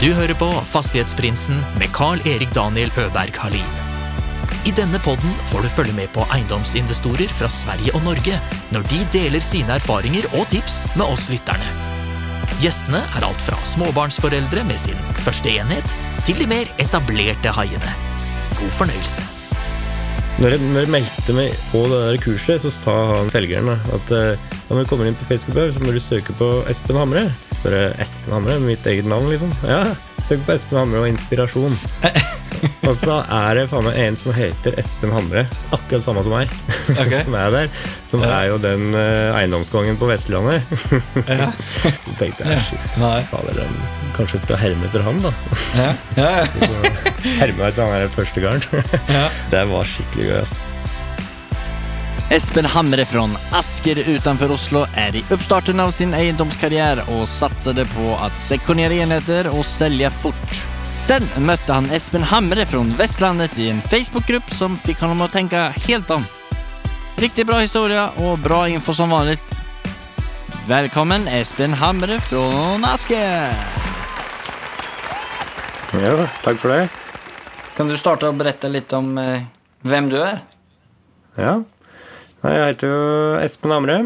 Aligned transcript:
Du 0.00 0.14
hører 0.16 0.32
på 0.32 0.46
Fastighetsprinsen 0.64 1.58
med 1.76 1.90
Carl-Erik 1.92 2.54
Daniel 2.56 2.88
Øberg 2.96 3.36
Halin. 3.36 3.74
I 4.64 4.72
denne 4.72 4.96
podden 5.04 5.34
får 5.50 5.66
du 5.66 5.68
følge 5.74 5.92
med 5.92 6.08
på 6.14 6.24
eiendomsinvestorer 6.32 7.28
fra 7.36 7.50
Sverige 7.52 7.92
og 7.98 8.06
Norge 8.06 8.38
når 8.72 8.86
de 8.88 9.00
deler 9.12 9.44
sine 9.44 9.76
erfaringer 9.76 10.24
og 10.38 10.46
tips 10.54 10.86
med 10.94 11.04
oss 11.04 11.26
lytterne. 11.28 11.68
Gjestene 12.64 13.02
er 13.12 13.26
alt 13.28 13.44
fra 13.44 13.60
småbarnsforeldre 13.74 14.64
med 14.70 14.80
sin 14.80 14.96
første 15.20 15.52
enhet, 15.52 15.92
til 16.24 16.40
de 16.40 16.48
mer 16.48 16.72
etablerte 16.80 17.52
haiene. 17.58 17.92
God 18.56 18.72
fornøyelse. 18.78 19.26
Når 20.40 20.56
jeg, 20.56 20.64
når 20.64 20.86
jeg 20.86 20.94
meldte 20.96 21.36
meg 21.36 21.60
på 21.74 21.84
det 21.92 22.00
der 22.06 22.22
kurset, 22.24 22.64
så 22.64 22.72
sa 22.72 22.96
han 23.18 23.28
selgeren 23.36 23.68
at 23.76 24.16
eh, 24.16 24.48
når 24.70 24.80
du 24.80 24.92
kommer 24.94 25.12
inn 25.12 25.20
på 25.20 25.28
Facebook, 25.28 25.60
så 25.60 25.84
må 25.84 25.92
du 25.92 26.00
søke 26.00 26.40
på 26.40 26.54
Espen 26.72 26.96
Hamre. 26.96 27.28
Bare 27.60 27.90
Espen 28.00 28.32
Hamre, 28.32 28.56
mitt 28.62 28.86
eget 28.88 29.08
navn, 29.08 29.28
liksom. 29.28 29.50
Ja, 29.68 29.82
søk 30.24 30.40
på 30.46 30.54
Espen 30.54 30.78
Hamre 30.80 31.02
og 31.02 31.08
inspirasjon. 31.10 31.74
og 32.88 32.94
så 32.96 33.18
er 33.20 33.58
det 33.58 33.66
faen 33.68 33.84
meg 33.84 33.98
en 34.00 34.16
som 34.16 34.32
heter 34.32 34.78
Espen 34.80 35.12
Hamre, 35.12 35.44
akkurat 35.68 36.04
samme 36.04 36.24
som 36.24 36.32
meg, 36.38 36.54
okay. 36.94 37.18
som 37.24 37.36
er 37.36 37.52
der. 37.52 37.68
Som 38.08 38.24
er 38.24 38.48
jo 38.48 38.56
den 38.62 38.94
uh, 38.96 39.36
eiendomskongen 39.36 40.00
på 40.00 40.08
Vestlandet. 40.08 40.64
Ja. 41.28 41.50
Så 42.06 42.16
tenkte 42.18 42.48
jeg 42.48 42.56
ja. 42.56 43.12
Fader, 43.28 43.60
den, 43.60 43.76
kanskje 44.16 44.40
jeg 44.40 44.46
skal 44.48 44.62
herme 44.64 44.88
etter 44.88 45.04
han, 45.04 45.20
da. 45.26 45.34
Ja. 45.76 45.92
Ja, 46.16 46.32
ja. 46.40 46.96
Herme 47.42 47.68
etter 47.68 47.84
han 47.84 48.00
er 48.00 48.12
første 48.12 48.42
garn. 48.44 48.64
Ja. 49.12 49.28
Det 49.52 49.66
var 49.68 49.88
skikkelig 49.88 50.32
gøy, 50.32 50.36
ass. 50.40 50.56
Espen 52.30 52.64
Hamre 52.64 53.04
fra 53.04 53.24
Asker 53.58 53.98
utenfor 54.06 54.52
Oslo 54.54 54.84
er 54.94 55.16
i 55.18 55.22
oppstarten 55.34 55.80
av 55.82 55.90
sin 55.90 56.12
egendomskarriär 56.14 57.00
og 57.10 57.24
satsade 57.28 57.82
på 57.90 58.04
å 58.14 58.28
sektionera 58.38 58.94
enheter 59.02 59.48
og 59.50 59.64
selge 59.66 60.12
fort. 60.14 60.60
Sen 60.94 61.26
møtte 61.42 61.74
han 61.74 61.88
Espen 61.90 62.22
Hamre 62.22 62.62
fra 62.70 62.84
Vestlandet 63.00 63.56
i 63.58 63.66
en 63.72 63.80
Facebookgrupp 63.82 64.52
som 64.54 64.76
fikk 64.84 65.02
honom 65.02 65.24
å 65.26 65.28
tenke 65.32 65.64
helt 65.88 66.12
om. 66.14 66.22
Riktig 67.18 67.48
bra 67.50 67.58
historie 67.64 68.06
og 68.22 68.38
bra 68.44 68.60
info 68.70 68.94
som 68.94 69.10
vanligt. 69.10 69.42
Velkommen, 70.70 71.26
Espen 71.34 71.74
Hamre 71.82 72.20
fra 72.28 72.44
Asker! 72.92 73.58
Ja, 75.98 76.14
takk 76.46 76.62
for 76.62 76.76
det. 76.76 76.86
Kan 77.74 77.90
du 77.90 77.98
starte 77.98 78.30
å 78.30 78.38
berette 78.38 78.70
litt 78.70 78.94
om 78.94 79.16
eh, 79.18 79.50
vem 79.82 80.14
du 80.14 80.20
er? 80.22 80.44
Ja. 81.34 81.58
Jeg 82.40 82.60
heter 82.72 82.88
jo 82.88 83.00
Espen 83.44 83.72
Amre. 83.74 83.98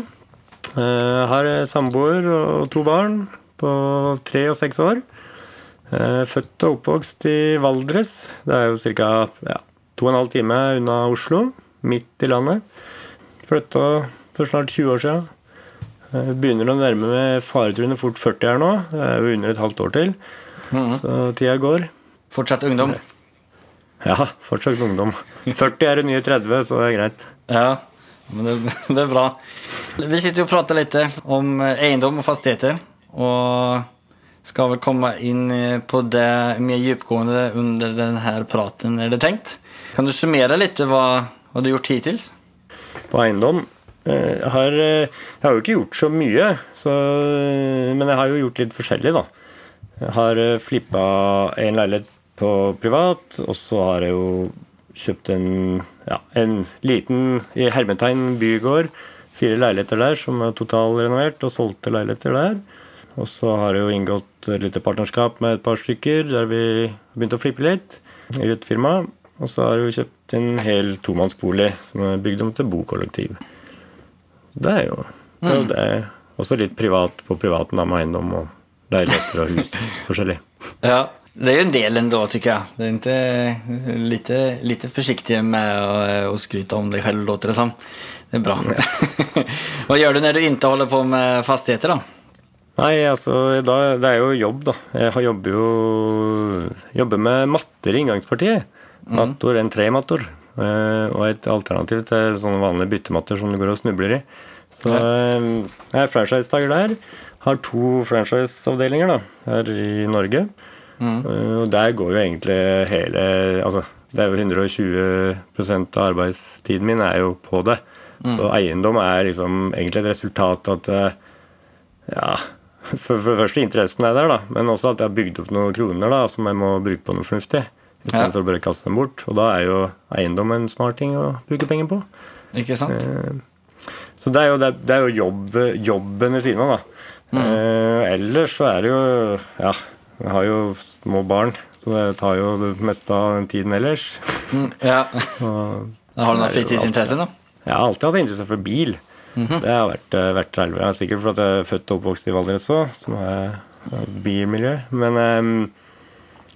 Jeg 0.75 1.27
har 1.31 1.49
samboer 1.71 2.25
og 2.27 2.65
to 2.75 2.83
barn 2.87 3.29
på 3.63 3.71
tre 4.27 4.49
og 4.51 4.57
seks 4.59 4.81
år. 4.83 5.05
Er 5.95 6.27
Født 6.27 6.67
og 6.67 6.81
oppvokst 6.81 7.29
i 7.31 7.37
Valdres. 7.63 8.15
Det 8.43 8.57
er 8.57 8.73
jo 8.73 8.81
ca. 8.83 9.11
Ja, 9.47 9.61
to 9.95 10.09
og 10.09 10.11
en 10.11 10.19
halv 10.19 10.33
time 10.35 10.59
unna 10.81 10.97
Oslo, 11.13 11.45
midt 11.87 12.27
i 12.27 12.33
landet. 12.33 12.67
Flytta 13.47 13.85
for 14.35 14.51
snart 14.51 14.75
20 14.75 14.91
år 14.97 15.05
siden. 15.07 15.31
Begynner 16.43 16.75
å 16.75 16.79
nærme 16.81 17.15
meg 17.15 17.47
faretruende 17.47 17.99
fort 18.01 18.19
40 18.19 18.51
her 18.51 18.59
nå. 18.63 18.75
Det 18.91 19.07
er 19.13 19.17
jo 19.23 19.39
under 19.39 19.55
et 19.55 19.63
halvt 19.63 19.87
år 19.87 19.95
til, 20.01 20.15
så 20.99 21.17
tida 21.39 21.55
går. 21.63 21.87
Fortsatt 22.35 22.67
ungdom? 22.67 22.99
Ja, 24.03 24.19
fortsatt 24.43 24.83
ungdom. 24.83 25.15
40 25.47 25.87
er 25.87 26.01
det 26.03 26.09
nye 26.11 26.23
30, 26.23 26.63
så 26.67 26.83
det 26.83 26.91
er 26.91 26.97
greit. 26.99 27.29
Ja, 27.47 27.67
men 28.33 28.47
det, 28.49 28.55
det 28.95 29.03
er 29.05 29.11
bra. 29.11 29.27
Vi 30.01 30.21
sitter 30.23 30.47
og 30.47 30.53
prater 30.53 30.79
litt 30.81 30.97
om 31.25 31.59
eiendom 31.65 32.23
og 32.23 32.27
fastigheter. 32.27 32.79
Og 33.15 33.85
skal 34.45 34.73
vel 34.75 34.81
komme 34.85 35.15
in 35.25 35.45
eh, 35.55 35.79
på 35.81 36.03
det 36.13 36.61
mer 36.61 36.81
djupgående 36.83 37.45
under 37.57 37.95
denne 37.97 38.35
praten, 38.51 38.99
er 39.01 39.13
det 39.13 39.21
tenkt. 39.25 39.59
Kan 39.95 40.05
du 40.09 40.13
summere 40.13 40.59
litt 40.61 40.81
hva, 40.85 41.05
hva 41.53 41.63
du 41.65 41.71
gjort 41.73 41.93
hittil? 41.93 42.19
på 43.11 43.21
eiendom. 43.23 43.63
Eh, 44.05 44.41
Jeg 44.43 44.51
har, 44.53 44.73
eh, 44.73 45.07
jeg 45.07 45.45
har 45.47 45.55
jo 45.55 45.63
ikke 45.63 45.77
gjort 45.79 45.97
så 45.99 46.09
mye, 46.13 46.51
så, 46.77 46.93
men 47.95 48.09
jeg 48.11 48.19
har 48.21 48.31
jo 48.31 48.41
gjort 48.45 48.61
litt 48.63 48.75
forskjellig, 48.77 49.13
da. 49.17 49.25
Jeg 50.03 50.13
har 50.17 50.41
eh, 50.43 50.59
flippa 50.63 51.05
en 51.63 51.79
leilighet 51.79 52.11
på 52.39 52.51
privat, 52.83 53.39
og 53.45 53.55
så 53.57 53.81
har 53.93 54.07
jeg 54.07 54.15
jo 54.17 54.27
kjøpt 54.95 55.31
en, 55.35 55.83
ja, 56.09 56.21
en 56.39 56.63
liten 56.87 57.43
i 57.59 57.69
hermetegn 57.73 58.39
bygård. 58.41 58.91
Fire 59.35 59.59
leiligheter 59.59 59.99
der 59.99 60.17
som 60.19 60.43
er 60.47 60.55
totalrenovert, 60.57 61.43
og 61.43 61.53
solgte 61.53 61.93
leiligheter 61.95 62.37
der. 62.37 62.57
Og 63.15 63.29
så 63.31 63.53
har 63.59 63.77
jeg 63.77 63.85
jo 63.85 63.95
inngått 63.95 64.49
et 64.55 64.63
lite 64.63 64.83
partnerskap 64.83 65.41
med 65.43 65.59
et 65.59 65.65
par 65.65 65.79
stykker 65.79 66.27
der 66.31 66.49
vi 66.51 66.63
har 66.89 66.97
begynt 67.15 67.37
å 67.37 67.43
flippe 67.43 67.63
litt 67.67 67.99
i 68.41 68.51
et 68.51 68.67
firma. 68.67 69.03
Og 69.43 69.51
så 69.51 69.67
har 69.67 69.79
jeg 69.79 69.87
jo 69.87 69.97
kjøpt 70.01 70.35
en 70.39 70.51
hel 70.63 70.95
tomannsbolig 71.03 71.71
som 71.83 72.03
er 72.07 72.23
bygd 72.23 72.45
om 72.47 72.53
til 72.55 72.71
bokollektiv. 72.71 73.39
Det 74.55 74.75
er 74.83 74.87
jo 74.89 74.99
det. 75.03 75.15
Er 75.45 75.57
jo 75.59 75.67
det. 75.71 75.89
Også 76.43 76.59
litt 76.59 76.75
privat 76.79 77.23
på 77.27 77.37
privaten 77.39 77.79
da, 77.79 77.87
med 77.87 78.03
eiendom 78.03 78.33
og 78.41 78.95
leiligheter 78.95 79.45
og 79.45 79.55
hus. 79.55 79.71
Forskjellig. 80.09 80.39
Ja, 80.83 81.05
det 81.35 81.53
är 81.53 81.57
ju 81.57 81.63
en 81.63 81.73
del 81.73 81.97
ändå 81.97 82.27
tycker 82.27 82.51
jag. 82.51 82.63
Det 82.77 82.85
är 82.85 82.89
inte 82.89 83.57
lite, 83.87 84.59
lite 84.63 84.89
försiktig 84.89 85.45
med 85.45 85.85
att, 85.85 86.35
att 86.35 86.41
skryta 86.41 86.77
om 86.77 86.91
dig 86.91 87.03
själv 87.03 87.25
låter 87.25 87.49
det 87.49 87.55
som. 87.55 87.71
Det 88.31 88.37
är 88.37 88.41
bra. 88.41 88.59
vad 89.89 89.99
gör 89.99 90.15
du 90.15 90.21
när 90.21 90.33
du 90.33 90.47
inte 90.47 90.67
håller 90.67 90.87
på 90.87 91.05
med 91.05 91.47
fastigheter 91.47 91.89
då? 91.89 92.01
Nei, 92.75 93.05
altså, 93.07 93.61
da, 93.63 93.75
det 94.03 94.09
er 94.11 94.17
jo 94.19 94.33
jobb, 94.35 94.65
da. 94.67 94.73
Jeg 94.99 95.13
har 95.15 95.23
jobber 95.23 95.53
jo 95.55 95.67
jobber 96.99 97.21
med 97.23 97.53
matter 97.55 97.95
i 97.95 98.01
inngangspartiet. 98.03 98.65
Mattor, 99.07 99.61
en 99.61 99.71
tremator. 99.71 100.25
eh, 100.59 101.07
Og 101.15 101.23
et 101.29 101.47
alternativ 101.47 102.03
til 102.09 102.35
sånne 102.43 102.59
vanlige 102.59 102.91
byttematter 102.97 103.39
som 103.39 103.53
du 103.55 103.59
går 103.61 103.71
og 103.77 103.79
snubler 103.79 104.17
i. 104.17 104.21
Så 104.75 104.91
eh, 104.91 105.47
jeg 105.93 106.01
er 106.03 106.11
franchisetaker 106.11 106.75
der. 106.75 106.97
Har 107.47 107.63
to 107.63 108.03
franchiseavdelinger 108.09 109.15
da, 109.15 109.21
her 109.47 109.71
i 109.71 110.09
Norge. 110.11 110.49
Eh, 111.01 111.57
Og 111.63 111.71
der 111.73 111.93
går 111.97 112.13
jo 112.15 112.21
egentlig 112.23 112.59
hele 112.89 113.25
Altså, 113.65 113.83
det 114.15 114.23
er 114.23 114.31
jo 114.31 114.37
120% 114.45 115.97
av 115.99 116.05
arbeidstiden 116.13 116.87
min 116.87 117.01
er 117.03 117.19
jo 117.25 117.35
på 117.43 117.65
det. 117.67 117.81
Så 118.25 118.47
eiendom 118.57 118.97
er 119.03 119.25
liksom 119.27 119.73
egentlig 119.75 120.01
et 120.05 120.11
resultat 120.13 120.69
at 120.73 120.89
eh, 120.89 121.17
ja, 122.15 122.35
for, 122.95 123.19
for 123.19 123.37
første 123.43 123.61
interessen 123.61 124.05
er 124.07 124.15
der, 124.17 124.29
da, 124.31 124.39
men 124.55 124.71
også 124.71 124.93
at 124.95 125.01
jeg 125.03 125.09
har 125.11 125.17
bygd 125.19 125.41
opp 125.43 125.51
noen 125.53 125.75
kroner 125.77 126.13
da, 126.13 126.23
som 126.31 126.47
jeg 126.49 126.57
må 126.57 126.71
bruke 126.85 127.03
på 127.05 127.17
noe 127.17 127.27
fornuftig. 127.27 127.65
Istedenfor 128.05 128.29
Ja. 128.29 128.31
for 128.37 128.45
å 128.45 128.49
bare 128.53 128.61
kaste 128.65 128.85
dem 128.89 128.97
bort. 129.01 129.25
Og 129.29 129.37
da 129.39 129.47
er 129.59 129.65
jo 129.67 129.79
eiendom 130.15 130.53
en 130.55 130.69
smart 130.69 130.99
ting 131.01 131.15
å 131.17 131.27
bruke 131.49 131.67
penger 131.69 131.89
på. 131.91 131.99
Ikke 132.55 132.77
sant? 132.77 133.01
Så 134.21 134.31
det 134.33 134.41
er 134.45 134.53
jo, 134.53 134.59
det 134.63 134.95
er 134.95 135.05
jo 135.09 135.15
jobb, 135.25 135.57
jobben 135.85 136.37
ved 136.39 136.45
siden 136.45 136.61
av, 136.65 136.77
da. 136.77 136.81
Mm. 137.35 138.05
ellers 138.15 138.53
så 138.61 138.67
er 138.71 138.85
det 138.85 138.91
jo 138.93 138.99
Ja, 139.59 139.73
jeg 140.21 140.31
har 140.31 140.45
jo 140.47 140.59
små 140.79 141.25
barn, 141.27 141.55
så 141.81 141.95
det 141.95 142.05
tar 142.21 142.39
jo 142.39 142.55
det 142.61 142.75
meste 142.85 143.15
av 143.15 143.39
den 143.39 143.49
tiden 143.51 143.75
ellers. 143.77 144.07
Mm, 144.55 144.71
ja. 144.85 145.01
Og 145.45 146.23
Har 146.23 146.37
du 146.37 146.45
noen 146.45 146.55
fritidsinteresser 146.55 147.19
da? 147.19 147.27
Jeg 147.65 147.75
har 147.75 147.89
alltid 147.89 148.07
hatt 148.07 148.21
interesse 148.21 148.47
for 148.47 148.63
bil. 148.63 148.95
Det 149.35 149.67
har 149.67 149.89
vært, 149.91 150.15
eh, 150.15 150.33
vært 150.37 150.59
relevant. 150.61 150.81
Jeg 150.81 150.89
er 150.89 150.99
Sikkert 150.99 151.23
fordi 151.25 151.43
jeg 151.43 151.63
er 151.63 151.67
født 151.67 151.91
og 151.91 151.99
oppvokst 151.99 152.29
i 152.29 152.35
Valdres 152.35 152.69
òg, 152.71 152.93
som 152.95 153.17
er 153.19 153.57
et 153.91 154.13
bilmiljø. 154.23 154.75
Men 154.95 155.19
um, 155.19 155.51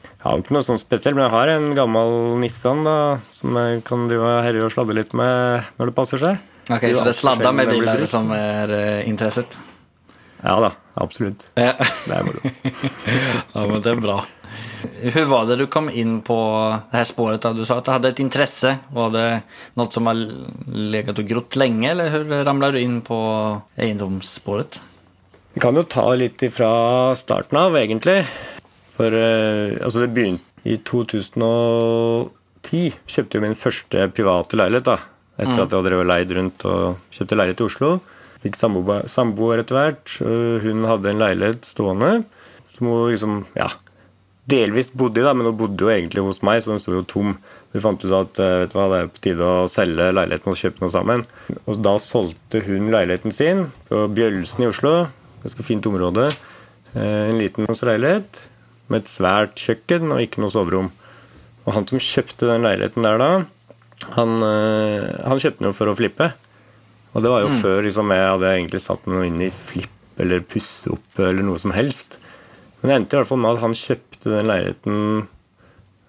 jeg 0.04 0.22
har 0.22 0.36
jo 0.36 0.44
ikke 0.44 0.54
noe 0.54 0.66
sånn 0.66 0.80
spesielt. 0.80 1.18
Men 1.18 1.26
jeg 1.26 1.34
har 1.34 1.52
en 1.56 1.66
gammel 1.74 2.14
Nissan 2.38 2.84
da, 2.86 3.18
som 3.34 3.58
jeg 3.58 3.82
kan 3.88 4.06
drive 4.10 4.62
og 4.62 4.74
sladde 4.74 4.96
litt 5.00 5.16
med 5.18 5.66
når 5.80 5.90
det 5.90 5.96
passer 5.98 6.22
seg. 6.22 6.44
Ok, 6.68 6.84
så 6.92 7.02
det 7.02 7.14
er 7.14 7.18
sladda 7.18 7.52
med 7.56 7.72
brukt. 7.72 8.06
som 8.10 8.30
er 8.36 8.70
uh, 8.70 9.08
intresset? 9.08 9.58
Ja 10.44 10.58
da, 10.62 10.70
absolutt. 11.02 11.48
Ja. 11.58 11.74
Det 11.78 12.16
er 12.16 12.26
moro. 12.26 12.40
ja, 13.54 13.64
men 13.64 13.82
det 13.84 13.92
er 13.92 14.02
bra. 14.02 14.18
Hvordan 15.02 15.28
var 15.30 15.46
det 15.48 15.56
du 15.60 15.66
kom 15.70 15.88
inn 15.90 16.20
på 16.26 16.36
det 16.90 16.98
her 17.00 17.06
spåret? 17.08 17.42
Da? 17.42 17.52
Du 17.54 17.64
sa 17.66 17.78
at 17.78 17.86
du 17.86 17.92
hadde 17.92 18.12
et 18.12 18.22
interesse. 18.22 18.76
Var 18.94 19.10
det 19.14 19.26
noe 19.78 19.90
som 19.94 20.08
har 20.10 20.18
legat 20.94 21.18
og 21.22 21.28
grått 21.30 21.58
lenge, 21.60 21.90
eller 21.92 22.12
hvordan 22.14 22.46
ramla 22.46 22.70
du 22.74 22.80
inn 22.80 23.00
på 23.06 23.18
eiendomssporet? 23.78 24.80
Vi 25.54 25.62
kan 25.62 25.74
jo 25.78 25.82
ta 25.90 26.06
litt 26.18 26.42
ifra 26.46 26.70
starten 27.18 27.58
av, 27.58 27.76
egentlig. 27.78 28.20
For 28.94 29.14
eh, 29.14 29.78
altså 29.82 30.04
det 30.04 30.12
begynte 30.14 30.44
i 30.68 30.76
2010. 30.86 32.28
Kjøpte 33.08 33.38
jo 33.38 33.44
min 33.44 33.58
første 33.58 34.08
private 34.14 34.58
leilighet. 34.58 34.86
da 34.90 34.98
Etter 35.38 35.62
at 35.62 35.70
jeg 35.70 35.78
hadde 35.78 36.06
leid 36.06 36.32
rundt 36.34 36.64
og 36.66 37.12
kjøpte 37.14 37.38
leilighet 37.38 37.62
i 37.62 37.66
Oslo. 37.68 37.90
Fikk 38.38 38.58
samboer 38.60 39.62
etter 39.62 39.74
hvert. 39.78 40.16
Hun 40.62 40.84
hadde 40.86 41.10
en 41.10 41.22
leilighet 41.24 41.66
stående 41.66 42.20
som 42.78 42.86
hun 42.86 43.08
liksom 43.10 43.38
ja, 43.58 43.66
delvis 44.48 44.92
bodde 44.96 45.20
i, 45.20 45.24
da, 45.26 45.34
men 45.36 45.48
hun 45.50 45.56
bodde 45.58 45.84
jo 45.84 45.90
egentlig 45.92 46.22
hos 46.24 46.40
meg, 46.46 46.62
så 46.62 46.72
den 46.72 46.82
sto 46.82 46.94
jo 46.94 47.04
tom. 47.08 47.34
Vi 47.74 47.82
fant 47.84 48.04
ut 48.04 48.14
at 48.16 48.38
eh, 48.40 48.54
vet 48.62 48.72
du 48.72 48.78
hva, 48.78 48.86
det 48.92 49.00
er 49.00 49.10
på 49.12 49.24
tide 49.26 49.48
å 49.48 49.66
selge 49.70 50.12
leiligheten 50.14 50.54
og 50.54 50.60
kjøpe 50.60 50.84
noe 50.84 50.94
sammen. 50.94 51.24
Og 51.66 51.82
da 51.84 51.96
solgte 52.00 52.62
hun 52.64 52.88
leiligheten 52.94 53.34
sin 53.34 53.66
på 53.90 54.06
Bjølsen 54.16 54.64
i 54.64 54.70
Oslo. 54.70 54.94
Ganske 55.42 55.66
fint 55.66 55.90
område. 55.90 56.30
Eh, 56.94 57.28
En 57.28 57.42
liten 57.42 57.68
leilighet. 57.68 58.44
med 58.88 59.02
et 59.02 59.10
svært 59.10 59.60
kjøkken 59.60 60.14
og 60.14 60.22
ikke 60.24 60.40
noe 60.40 60.48
soverom. 60.54 60.86
Og 61.66 61.74
han 61.76 61.84
som 61.90 62.00
kjøpte 62.00 62.46
den 62.48 62.64
leiligheten 62.64 63.04
der 63.04 63.18
da, 63.20 63.30
han, 64.14 64.30
han 64.40 65.40
kjøpte 65.42 65.60
den 65.60 65.68
jo 65.68 65.76
for 65.76 65.90
å 65.92 65.96
flippe. 65.98 66.30
Og 67.14 67.24
det 67.24 67.32
var 67.32 67.44
jo 67.44 67.52
før 67.62 67.86
liksom, 67.86 68.12
jeg 68.14 68.32
hadde 68.32 68.50
egentlig 68.54 68.80
satt 68.84 69.06
noe 69.08 69.26
inn 69.28 69.40
i 69.44 69.52
flipp 69.54 70.20
eller 70.22 70.44
pusse 70.50 70.90
opp 70.92 71.20
eller 71.22 71.46
noe 71.46 71.60
som 71.60 71.72
helst. 71.74 72.18
Men 72.80 72.90
det 72.90 72.96
endte 72.96 73.16
i 73.16 73.20
hvert 73.20 73.30
fall 73.30 73.40
med 73.42 73.56
at 73.56 73.62
han 73.64 73.76
kjøpte 73.76 74.32
den 74.32 74.50
leiligheten 74.50 74.98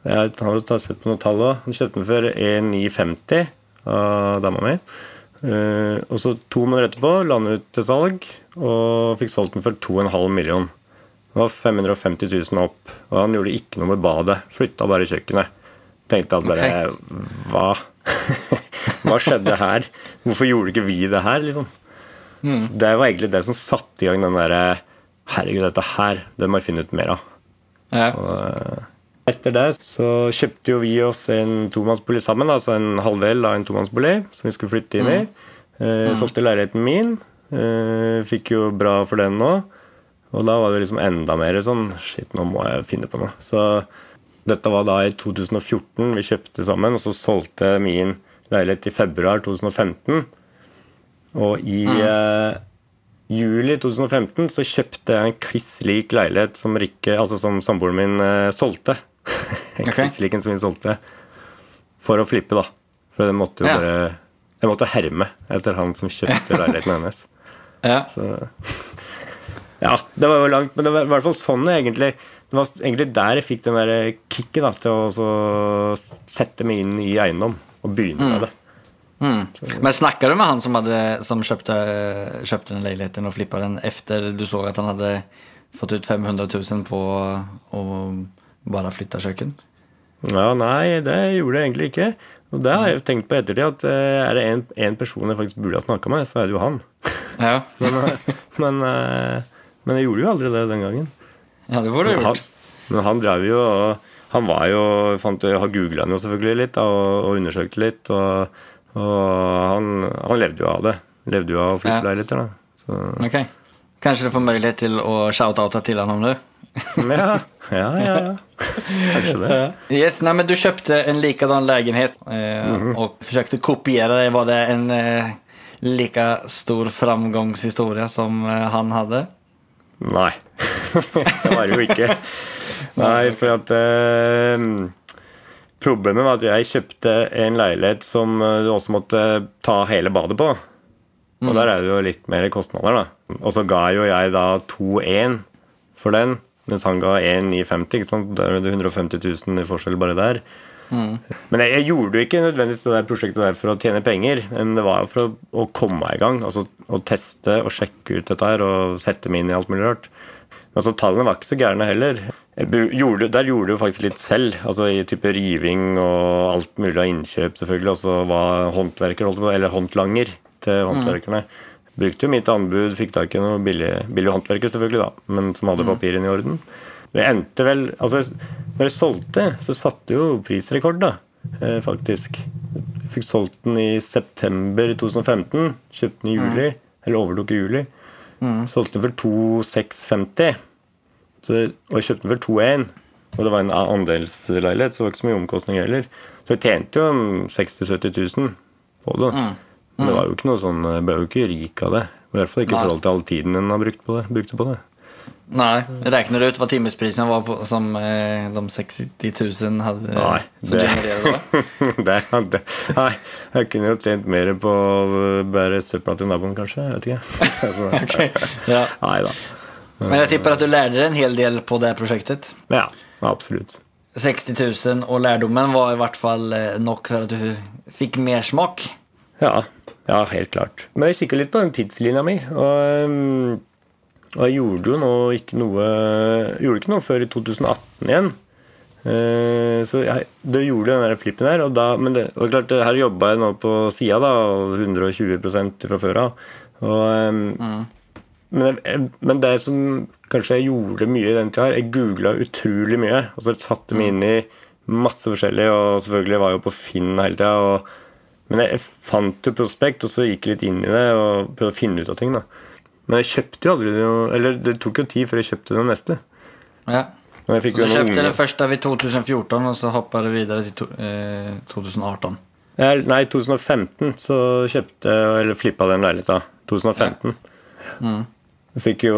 Jeg 0.05 0.33
har 0.41 0.81
sett 0.81 0.99
på 1.01 1.09
noen 1.09 1.21
tall 1.21 1.41
òg. 1.43 1.63
Han 1.65 1.75
kjøpte 1.75 1.99
den 1.99 2.09
for 2.09 2.27
1950 2.29 3.55
av 3.89 4.43
dama 4.43 4.65
mi. 4.65 4.75
Uh, 5.39 6.03
og 6.11 6.19
så 6.19 6.33
to 6.51 6.65
måneder 6.67 6.89
etterpå 6.89 7.11
la 7.23 7.37
han 7.39 7.53
ut 7.55 7.69
til 7.71 7.85
salg 7.87 8.25
og 8.59 9.15
fikk 9.21 9.31
solgt 9.31 9.55
den 9.55 9.63
for 9.63 9.77
2,5 9.79 10.35
million. 10.35 10.67
Det 11.29 11.39
var 11.39 11.53
550 11.53 12.33
000 12.51 12.63
opp. 12.63 12.95
Og 13.11 13.21
han 13.21 13.37
gjorde 13.37 13.55
ikke 13.55 13.81
noe 13.81 13.93
med 13.93 14.03
badet. 14.03 14.39
Flytta 14.51 14.87
bare 14.89 15.07
kjøkkenet. 15.09 15.55
Tenkte 16.09 16.39
at 16.39 16.47
bare 16.49 16.67
okay. 16.67 17.25
Hva? 17.51 17.67
Hva 19.05 19.17
skjedde 19.21 19.57
her? 19.59 19.87
Hvorfor 20.25 20.49
gjorde 20.49 20.73
ikke 20.73 20.85
vi 20.87 21.01
det 21.09 21.23
her, 21.25 21.43
liksom? 21.45 21.67
Mm. 22.43 22.59
Det 22.79 22.91
var 22.95 23.09
egentlig 23.09 23.31
det 23.33 23.43
som 23.47 23.57
satte 23.57 24.05
i 24.05 24.09
gang 24.09 24.23
den 24.23 24.37
derre 24.37 24.61
Herregud, 25.29 25.61
dette 25.61 25.83
her, 25.91 26.23
det 26.41 26.47
må 26.49 26.57
jeg 26.57 26.71
finne 26.71 26.81
ut 26.81 26.93
mer 26.97 27.11
av. 27.13 27.25
Ja. 27.93 28.07
Og, 28.17 28.29
eh, 28.49 28.87
etter 29.29 29.53
det 29.53 29.65
så 29.77 30.07
kjøpte 30.33 30.73
jo 30.73 30.79
vi 30.81 30.93
oss 31.05 31.27
en 31.33 31.67
tomannsbolig 31.73 32.21
sammen, 32.25 32.49
altså 32.49 32.73
en 32.73 32.97
halvdel 33.05 33.45
av 33.45 33.57
en 33.57 33.65
tomannsbolig 33.67 34.15
som 34.33 34.49
vi 34.49 34.55
skulle 34.55 34.73
flytte 34.73 35.01
inn 35.01 35.11
i. 35.11 35.19
Mm. 35.27 35.51
Eh, 35.79 36.05
mm. 36.09 36.15
solgte 36.17 36.41
leiligheten 36.41 36.81
min. 36.81 37.13
Eh, 37.53 38.25
fikk 38.29 38.55
jo 38.55 38.71
bra 38.73 39.03
for 39.09 39.21
den 39.21 39.37
nå. 39.41 39.51
Og 40.33 40.45
da 40.45 40.59
var 40.61 40.73
det 40.73 40.83
liksom 40.83 41.01
enda 41.01 41.37
mer 41.39 41.57
sånn 41.65 41.87
Shit, 42.01 42.33
nå 42.37 42.45
må 42.45 42.65
jeg 42.67 42.85
finne 42.89 43.09
på 43.09 43.21
noe. 43.21 43.31
Så 43.41 43.61
dette 44.49 44.71
var 44.73 44.87
da 44.87 45.01
i 45.05 45.13
2014 45.13 46.15
vi 46.17 46.25
kjøpte 46.25 46.65
sammen, 46.65 46.97
og 46.97 47.03
så 47.03 47.13
solgte 47.15 47.75
min 47.83 48.17
leilighet 48.53 48.89
i 48.89 48.93
februar 48.93 49.43
2015. 49.45 50.25
Og 51.37 51.61
i 51.61 51.83
mm. 51.85 51.99
eh, 52.05 52.57
juli 53.29 53.77
2015 53.81 54.49
så 54.53 54.65
kjøpte 54.65 55.15
jeg 55.15 55.31
en 55.31 55.37
kliss 55.45 55.69
lik 55.85 56.15
leilighet 56.17 56.57
som 56.57 56.77
Rikke, 56.79 57.13
altså 57.19 57.37
som 57.41 57.61
samboeren 57.63 57.99
min, 57.99 58.17
eh, 58.25 58.49
solgte. 58.55 58.97
en 59.77 59.85
okay. 59.85 60.01
kliss 60.01 60.17
lik 60.23 60.35
en 60.35 60.45
som 60.45 60.55
vi 60.55 60.61
solgte. 60.63 60.97
For 62.01 62.21
å 62.21 62.27
flippe, 62.27 62.57
da. 62.57 62.65
For 63.13 63.29
jeg 63.29 63.37
måtte 63.37 63.65
jo 63.65 63.69
ja. 63.69 63.77
bare 63.77 63.93
Jeg 64.59 64.69
måtte 64.71 64.87
herme 64.91 65.25
etter 65.51 65.75
han 65.77 65.93
som 65.95 66.11
kjøpte 66.11 66.57
leiligheten 66.61 66.95
hennes. 66.97 67.25
ja. 67.85 68.03
Så 68.09 68.25
Ja, 69.79 69.93
det 70.19 70.27
var 70.27 70.41
jo 70.43 70.47
langt, 70.51 70.73
men 70.75 70.83
det 70.83 70.91
var 70.91 71.05
i 71.07 71.11
hvert 71.13 71.23
fall 71.23 71.35
sånn 71.39 71.61
egentlig 71.71 72.09
Det 72.49 72.57
var 72.57 72.69
egentlig 72.81 73.09
der 73.13 73.39
jeg 73.39 73.45
fikk 73.45 73.65
den 73.67 73.77
der 73.77 73.91
kicket 74.31 74.63
da, 74.65 74.71
til 74.73 75.19
å 75.21 75.33
sette 75.99 76.65
meg 76.65 76.81
inn 76.81 76.95
i 77.03 77.11
eiendom 77.21 77.53
og 77.85 77.93
begynne 77.93 78.25
mm. 78.25 78.33
med 78.33 78.47
det. 78.47 78.53
Mm. 79.19 79.79
Men 79.83 79.93
snakka 79.93 80.31
du 80.31 80.35
med 80.39 80.47
han 80.47 80.61
som, 80.63 80.77
hadde, 80.79 80.99
som 81.27 81.43
kjøpte, 81.43 81.75
kjøpte, 82.47 82.73
den 82.73 82.85
leiligheten 82.87 83.27
og 83.27 83.35
flippa 83.35 83.61
den 83.61 83.77
efter 83.85 84.31
du 84.33 84.45
så 84.47 84.63
at 84.69 84.79
han 84.79 84.93
hadde 84.93 85.13
fått 85.75 85.93
ut 85.93 86.07
500 86.07 86.47
000 86.49 86.85
på 86.87 86.99
å 86.99 87.81
bare 88.69 88.93
flytte 88.95 89.21
kjøkken? 89.21 89.53
Ja, 90.27 90.51
nei, 90.57 90.99
det 91.03 91.17
gjorde 91.37 91.59
jeg 91.59 91.69
egentlig 91.69 91.91
ikke. 91.91 92.09
Og 92.49 92.63
det 92.65 92.73
har 92.73 92.89
jeg 92.89 93.05
tenkt 93.05 93.29
på 93.29 93.37
ettertid, 93.37 93.61
at 93.61 93.85
eh, 93.85 94.23
er 94.23 94.37
det 94.37 94.45
en, 94.87 94.97
person 94.97 95.29
jeg 95.29 95.37
faktisk 95.37 95.61
burde 95.61 95.77
ha 95.77 95.85
snakka 95.85 96.11
med, 96.11 96.25
så 96.27 96.41
er 96.41 96.49
det 96.49 96.55
jo 96.55 96.63
han. 96.63 96.79
Ja. 97.37 97.59
men, 97.83 97.99
eh, 98.01 98.33
men, 98.57 98.81
eh, 98.89 99.65
men, 99.85 99.99
jeg 99.99 100.07
gjorde 100.07 100.23
jo 100.23 100.31
aldri 100.33 100.51
det 100.55 100.65
den 100.71 100.85
gangen. 100.87 101.07
Ja, 101.69 101.83
det 101.85 101.93
burde 101.93 102.13
du 102.13 102.19
gjort. 102.19 102.41
Han, 102.41 102.93
men 102.95 103.05
han 103.05 103.21
drev 103.21 103.45
jo 103.45 103.59
og 103.61 104.15
Han 104.29 104.45
var 104.45 104.67
jo 104.69 104.81
fant, 105.17 105.41
Har 105.41 105.71
googla 105.73 106.03
han 106.03 106.13
jo 106.13 106.19
selvfølgelig 106.21 106.57
litt 106.59 106.75
da, 106.75 106.83
og, 106.85 107.29
og 107.29 107.39
undersøkte 107.39 107.81
litt. 107.81 108.11
og 108.13 108.49
og 108.97 109.69
han, 109.69 109.89
han, 110.01 110.39
levde 110.39 110.63
jo 110.63 110.69
av 110.69 110.85
det. 110.87 110.95
Levde 111.29 111.53
jo 111.53 111.61
av 111.61 111.77
å 111.77 111.81
flytte 111.81 112.13
litt. 112.17 112.33
da. 112.33 112.45
Så. 112.79 112.99
Okay. 113.25 113.45
Kanskje 114.01 114.29
du 114.29 114.33
får 114.33 114.45
mulighet 114.45 114.79
til 114.85 115.01
å 115.01 115.15
shout-oute 115.35 115.81
til 115.85 115.99
han 116.01 116.13
om 116.15 116.23
det? 116.25 116.37
ja, 116.95 117.39
ja, 117.73 117.89
ja, 117.99 118.15
ja. 118.23 118.33
Kanskje 118.59 119.35
det. 119.43 119.57
Yes, 119.93 120.21
nei, 120.25 120.33
men 120.37 120.47
du 120.47 120.55
kjøpte 120.57 121.01
en 121.11 121.19
likadan 121.21 121.67
leilighet 121.67 122.17
eh, 122.27 122.65
mm 122.65 122.77
-hmm. 122.81 122.95
og 122.97 123.17
forsøkte 123.25 123.57
å 123.57 123.65
kopiere 123.71 124.23
det. 124.23 124.29
Var 124.33 124.45
det 124.45 124.59
en 124.73 124.91
eh, 124.91 125.31
like 125.81 126.27
stor 126.47 126.89
framgangshistorie 126.89 128.07
som 128.07 128.45
eh, 128.45 128.69
han 128.69 128.91
hadde? 128.91 129.27
Nei, 129.99 130.31
det 131.43 131.51
var 131.51 131.67
det 131.67 131.75
jo 131.75 131.83
ikke. 131.83 132.07
Nei, 132.99 133.31
for 133.35 133.57
at 133.57 133.73
eh, 133.75 134.63
Problemet 135.79 136.25
var 136.27 136.35
at 136.35 136.43
jeg 136.43 136.67
kjøpte 136.67 137.13
en 137.39 137.55
leilighet 137.59 138.03
som 138.03 138.41
eh, 138.43 138.61
du 138.65 138.71
også 138.73 138.95
måtte 138.95 139.21
ta 139.63 139.77
hele 139.91 140.11
badet 140.11 140.35
på. 140.39 140.49
Og 141.39 141.55
der 141.55 141.71
er 141.71 141.79
det 141.79 141.87
jo 141.87 141.99
litt 142.03 142.25
mer 142.31 142.49
kostnader, 142.51 142.97
da. 142.97 143.35
Og 143.39 143.53
så 143.55 143.63
ga 143.67 143.85
jo 143.95 144.03
jeg 144.03 144.33
da 144.35 144.47
2-1 144.67 145.37
for 145.99 146.15
den, 146.15 146.35
mens 146.67 146.83
han 146.87 146.99
ga 146.99 147.13
1,950. 147.21 147.95
ikke 147.95 148.09
sant? 148.09 148.33
Da 148.35 148.49
er 148.49 148.59
det 148.59 148.73
150 148.73 149.23
000 149.47 149.63
i 149.63 149.67
forskjell 149.67 149.95
bare 149.99 150.17
der. 150.19 150.41
Mm. 150.89 151.19
Men 151.51 151.63
jeg, 151.63 151.71
jeg, 151.75 151.85
gjorde 151.91 152.17
jo 152.17 152.25
ikke 152.25 152.43
nødvendigvis 152.43 152.83
det 152.85 152.95
der 152.95 153.07
prosjektet 153.09 153.43
der 153.43 153.57
for 153.57 153.73
å 153.73 153.77
tjene 153.81 154.03
penger. 154.05 154.41
Men 154.55 154.75
det 154.77 154.85
var 154.87 155.03
jo 155.03 155.11
for 155.11 155.27
å, 155.27 155.31
å 155.63 155.69
komme 155.75 156.01
meg 156.01 156.17
i 156.17 156.23
gang. 156.23 156.41
Altså 156.47 156.65
å 156.89 157.01
teste 157.05 157.61
og 157.63 157.73
sjekke 157.73 158.19
ut 158.19 158.29
dette 158.31 158.51
her 158.51 158.65
og 158.65 158.99
sette 159.03 159.31
meg 159.31 159.45
inn 159.45 159.53
i 159.53 159.57
alt 159.57 159.71
mulig 159.71 159.85
rart. 159.85 160.09
Men 160.09 160.79
Altså, 160.79 160.93
tallene 160.95 161.25
var 161.25 161.39
ikke 161.39 161.49
så 161.49 161.57
gærne 161.59 161.87
heller. 161.89 162.19
Gjorde, 162.59 163.27
der 163.33 163.47
gjorde 163.49 163.73
du 163.73 163.81
faktisk 163.81 164.03
litt 164.05 164.19
selv. 164.21 164.57
altså 164.67 164.89
I 164.91 165.01
type 165.07 165.31
riving 165.35 165.97
og 165.97 166.53
alt 166.53 166.77
mulig 166.79 166.99
av 166.99 167.09
innkjøp, 167.09 167.57
selvfølgelig. 167.59 167.91
Og 167.93 167.99
så 167.99 168.19
var 168.29 168.69
håndverker, 168.75 169.31
eller 169.53 169.73
håndlanger 169.73 170.31
til 170.63 170.77
mm. 170.77 170.91
håndverkerne. 170.91 171.41
Mm. 171.47 171.65
Brukte 171.99 172.27
jo 172.27 172.31
mitt 172.31 172.51
anbud, 172.51 172.93
fikk 172.95 173.11
da 173.15 173.25
ikke 173.27 173.41
noen 173.43 173.65
billige, 173.65 174.05
billig 174.15 174.31
håndverker, 174.31 174.71
selvfølgelig, 174.71 175.01
da, 175.01 175.33
men 175.35 175.51
som 175.57 175.71
hadde 175.71 175.83
mm. 175.83 175.91
papirene 175.91 176.29
i 176.29 176.31
orden. 176.31 176.61
Det 177.15 177.25
endte 177.25 177.65
vel 177.65 177.87
altså 177.97 178.21
Når 178.77 178.85
jeg 178.85 178.95
solgte, 178.95 179.45
så 179.63 179.75
satte 179.75 180.15
jo 180.15 180.27
prisrekord, 180.45 181.01
da, 181.01 181.15
eh, 181.59 181.79
faktisk. 181.83 182.37
Jeg 182.39 183.09
fikk 183.11 183.25
solgt 183.27 183.57
den 183.65 183.79
i 183.81 183.89
september 184.03 184.93
2015. 184.93 185.73
Kjøpte 185.91 186.23
den 186.23 186.31
i 186.31 186.37
juli, 186.37 186.67
mm. 186.69 186.79
eller 187.03 187.19
overtok 187.19 187.51
i 187.51 187.59
juli. 187.59 187.81
Mm. 188.39 188.63
Solgte 188.71 188.95
den 188.95 189.07
for 189.09 189.17
2650. 189.25 190.61
Så, 191.43 191.59
og 191.91 191.99
jeg 191.99 192.07
kjøpte 192.07 192.27
den 192.27 192.33
for 192.37 192.45
2-1. 192.47 192.87
Og 193.37 193.45
det 193.45 193.51
var 193.53 193.65
en 193.65 193.73
andelsleilighet, 193.75 194.95
så 194.95 195.01
det 195.01 195.05
var 195.05 195.13
ikke 195.13 195.21
så 195.21 195.27
mye 195.27 195.39
omkostninger 195.41 195.85
heller. 195.85 196.07
Så 196.43 196.55
jeg 196.55 196.63
tjente 196.65 197.03
jo 197.03 197.09
60 197.51 197.83
000-70 197.83 198.37
000 198.39 198.53
på 199.05 199.17
det. 199.21 199.33
Mm. 199.35 199.43
Mm. 199.43 199.57
Men 199.99 200.07
det 200.07 200.15
var 200.15 200.29
jo 200.29 200.37
ikke 200.37 200.49
noe 200.49 200.61
sånn, 200.61 200.87
jeg 200.87 201.05
ble 201.07 201.17
jo 201.17 201.27
ikke 201.27 201.49
rik 201.51 201.83
av 201.85 201.97
det. 201.97 202.05
I 202.29 202.37
hvert 202.37 202.51
fall 202.51 202.65
ikke 202.65 202.77
i 202.77 202.83
forhold 202.83 203.03
til 203.03 203.11
all 203.11 203.25
tiden 203.27 203.59
en 203.59 203.73
har 203.73 203.81
brukt 203.81 204.01
på 204.05 204.15
det. 204.15 204.23
Brukte 204.31 204.59
på 204.59 204.69
det. 204.69 204.77
Nei. 205.49 205.81
Regner 206.13 206.43
du 206.43 206.45
ut 206.51 206.59
hva 206.61 206.67
timesprisen 206.69 207.25
var 207.29 207.41
på, 207.47 207.55
som 207.65 207.87
eh, 207.97 208.49
de 208.53 208.63
60 208.69 209.09
000 209.23 209.79
hadde? 209.81 210.13
Nei, 210.13 210.41
det, 210.61 210.83
det, 212.07 212.17
det, 212.53 212.61
nei, 212.97 213.11
jeg 213.55 213.69
kunne 213.73 213.93
jo 213.93 213.99
tjent 214.03 214.29
mer 214.29 214.53
på 214.61 214.69
å 214.69 215.43
bære 215.49 215.81
søpla 215.85 216.17
til 216.19 216.29
naboen, 216.29 216.53
kanskje. 216.57 216.85
Jeg 216.85 216.99
vet 216.99 217.09
ikke. 217.09 217.47
Så, 217.79 217.89
okay. 217.89 218.29
ja. 218.69 218.83
Nei 219.07 219.19
da. 219.25 219.33
Men 220.05 220.21
jeg 220.23 220.35
tipper 220.35 220.55
at 220.55 220.61
du 220.63 220.69
lærte 220.69 221.07
en 221.09 221.17
hel 221.17 221.35
del 221.35 221.59
på 221.67 221.79
det 221.81 221.91
prosjektet? 221.99 222.53
Ja, 222.71 222.85
absolutt. 223.25 223.79
60 224.19 224.55
000, 224.55 225.03
og 225.09 225.21
lærdommen 225.23 225.73
var 225.73 225.93
i 225.93 225.99
hvert 225.99 226.17
fall 226.19 226.53
eh, 226.55 226.77
nok 226.81 227.11
for 227.11 227.25
at 227.25 227.33
du 227.33 227.91
fikk 227.93 228.19
mersmak? 228.21 228.85
Ja, 229.41 229.61
ja, 230.09 230.23
helt 230.31 230.51
klart. 230.55 230.87
Men 230.97 231.11
jeg 231.11 231.21
kikker 231.21 231.39
litt 231.39 231.51
på 231.53 231.61
den 231.61 231.73
tidslinja 231.75 232.23
mi. 232.25 232.35
Og, 232.49 233.09
mm, 233.11 233.59
og 234.35 234.43
jeg 234.45 234.59
gjorde 234.59 234.91
jo 234.91 234.99
nå 235.01 235.13
ikke 235.33 235.57
noe 235.57 235.85
Gjorde 236.61 236.81
ikke 236.83 236.91
noe 236.93 237.01
før 237.01 237.25
i 237.25 237.29
2018 237.33 238.11
igjen. 238.11 238.31
Eh, 239.07 239.79
så 239.87 240.01
jeg 240.03 240.25
det 240.43 240.65
gjorde 240.65 240.91
den 240.91 241.05
der 241.07 241.19
flippen 241.19 241.49
her. 241.49 241.63
Og 241.65 241.75
da, 241.75 241.91
men 241.97 242.17
det, 242.17 242.27
og 242.35 242.51
klart, 242.51 242.73
her 242.85 242.99
jobba 242.99 243.33
jeg 243.33 243.41
nå 243.41 243.53
på 243.61 243.75
sida, 243.95 244.19
da, 244.21 244.33
120 244.77 245.39
fra 245.87 246.01
før 246.01 246.21
av. 246.25 246.51
Og, 246.79 247.39
mm. 247.39 247.79
Men, 248.49 248.79
men, 249.21 249.41
det 249.43 249.59
som 249.61 250.07
kanskje 250.33 250.57
jeg 250.57 250.71
gjorde 250.71 251.05
mye 251.11 251.29
i 251.29 251.35
den 251.37 251.51
tida, 251.53 251.75
jeg 251.75 251.91
googla 251.93 252.33
utrolig 252.41 252.97
mye. 253.01 253.23
Og 253.37 253.45
så 253.45 253.55
satte 253.61 253.97
meg 253.97 254.13
inn 254.13 254.25
i 254.25 254.35
masse 254.89 255.29
forskjellig, 255.29 255.67
og 255.69 256.01
selvfølgelig 256.05 256.39
var 256.41 256.53
jeg 256.53 256.59
jo 256.59 256.63
på 256.65 256.73
Finn 256.73 257.11
hele 257.21 257.37
tida. 257.37 257.81
Men 258.49 258.63
jeg, 258.65 258.81
fant 258.81 259.45
jo 259.45 259.53
prospekt, 259.57 260.05
og 260.05 260.13
så 260.13 260.25
gikk 260.25 260.47
jeg 260.47 260.55
litt 260.55 260.65
inn 260.65 260.81
i 260.81 260.89
det 260.89 261.05
og 261.13 261.53
prøvde 261.53 261.73
å 261.75 261.77
finne 261.77 262.01
ut 262.01 262.09
av 262.09 262.17
ting. 262.17 262.33
da. 262.33 262.45
Men 263.09 263.23
jeg 263.23 263.29
kjøpte 263.31 263.65
jo 263.65 263.71
aldri 263.73 263.93
noe 263.95 264.25
Eller 264.37 264.59
det 264.61 264.75
tok 264.83 265.01
jo 265.01 265.07
tid 265.09 265.29
før 265.29 265.41
jeg 265.41 265.49
kjøpte 265.53 265.77
det 265.79 265.85
neste. 265.89 266.19
Ja. 266.89 267.05
så 267.47 267.57
du 267.57 267.69
kjøpte 267.71 268.03
unge... 268.05 268.25
det 268.27 268.35
første 268.37 268.67
i 268.69 268.77
2014, 268.77 269.65
og 269.71 269.75
så 269.77 269.91
hoppa 269.93 270.21
du 270.25 270.29
videre 270.33 270.63
til 270.67 270.75
to, 270.83 270.87
eh, 271.01 271.55
2018? 271.73 272.37
Nei, 272.79 273.23
2015 273.27 274.13
så 274.21 274.35
kjøpte 274.71 275.13
Eller 275.41 275.57
flippa 275.57 275.87
den 275.89 276.05
leiligheta. 276.05 276.39
2015. 276.69 277.33
Ja. 277.33 277.95
Mm. 278.05 278.21
Fikk 278.79 279.07
jo 279.09 279.17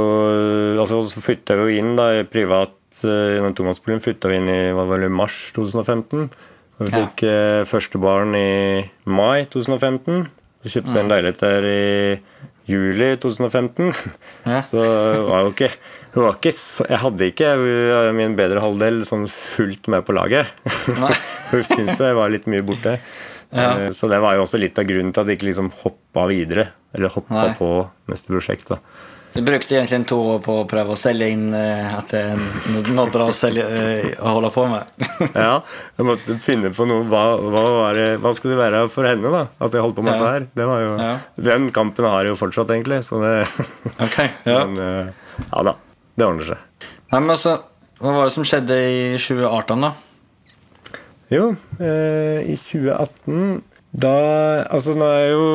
Altså, 0.80 1.02
så 1.12 1.22
flytta 1.22 1.58
vi 1.60 1.68
jo 1.68 1.82
inn 1.84 1.96
da 2.00 2.08
i 2.22 2.24
privat 2.30 3.04
eh, 3.04 3.36
I 3.38 3.42
den 3.44 3.56
tomannsboligen 3.58 4.04
flytta 4.04 4.32
vi 4.32 4.40
inn 4.40 4.50
i 4.50 4.60
hva 4.76 4.88
var 4.90 5.04
det, 5.04 5.12
mars 5.14 5.52
2015. 5.58 6.30
Og 6.80 6.88
vi 6.88 6.92
Ja. 6.92 7.04
fikk 7.04 7.24
eh, 7.28 7.64
første 7.70 8.00
barn 8.02 8.34
i 8.36 8.82
mai 9.06 9.46
2015. 9.52 10.24
Så 10.64 10.76
kjøpte 10.76 10.94
vi 10.96 11.02
en 11.04 11.12
leilighet 11.12 11.42
der 11.42 11.68
i 11.68 12.20
juli 12.70 13.10
2015. 13.22 13.92
Ja. 14.46 14.62
Så 14.66 14.82
var 15.28 15.46
jo 15.46 15.52
ikke, 15.54 15.70
det 16.14 16.22
var 16.22 16.38
ikke 16.38 16.54
Jeg 16.90 17.00
hadde 17.04 17.28
ikke 17.32 17.50
eh, 17.56 18.12
min 18.18 18.36
bedre 18.38 18.62
halvdel 18.64 19.02
sånn 19.08 19.28
fullt 19.32 19.90
med 19.92 20.06
på 20.08 20.16
laget. 20.18 20.52
Hun 21.52 21.64
syntes 21.72 22.00
jeg 22.04 22.18
var 22.18 22.32
litt 22.34 22.48
mye 22.52 22.66
borte. 22.66 22.98
Ja. 23.52 23.72
Eh, 23.88 23.90
Så 23.96 24.08
det 24.12 24.22
var 24.24 24.38
jo 24.38 24.46
også 24.46 24.60
litt 24.62 24.78
av 24.80 24.88
grunnen 24.88 25.12
til 25.14 25.24
at 25.26 25.32
jeg 25.32 25.40
ikke 25.42 25.50
liksom 25.52 25.72
hoppa 25.84 26.28
videre. 26.32 26.70
Eller 26.96 27.12
hoppa 27.14 27.48
Nei. 27.50 27.56
på 27.58 27.72
neste 28.12 28.34
prosjekt. 28.34 28.68
da 28.74 28.80
Du 29.32 29.40
brukte 29.48 29.78
egentlig 29.78 30.08
to 30.10 30.18
år 30.34 30.40
på 30.44 30.56
å 30.60 30.66
prøve 30.68 30.92
å 30.92 31.00
selge 31.00 31.30
inn 31.32 31.54
at 31.56 32.10
det 32.12 32.20
er 32.34 32.42
noe 32.92 33.06
bra 33.14 33.30
å, 33.30 33.36
selge, 33.36 33.64
å 34.20 34.34
holde 34.36 34.50
på 34.52 34.66
med. 34.68 35.06
Ja, 35.38 35.62
Jeg 35.96 36.08
måtte 36.10 36.36
finne 36.44 36.72
på 36.76 36.84
noe 36.90 37.06
Hva, 37.08 37.22
hva, 37.40 37.64
var 37.78 37.96
det, 37.96 38.08
hva 38.20 38.34
skulle 38.36 38.58
det 38.58 38.62
være 38.66 38.82
for 38.92 39.08
henne, 39.08 39.32
da? 39.32 39.46
At 39.64 39.72
jeg 39.78 39.86
holdt 39.86 39.96
på 40.02 40.04
med 40.04 40.14
Ja. 40.14 40.20
dette 40.20 40.34
her? 40.36 40.48
Det 40.60 40.68
var 40.68 40.84
jo, 40.84 40.92
Ja. 41.00 41.14
Den 41.48 41.70
kampen 41.72 42.10
har 42.12 42.26
jeg 42.28 42.34
jo 42.34 42.40
fortsatt, 42.44 42.74
egentlig. 42.76 43.00
Så 43.08 43.22
det, 43.24 43.34
okay, 44.06 44.28
ja. 44.46 44.66
Men 44.68 44.84
eh, 44.84 45.14
ja 45.48 45.64
da. 45.70 45.78
Det 46.20 46.28
ordner 46.28 46.50
seg. 46.52 46.68
Nei, 47.14 47.20
men 47.24 47.32
altså, 47.38 47.56
hva 48.04 48.16
var 48.18 48.28
det 48.28 48.36
som 48.36 48.44
skjedde 48.52 48.78
i 48.84 49.02
2018 49.16 49.88
da? 49.88 49.94
Jo, 51.32 51.46
eh, 51.80 52.42
i 52.52 52.58
2018 52.60 53.62
da 53.92 54.12
Altså, 54.72 54.94
nå 54.96 55.08
er 55.08 55.22
jeg 55.26 55.32
jo 55.36 55.48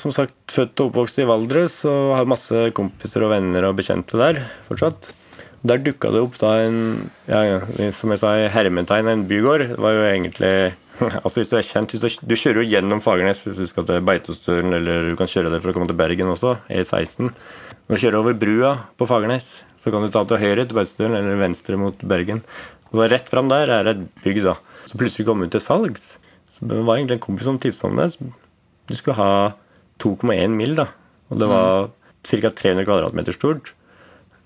som 0.00 0.12
sagt 0.16 0.34
født 0.52 0.80
og 0.82 0.90
oppvokst 0.90 1.20
i 1.22 1.26
Valdres 1.28 1.80
og 1.88 2.14
har 2.18 2.28
masse 2.28 2.68
kompiser 2.76 3.24
og 3.26 3.32
venner 3.32 3.66
og 3.68 3.76
bekjente 3.78 4.20
der 4.20 4.40
fortsatt. 4.66 5.10
Der 5.62 5.78
dukka 5.78 6.10
det 6.10 6.22
opp 6.24 6.36
da 6.40 6.56
en 6.64 6.78
ja, 7.28 7.60
som 7.94 8.10
jeg 8.10 8.20
sa, 8.20 8.32
hermetegn 8.50 9.10
en 9.10 9.26
bygård. 9.30 9.68
Det 9.76 9.82
var 9.82 9.94
jo 9.94 10.06
egentlig 10.08 10.54
altså 11.24 11.40
Hvis 11.40 11.50
du 11.50 11.56
er 11.56 11.64
kjent 11.66 11.94
hvis 11.94 12.02
du, 12.02 12.26
du 12.28 12.34
kjører 12.36 12.60
jo 12.60 12.68
gjennom 12.68 13.00
Fagernes 13.02 13.44
hvis 13.46 13.60
du 13.62 13.68
skal 13.70 13.86
til 13.88 14.02
Beitostølen, 14.06 14.74
eller 14.76 15.12
du 15.12 15.16
kan 15.18 15.30
kjøre 15.30 15.52
det 15.54 15.62
for 15.62 15.72
å 15.72 15.76
komme 15.76 15.88
til 15.90 15.98
Bergen 15.98 16.30
også, 16.34 16.56
E16. 16.68 17.30
Når 17.88 17.96
du 17.96 18.02
kjører 18.02 18.18
over 18.20 18.36
brua 18.38 18.74
på 19.00 19.08
Fagernes, 19.08 19.48
så 19.78 19.94
kan 19.94 20.04
du 20.04 20.12
ta 20.12 20.24
til 20.28 20.42
høyre 20.42 20.66
til 20.66 20.78
Beitostølen 20.78 21.16
eller 21.18 21.40
venstre 21.40 21.78
mot 21.80 22.04
Bergen. 22.06 22.44
Og 22.92 23.00
da 23.00 23.08
Rett 23.14 23.32
fram 23.32 23.48
der 23.50 23.72
er 23.72 23.88
et 23.94 24.04
bygg, 24.22 24.42
da. 24.44 24.58
Så 24.86 25.00
plutselig 25.00 25.26
kom 25.26 25.40
hun 25.40 25.50
til 25.52 25.62
salgs. 25.64 26.16
Så 26.52 26.68
det 26.68 26.82
var 26.84 26.98
egentlig 26.98 27.16
en 27.16 27.24
kompis 27.24 27.48
som 27.48 27.58
tipsa 27.60 27.88
om 27.88 27.96
det. 27.96 28.10
Du 28.20 28.94
skulle 28.98 29.16
ha 29.16 29.32
2,1 30.00 30.56
mil, 30.56 30.76
da. 30.78 30.88
Og 31.32 31.40
det 31.40 31.48
var 31.50 31.90
ca. 32.22 32.50
300 32.50 32.86
kvadratmeter 32.88 33.36
stort. 33.36 33.74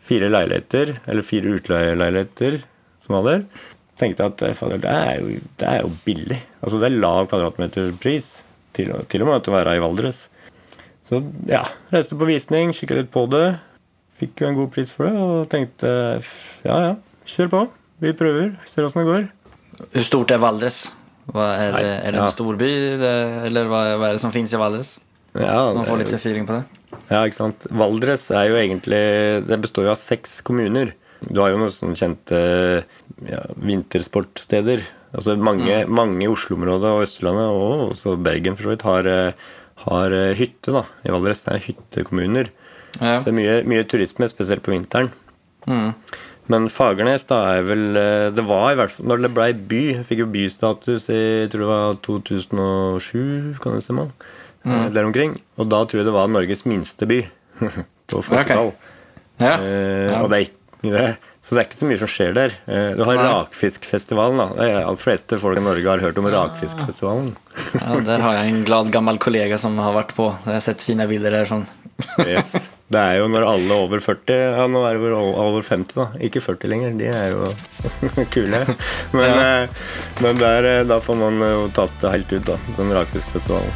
Fire 0.06 0.30
leiligheter, 0.30 0.96
eller 1.06 1.26
fire 1.26 1.56
utleieleiligheter 1.58 2.60
som 3.02 3.18
var 3.18 3.26
der. 3.30 3.46
Tenkte 3.96 4.26
at 4.28 4.42
fader, 4.58 4.80
det, 4.82 4.92
er 4.92 5.20
jo, 5.22 5.38
det 5.60 5.68
er 5.70 5.84
jo 5.84 5.92
billig. 6.04 6.40
Altså 6.60 6.80
Det 6.82 6.90
er 6.90 6.98
lav 7.00 7.30
kvadratmeterpris. 7.30 8.42
Til, 8.76 8.92
til 9.08 9.22
og 9.24 9.30
med 9.30 9.40
til 9.40 9.54
å 9.54 9.56
være 9.56 9.78
i 9.78 9.80
Valdres. 9.80 10.26
Så 11.06 11.22
ja, 11.48 11.62
reiste 11.94 12.18
på 12.18 12.28
visning, 12.28 12.74
kikka 12.76 12.98
litt 12.98 13.08
på 13.14 13.22
det. 13.32 13.54
Fikk 14.20 14.42
jo 14.42 14.50
en 14.50 14.58
god 14.58 14.68
pris 14.74 14.90
for 14.92 15.06
det 15.06 15.14
og 15.20 15.48
tenkte 15.52 15.88
ja 16.66 16.76
ja, 16.82 16.92
kjør 17.28 17.50
på. 17.52 17.62
Vi 18.04 18.12
prøver, 18.16 18.54
ser 18.68 18.84
åssen 18.84 19.02
det 19.02 19.08
går. 19.08 19.26
Hvor 19.94 20.06
stort 20.08 20.32
er 20.34 20.40
Valdres? 20.42 20.80
Hva 21.26 21.46
er, 21.56 21.72
det, 21.72 21.86
är 21.86 22.12
det 22.12 22.18
en 22.18 22.24
ja. 22.24 22.30
stor 22.30 22.56
by 22.58 22.70
eller 23.48 23.66
hva, 23.70 23.80
hva, 23.96 24.10
er 24.10 24.16
det 24.16 24.22
som 24.22 24.32
fins 24.34 24.52
i 24.54 24.60
Valdres? 24.60 24.92
Ja, 25.40 25.68
Så 25.68 25.76
man 25.76 25.88
får 25.88 26.02
litt 26.02 26.14
feeling 26.20 26.46
på 26.48 26.58
det. 26.58 26.82
Ja, 27.10 27.22
ikke 27.22 27.38
sant. 27.38 27.66
Valdres 27.70 28.28
er 28.34 28.48
jo 28.50 28.56
egentlig 28.58 29.00
Det 29.46 29.58
består 29.62 29.86
jo 29.86 29.92
av 29.92 30.00
seks 30.00 30.40
kommuner. 30.46 30.94
Du 31.26 31.40
har 31.40 31.52
jo 31.52 31.60
noen 31.60 31.72
sånne 31.72 31.98
kjente 31.98 32.40
ja, 33.26 33.42
vintersportsteder. 33.56 34.84
Altså 35.16 35.36
mange, 35.40 35.84
mange 35.88 36.26
i 36.26 36.30
Oslo-området 36.30 36.92
og 36.92 37.04
Østlandet, 37.06 37.48
og 37.48 37.92
også 37.92 38.16
Bergen 38.20 38.58
for 38.58 38.68
så 38.68 38.74
vidt, 38.74 38.84
har, 38.86 39.08
eh, 39.08 39.50
har 39.86 40.12
eh, 40.12 40.34
hytte 40.36 40.74
da, 40.74 40.84
i 41.06 41.12
Valdres. 41.14 41.44
Det 41.46 41.54
er 41.54 41.66
hyttekommuner. 41.70 42.52
Ja. 43.00 43.16
Så 43.16 43.28
det 43.28 43.32
er 43.32 43.38
mye, 43.40 43.56
mye 43.72 43.86
turisme, 43.88 44.28
spesielt 44.28 44.64
på 44.66 44.74
vinteren. 44.74 45.08
Mm. 45.66 45.94
Men 46.52 46.68
Fagernes 46.70 47.26
da 47.26 47.40
er 47.56 47.64
vel 47.66 47.96
eh, 47.98 48.28
Det 48.30 48.44
var 48.46 48.68
i 48.70 48.76
hvert 48.78 48.92
fall 48.92 49.08
Når 49.10 49.24
det 49.24 49.30
blei 49.34 49.48
by, 49.50 49.80
fikk 50.06 50.20
jo 50.22 50.28
bystatus 50.30 51.08
i 51.10 51.16
jeg 51.18 51.48
tror 51.50 51.64
det 51.64 51.70
var 51.72 51.96
2007, 52.06 53.56
kan 53.62 53.74
det 53.74 53.82
stemme? 53.82 54.04
Mm. 54.66 54.92
Der 54.94 55.06
omkring. 55.06 55.36
Og 55.58 55.68
da 55.70 55.84
tror 55.86 56.00
jeg 56.02 56.06
det 56.08 56.14
var 56.16 56.26
Norges 56.28 56.64
minste 56.66 57.06
by. 57.06 57.20
på 58.10 58.22
folketall. 58.22 58.72
Ja. 59.40 59.54
Eh, 59.60 60.10
Ja. 60.12 60.22
og 60.22 60.30
det 60.32 60.36
er 60.38 60.44
ikke 60.48 60.92
det. 60.92 61.16
Så 61.46 61.54
det 61.54 61.60
er 61.62 61.66
ikke 61.68 61.78
så 61.78 61.86
mye 61.86 61.98
som 62.00 62.10
skjer 62.10 62.32
der. 62.34 62.54
Eh, 62.66 62.90
du 62.98 63.04
har 63.06 63.14
Nei. 63.18 63.26
Rakfiskfestivalen. 63.30 64.38
da 64.58 64.68
De 64.90 64.96
fleste 64.98 65.38
folk 65.38 65.58
i 65.58 65.62
Norge 65.62 65.86
har 65.86 66.02
hørt 66.02 66.18
om 66.18 66.26
Rakfiskfestivalen. 66.26 67.36
ja, 67.78 68.00
Der 68.06 68.20
har 68.24 68.34
jeg 68.40 68.50
en 68.52 68.64
glad 68.66 68.90
gammel 68.90 69.18
kollega 69.22 69.58
som 69.58 69.78
har 69.78 69.94
vært 69.94 70.14
på. 70.18 70.28
Jeg 70.44 70.52
har 70.58 70.60
sett 70.66 70.82
fine 70.82 71.06
bilder 71.06 71.30
därifrån. 71.38 71.66
Yes. 72.26 72.68
Det 72.92 72.98
er 73.00 73.16
jo 73.18 73.26
når 73.32 73.42
alle 73.48 73.74
over 73.86 73.98
40 74.04 74.34
Ja, 74.58 74.66
nå 74.68 74.82
er 74.86 74.98
det 75.00 75.12
over 75.16 75.62
50, 75.64 75.94
da. 75.96 76.06
Ikke 76.22 76.42
40 76.44 76.68
lenger. 76.68 76.98
De 76.98 77.06
er 77.08 77.30
jo 77.32 77.54
kule. 78.34 78.60
Men, 79.12 79.24
Ja. 79.24 79.62
eh, 79.62 79.68
men 80.22 80.36
der, 80.38 80.64
eh, 80.80 80.84
da 80.84 80.98
får 81.00 81.16
man 81.18 81.38
jo 81.40 81.68
tatt 81.74 81.94
det 82.02 82.10
helt 82.12 82.32
ut, 82.36 82.44
da. 82.52 82.58
Den 82.76 82.92
rakfiskfestivalen. 82.92 83.72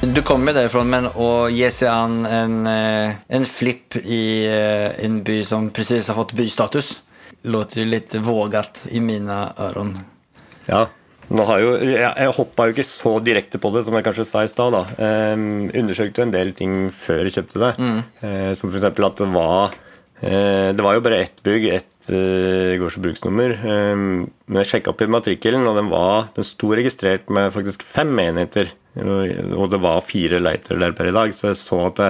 Du 0.00 0.22
kommer 0.24 0.54
derfra, 0.56 0.80
men 0.80 1.10
å 1.12 1.50
gi 1.52 1.66
seg 1.68 1.90
an 1.92 2.22
en, 2.24 2.54
eh, 2.66 3.18
en 3.36 3.44
flipp 3.44 3.98
i 4.00 4.46
eh, 4.48 4.94
en 5.04 5.18
by 5.20 5.42
som 5.44 5.66
presis 5.76 6.08
har 6.08 6.16
fått 6.16 6.32
bystatus. 6.38 7.02
Låter 7.44 7.82
jo 7.82 7.90
litt 7.90 8.14
vågat 8.16 8.86
i 8.96 9.02
mine 9.04 9.36
ører. 9.60 9.92
Ja. 10.64 10.86
Nå 11.28 11.44
har 11.46 11.60
jo, 11.60 11.74
jeg 11.84 12.32
hoppa 12.34 12.66
jo 12.66 12.74
ikke 12.74 12.86
så 12.88 13.12
direkte 13.22 13.60
på 13.60 13.70
det, 13.74 13.84
som 13.84 13.94
jeg 13.94 14.06
kanskje 14.08 14.26
sa 14.26 14.40
i 14.42 14.50
stad. 14.50 14.74
Um, 14.96 15.68
undersøkte 15.68 16.24
en 16.24 16.32
del 16.32 16.54
ting 16.56 16.88
før 16.96 17.28
jeg 17.28 17.36
kjøpte 17.36 17.60
det. 17.66 17.70
Eh, 18.24 18.50
som 18.58 18.72
f.eks. 18.72 18.88
at 18.88 19.20
det 19.20 19.28
var 19.36 19.76
Det 20.20 20.84
var 20.84 20.96
jo 20.98 21.02
bare 21.04 21.22
ett 21.24 21.38
bygg, 21.46 21.64
ett 21.72 22.10
eh, 22.12 22.74
gårds- 22.80 22.98
og 22.98 23.06
bruksnummer. 23.06 23.54
Um, 23.64 24.26
men 24.50 24.60
jeg 24.60 24.68
sjekka 24.74 24.92
opp 24.92 25.00
i 25.04 25.08
matrikkelen, 25.08 25.64
og 25.68 25.78
den, 25.78 25.88
var, 25.88 26.28
den 26.36 26.44
sto 26.44 26.74
registrert 26.76 27.32
med 27.32 27.52
faktisk 27.54 27.86
fem 27.88 28.12
enheter. 28.20 28.68
Og 29.00 29.70
det 29.72 29.80
var 29.80 30.02
fire 30.04 30.42
leiter 30.42 30.80
der 30.80 30.92
per 30.98 31.08
i 31.08 31.14
dag, 31.16 31.32
så 31.32 31.52
jeg 31.52 31.60
så 31.62 31.84
at 31.88 32.02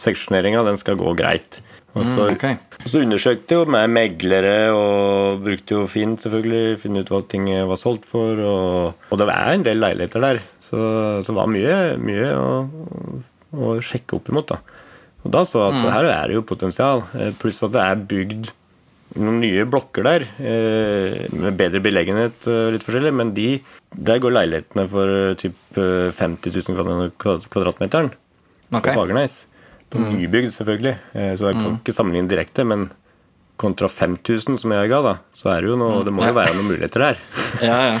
seksjoneringa 0.00 0.62
skal 0.80 0.96
gå 1.00 1.12
greit. 1.18 1.60
Og 1.96 2.04
så, 2.04 2.28
Mm, 2.28 2.34
okay. 2.36 2.56
og 2.84 2.88
så 2.92 3.00
undersøkte 3.02 3.56
jo 3.56 3.64
med 3.64 3.90
meglere 3.90 4.70
og 4.76 5.40
brukte 5.42 5.74
jo 5.74 5.86
fint 5.90 6.20
selvfølgelig, 6.20 6.78
finne 6.78 7.00
ut 7.00 7.10
hva 7.10 7.22
ting 7.26 7.48
var 7.48 7.80
solgt 7.80 8.04
for. 8.06 8.38
Og, 8.38 9.06
og 9.10 9.18
det 9.18 9.28
er 9.32 9.52
en 9.54 9.64
del 9.66 9.80
leiligheter 9.82 10.20
der, 10.22 10.40
så, 10.60 10.78
så 11.24 11.32
det 11.32 11.38
var 11.40 11.50
mye, 11.50 11.78
mye 11.98 12.28
å, 12.36 12.50
å 13.56 13.78
sjekke 13.82 14.20
opp 14.20 14.28
imot. 14.30 14.52
da. 14.52 14.60
Og 15.26 15.32
da 15.34 15.42
så 15.46 15.64
at 15.68 15.80
her 15.82 16.06
er 16.12 16.30
det 16.30 16.38
jo 16.38 16.46
potensial, 16.46 17.02
eh, 17.18 17.32
pluss 17.38 17.60
at 17.66 17.74
det 17.74 17.84
er 17.84 18.06
bygd 18.10 18.52
noen 19.16 19.40
nye 19.40 19.64
blokker 19.68 20.04
der, 20.04 20.24
eh, 20.38 21.26
med 21.32 21.56
bedre 21.58 21.80
beleggenhet 21.80 22.46
og 22.50 22.74
litt 22.74 22.84
forskjellig, 22.84 23.12
men 23.14 23.32
de, 23.36 23.48
der 23.96 24.20
går 24.20 24.34
leilighetene 24.36 24.84
for 24.90 25.14
eh, 25.30 25.34
typ 25.40 25.80
eh, 25.80 26.10
50 26.14 26.58
000 26.68 27.12
kvadratmeteren 27.18 28.12
okay. 28.12 28.92
på 28.92 28.96
Fagernes. 29.00 29.40
På 29.88 30.02
nybygd, 30.04 30.52
selvfølgelig. 30.52 30.94
Eh, 31.16 31.34
Så 31.40 31.48
jeg 31.48 31.56
kan 31.56 31.78
ikke 31.78 31.96
sammenligne 31.96 32.28
direkte, 32.28 32.66
men 32.68 32.90
kontra 33.58 33.88
5000 33.88 34.60
som 34.60 34.76
jeg 34.76 34.90
ga, 34.92 35.00
da, 35.02 35.16
så 35.34 35.50
er 35.54 35.64
det 35.64 35.72
jo 35.72 35.78
noe 35.80 36.04
Det 36.06 36.12
må 36.14 36.22
jo 36.28 36.36
være 36.36 36.54
noen 36.54 36.70
muligheter 36.74 37.08
der. 37.08 37.22
Ja, 37.68 37.78
ja. 37.94 37.98